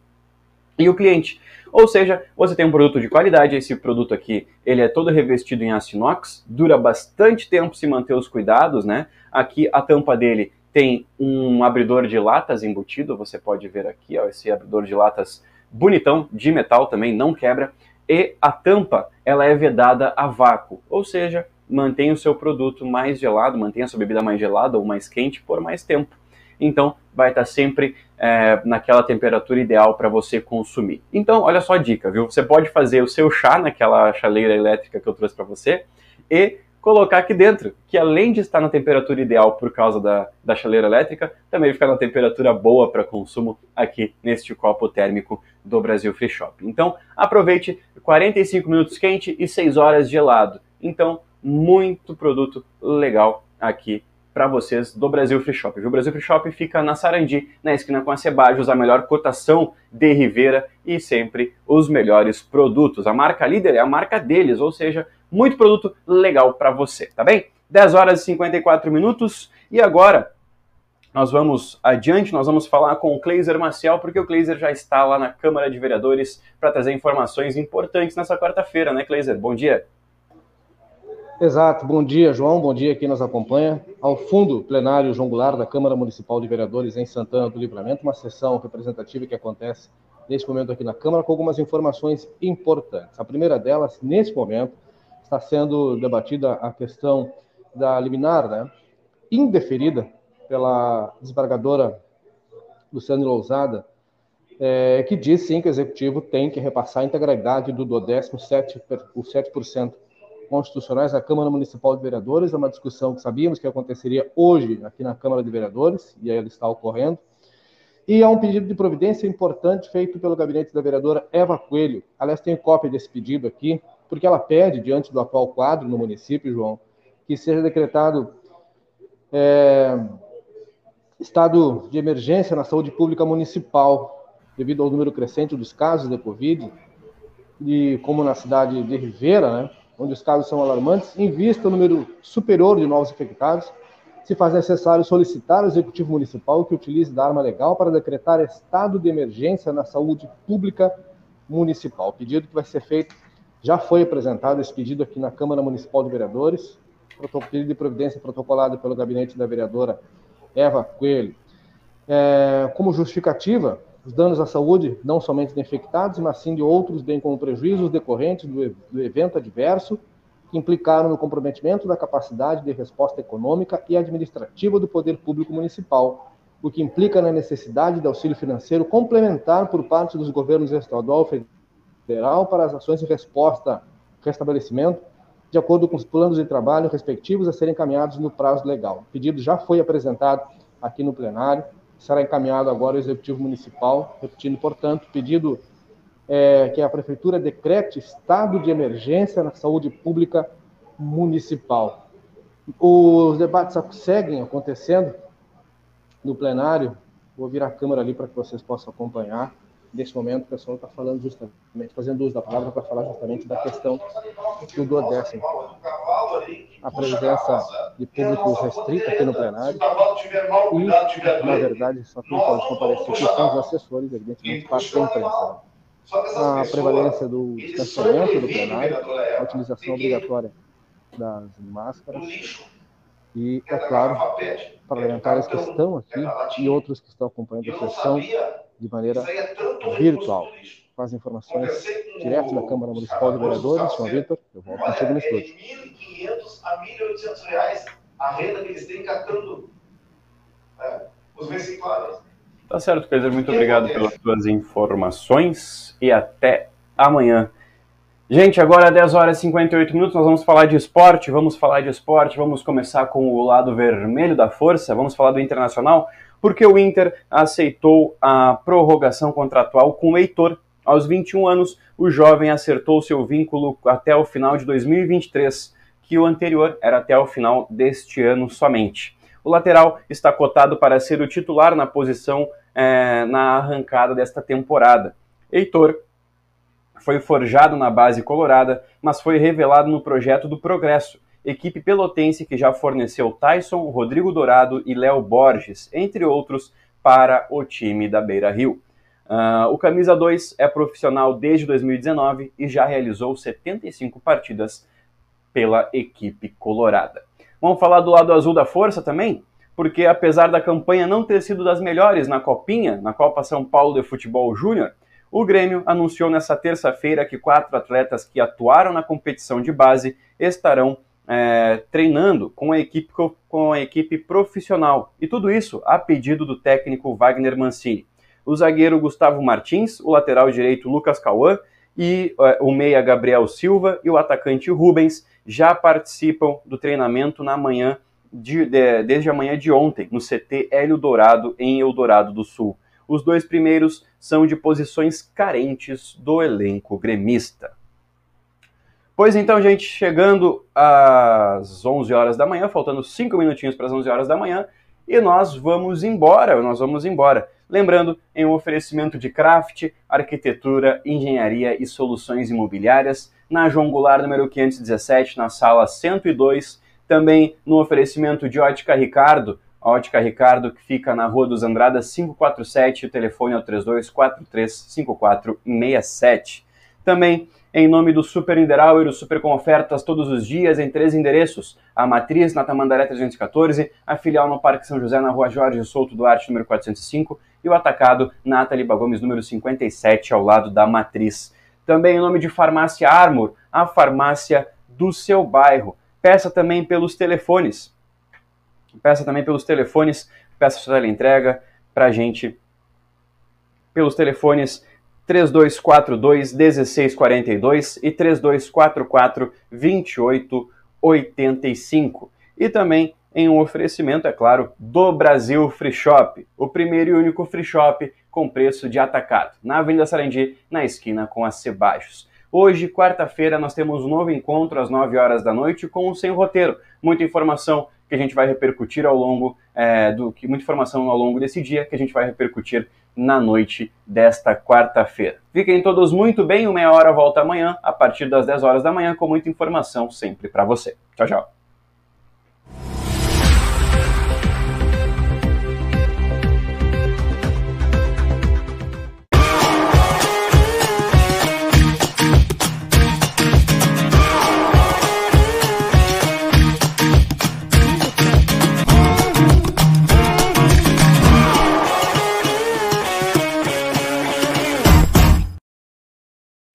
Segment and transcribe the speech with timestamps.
[0.77, 1.39] e o cliente.
[1.71, 5.63] Ou seja, você tem um produto de qualidade, esse produto aqui, ele é todo revestido
[5.63, 9.07] em aço inox, dura bastante tempo se manter os cuidados, né?
[9.31, 14.27] Aqui a tampa dele tem um abridor de latas embutido, você pode ver aqui, ó,
[14.27, 17.73] esse abridor de latas bonitão, de metal também, não quebra.
[18.07, 23.19] E a tampa, ela é vedada a vácuo, ou seja, mantém o seu produto mais
[23.19, 26.15] gelado, mantém a sua bebida mais gelada ou mais quente por mais tempo.
[26.59, 31.01] Então, vai estar sempre é, naquela temperatura ideal para você consumir.
[31.11, 32.25] Então, olha só a dica, viu?
[32.25, 35.85] Você pode fazer o seu chá naquela chaleira elétrica que eu trouxe para você
[36.29, 40.55] e colocar aqui dentro, que além de estar na temperatura ideal por causa da, da
[40.55, 46.13] chaleira elétrica, também fica na temperatura boa para consumo aqui neste copo térmico do Brasil
[46.13, 46.53] Free Shop.
[46.61, 50.59] Então, aproveite 45 minutos quente e 6 horas gelado.
[50.79, 54.03] Então, muito produto legal aqui
[54.35, 55.79] para vocês do Brasil Free Shop.
[55.79, 59.71] O Brasil Free Shop fica na Sarandi, na esquina com a Cebajos, a melhor cotação
[59.89, 63.07] de Rivera e sempre os melhores produtos.
[63.07, 67.23] A marca líder é a marca deles, ou seja, muito produto legal para você, tá
[67.23, 67.45] bem?
[67.69, 70.29] 10 horas e 54 minutos e agora
[71.13, 75.05] nós vamos adiante, nós vamos falar com o Kleiser Maciel, porque o Kleiser já está
[75.05, 79.39] lá na Câmara de Vereadores para trazer informações importantes nessa quarta-feira, né, Kleiser?
[79.39, 79.85] Bom dia.
[81.39, 83.85] Exato, bom dia, João, bom dia quem nos acompanha.
[84.01, 88.13] Ao fundo, plenário João Goulart da Câmara Municipal de Vereadores em Santana do Livramento, uma
[88.13, 89.89] sessão representativa que acontece
[90.29, 93.19] neste momento aqui na Câmara com algumas informações importantes.
[93.19, 94.77] A primeira delas, nesse momento,
[95.23, 97.29] está sendo debatida a questão
[97.75, 98.71] da liminar, né,
[99.29, 100.07] indeferida
[100.47, 102.01] pela desembargadora
[102.93, 103.85] Luciane Lousada,
[104.57, 108.79] é, que diz sim que o Executivo tem que repassar a integralidade do duodécimo 7%,
[109.13, 109.93] o 7%
[110.47, 112.53] constitucionais da Câmara Municipal de Vereadores.
[112.53, 116.47] É uma discussão que sabíamos que aconteceria hoje aqui na Câmara de Vereadores, e ela
[116.47, 117.17] está ocorrendo.
[118.07, 122.03] E há um pedido de providência importante feito pelo gabinete da vereadora Eva Coelho.
[122.19, 126.53] Aliás, tenho cópia desse pedido aqui, porque ela pede, diante do atual quadro no município,
[126.53, 126.79] João,
[127.27, 128.35] que seja decretado
[129.33, 129.99] é,
[131.19, 134.23] estado de emergência na saúde pública municipal,
[134.55, 136.71] devido ao número crescente dos casos de Covid,
[137.59, 141.71] e como na cidade de Rivera, né, onde os casos são alarmantes, em vista ao
[141.71, 143.71] número superior de novos infectados,
[144.23, 148.99] se faz necessário solicitar ao Executivo Municipal que utilize da arma legal para decretar estado
[148.99, 150.91] de emergência na saúde pública
[151.47, 152.09] municipal.
[152.09, 153.15] O pedido que vai ser feito
[153.61, 156.77] já foi apresentado, esse pedido aqui na Câmara Municipal de Vereadores,
[157.49, 159.99] pedido de providência protocolado pelo gabinete da vereadora
[160.55, 161.35] Eva Coelho.
[162.07, 167.01] É, como justificativa, os danos à saúde, não somente de infectados, mas sim de outros,
[167.01, 169.97] bem como prejuízos decorrentes do, do evento adverso,
[170.51, 176.31] que implicaram no comprometimento da capacidade de resposta econômica e administrativa do poder público municipal,
[176.61, 181.45] o que implica na necessidade de auxílio financeiro complementar por parte dos governos estadual e
[182.05, 183.81] federal para as ações de resposta,
[184.21, 185.01] restabelecimento,
[185.51, 189.03] de acordo com os planos de trabalho respectivos a serem encaminhados no prazo legal.
[189.07, 190.41] O pedido já foi apresentado
[190.81, 191.63] aqui no plenário,
[191.99, 195.59] será encaminhado agora ao Executivo Municipal, repetindo, portanto, pedido
[196.27, 200.49] é, que a Prefeitura decrete estado de emergência na saúde pública
[200.97, 202.07] municipal.
[202.79, 205.13] Os debates seguem acontecendo
[206.23, 206.97] no plenário,
[207.37, 209.53] vou virar a câmera ali para que vocês possam acompanhar.
[209.93, 213.55] Nesse momento, o pessoal está falando justamente, fazendo uso da palavra para falar justamente da
[213.57, 213.99] questão
[214.75, 215.43] do duodécimo.
[216.85, 219.79] A presença de público restrita aqui no plenário.
[220.73, 225.57] E, na verdade, só quem pode comparecer aqui são os assessores, evidentemente, parte da imprensa.
[226.37, 228.97] A prevalência do distanciamento do plenário,
[229.39, 230.51] a utilização obrigatória
[231.17, 232.61] das máscaras
[233.35, 234.15] e, é claro,
[234.87, 239.23] parlamentares que estão aqui e outros que estão acompanhando a sessão de maneira
[239.97, 240.47] virtual.
[240.95, 241.83] Com as informações
[242.21, 245.57] direto da Câmara Municipal de Vereadores, João Vitor, eu volto contigo no estúdio.
[245.57, 247.85] De 1.500 a 1.800 reais
[248.17, 249.69] a renda que eles têm catando
[250.79, 251.01] é,
[251.37, 252.19] os recicláveis.
[252.69, 253.31] Tá certo, Kaiser.
[253.31, 257.51] Muito obrigado pelas suas informações e até amanhã.
[258.29, 261.89] Gente, agora 10 horas e 58 minutos, nós vamos falar de esporte, vamos falar de
[261.89, 266.07] esporte, vamos começar com o lado vermelho da força, vamos falar do Internacional,
[266.41, 270.57] porque o Inter aceitou a prorrogação contratual com o Heitor.
[270.85, 275.73] Aos 21 anos, o jovem acertou seu vínculo até o final de 2023,
[276.03, 279.17] que o anterior era até o final deste ano somente.
[279.43, 285.15] O lateral está cotado para ser o titular na posição é, na arrancada desta temporada.
[285.51, 285.97] Heitor
[286.99, 292.57] foi forjado na base colorada, mas foi revelado no projeto do Progresso, equipe pelotense que
[292.57, 298.51] já forneceu Tyson, Rodrigo Dourado e Léo Borges, entre outros, para o time da Beira
[298.51, 298.81] Rio.
[299.27, 304.87] Uh, o Camisa 2 é profissional desde 2019 e já realizou 75 partidas
[305.51, 307.23] pela equipe colorada.
[307.59, 309.43] Vamos falar do lado azul da força também?
[309.75, 313.95] Porque apesar da campanha não ter sido das melhores na Copinha, na Copa São Paulo
[313.95, 314.91] de Futebol Júnior,
[315.31, 320.97] o Grêmio anunciou nesta terça-feira que quatro atletas que atuaram na competição de base estarão
[321.27, 323.11] é, treinando com a, equipe,
[323.49, 325.13] com a equipe profissional.
[325.19, 328.05] E tudo isso a pedido do técnico Wagner Mancini.
[328.45, 331.57] O zagueiro Gustavo Martins, o lateral direito Lucas Cauã
[331.97, 337.57] e é, o meia Gabriel Silva e o atacante Rubens já participam do treinamento na
[337.57, 337.97] manhã
[338.31, 342.77] de, de, desde a manhã de ontem, no CT Hélio Dourado, em Eldorado do Sul.
[343.07, 347.71] Os dois primeiros são de posições carentes do elenco gremista.
[349.15, 354.09] Pois então, gente, chegando às 11 horas da manhã, faltando 5 minutinhos para as 11
[354.09, 354.65] horas da manhã,
[355.07, 357.47] e nós vamos embora, nós vamos embora.
[357.69, 364.47] Lembrando, em um oferecimento de craft, arquitetura, engenharia e soluções imobiliárias, na João Goulart, número
[364.47, 371.15] 517, na sala 102, também no oferecimento de Ótica Ricardo, a Ótica Ricardo, que fica
[371.15, 376.63] na Rua dos Andradas 547, o telefone é o 32435467.
[377.03, 377.47] Também
[377.77, 381.77] em nome do Super Niederauer, Super com ofertas todos os dias em três endereços.
[381.93, 386.15] A Matriz, na Tamandaré 314, a filial no Parque São José, na Rua Jorge Souto
[386.15, 391.53] Duarte, número 405, e o Atacado, na Ataliba Gomes, número 57, ao lado da Matriz.
[391.85, 395.95] Também em nome de Farmácia Armor, a farmácia do seu bairro.
[396.21, 397.93] Peça também pelos telefones
[399.01, 401.61] Peça também pelos telefones, peça sua entrega
[401.93, 402.57] para gente
[403.93, 404.83] pelos telefones
[405.27, 412.31] 3242 1642 e 3244 2885.
[412.57, 417.43] E também em um oferecimento, é claro, do Brasil Free Shop, o primeiro e único
[417.45, 422.29] free shop com preço de atacado, na Avenida Sarandi, na esquina com a Cebajos.
[422.49, 426.31] Hoje, quarta-feira, nós temos um novo encontro às 9 horas da noite com o Sem
[426.31, 426.77] Roteiro.
[427.01, 431.17] Muita informação que a gente vai repercutir ao longo é, do que muita informação ao
[431.17, 435.39] longo desse dia que a gente vai repercutir na noite desta quarta-feira.
[435.51, 438.93] Fiquem todos muito bem, o meia hora volta amanhã a partir das 10 horas da
[438.93, 440.95] manhã com muita informação sempre para você.
[441.17, 441.64] Tchau, tchau.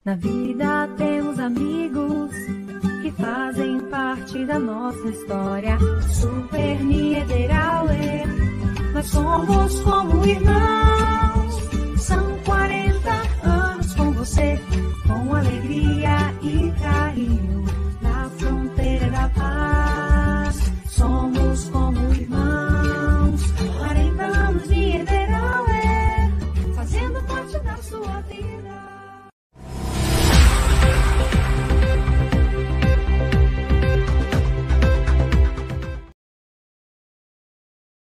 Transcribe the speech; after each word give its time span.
Na 0.02 0.14
vida 0.14 0.88
temos 0.96 1.38
amigos 1.38 2.30
que 3.02 3.10
fazem 3.10 3.78
parte 3.90 4.46
da 4.46 4.58
nossa 4.58 5.06
história. 5.08 5.76
Super 6.08 6.82
Niederauer, 6.82 7.92
é. 7.92 8.24
nós 8.94 9.06
somos 9.08 9.78
como 9.80 10.24
irmãos. 10.24 11.54
São 11.98 12.38
40 12.46 13.10
anos 13.46 13.94
com 13.94 14.10
você, 14.12 14.58
com 15.06 15.34
alegria 15.34 16.34
e 16.40 16.72
carinho, 16.80 17.64
na 18.00 18.30
fronteira 18.30 19.10
da 19.10 19.28
paz. 19.28 20.72
Somos 20.86 21.68
como 21.68 21.89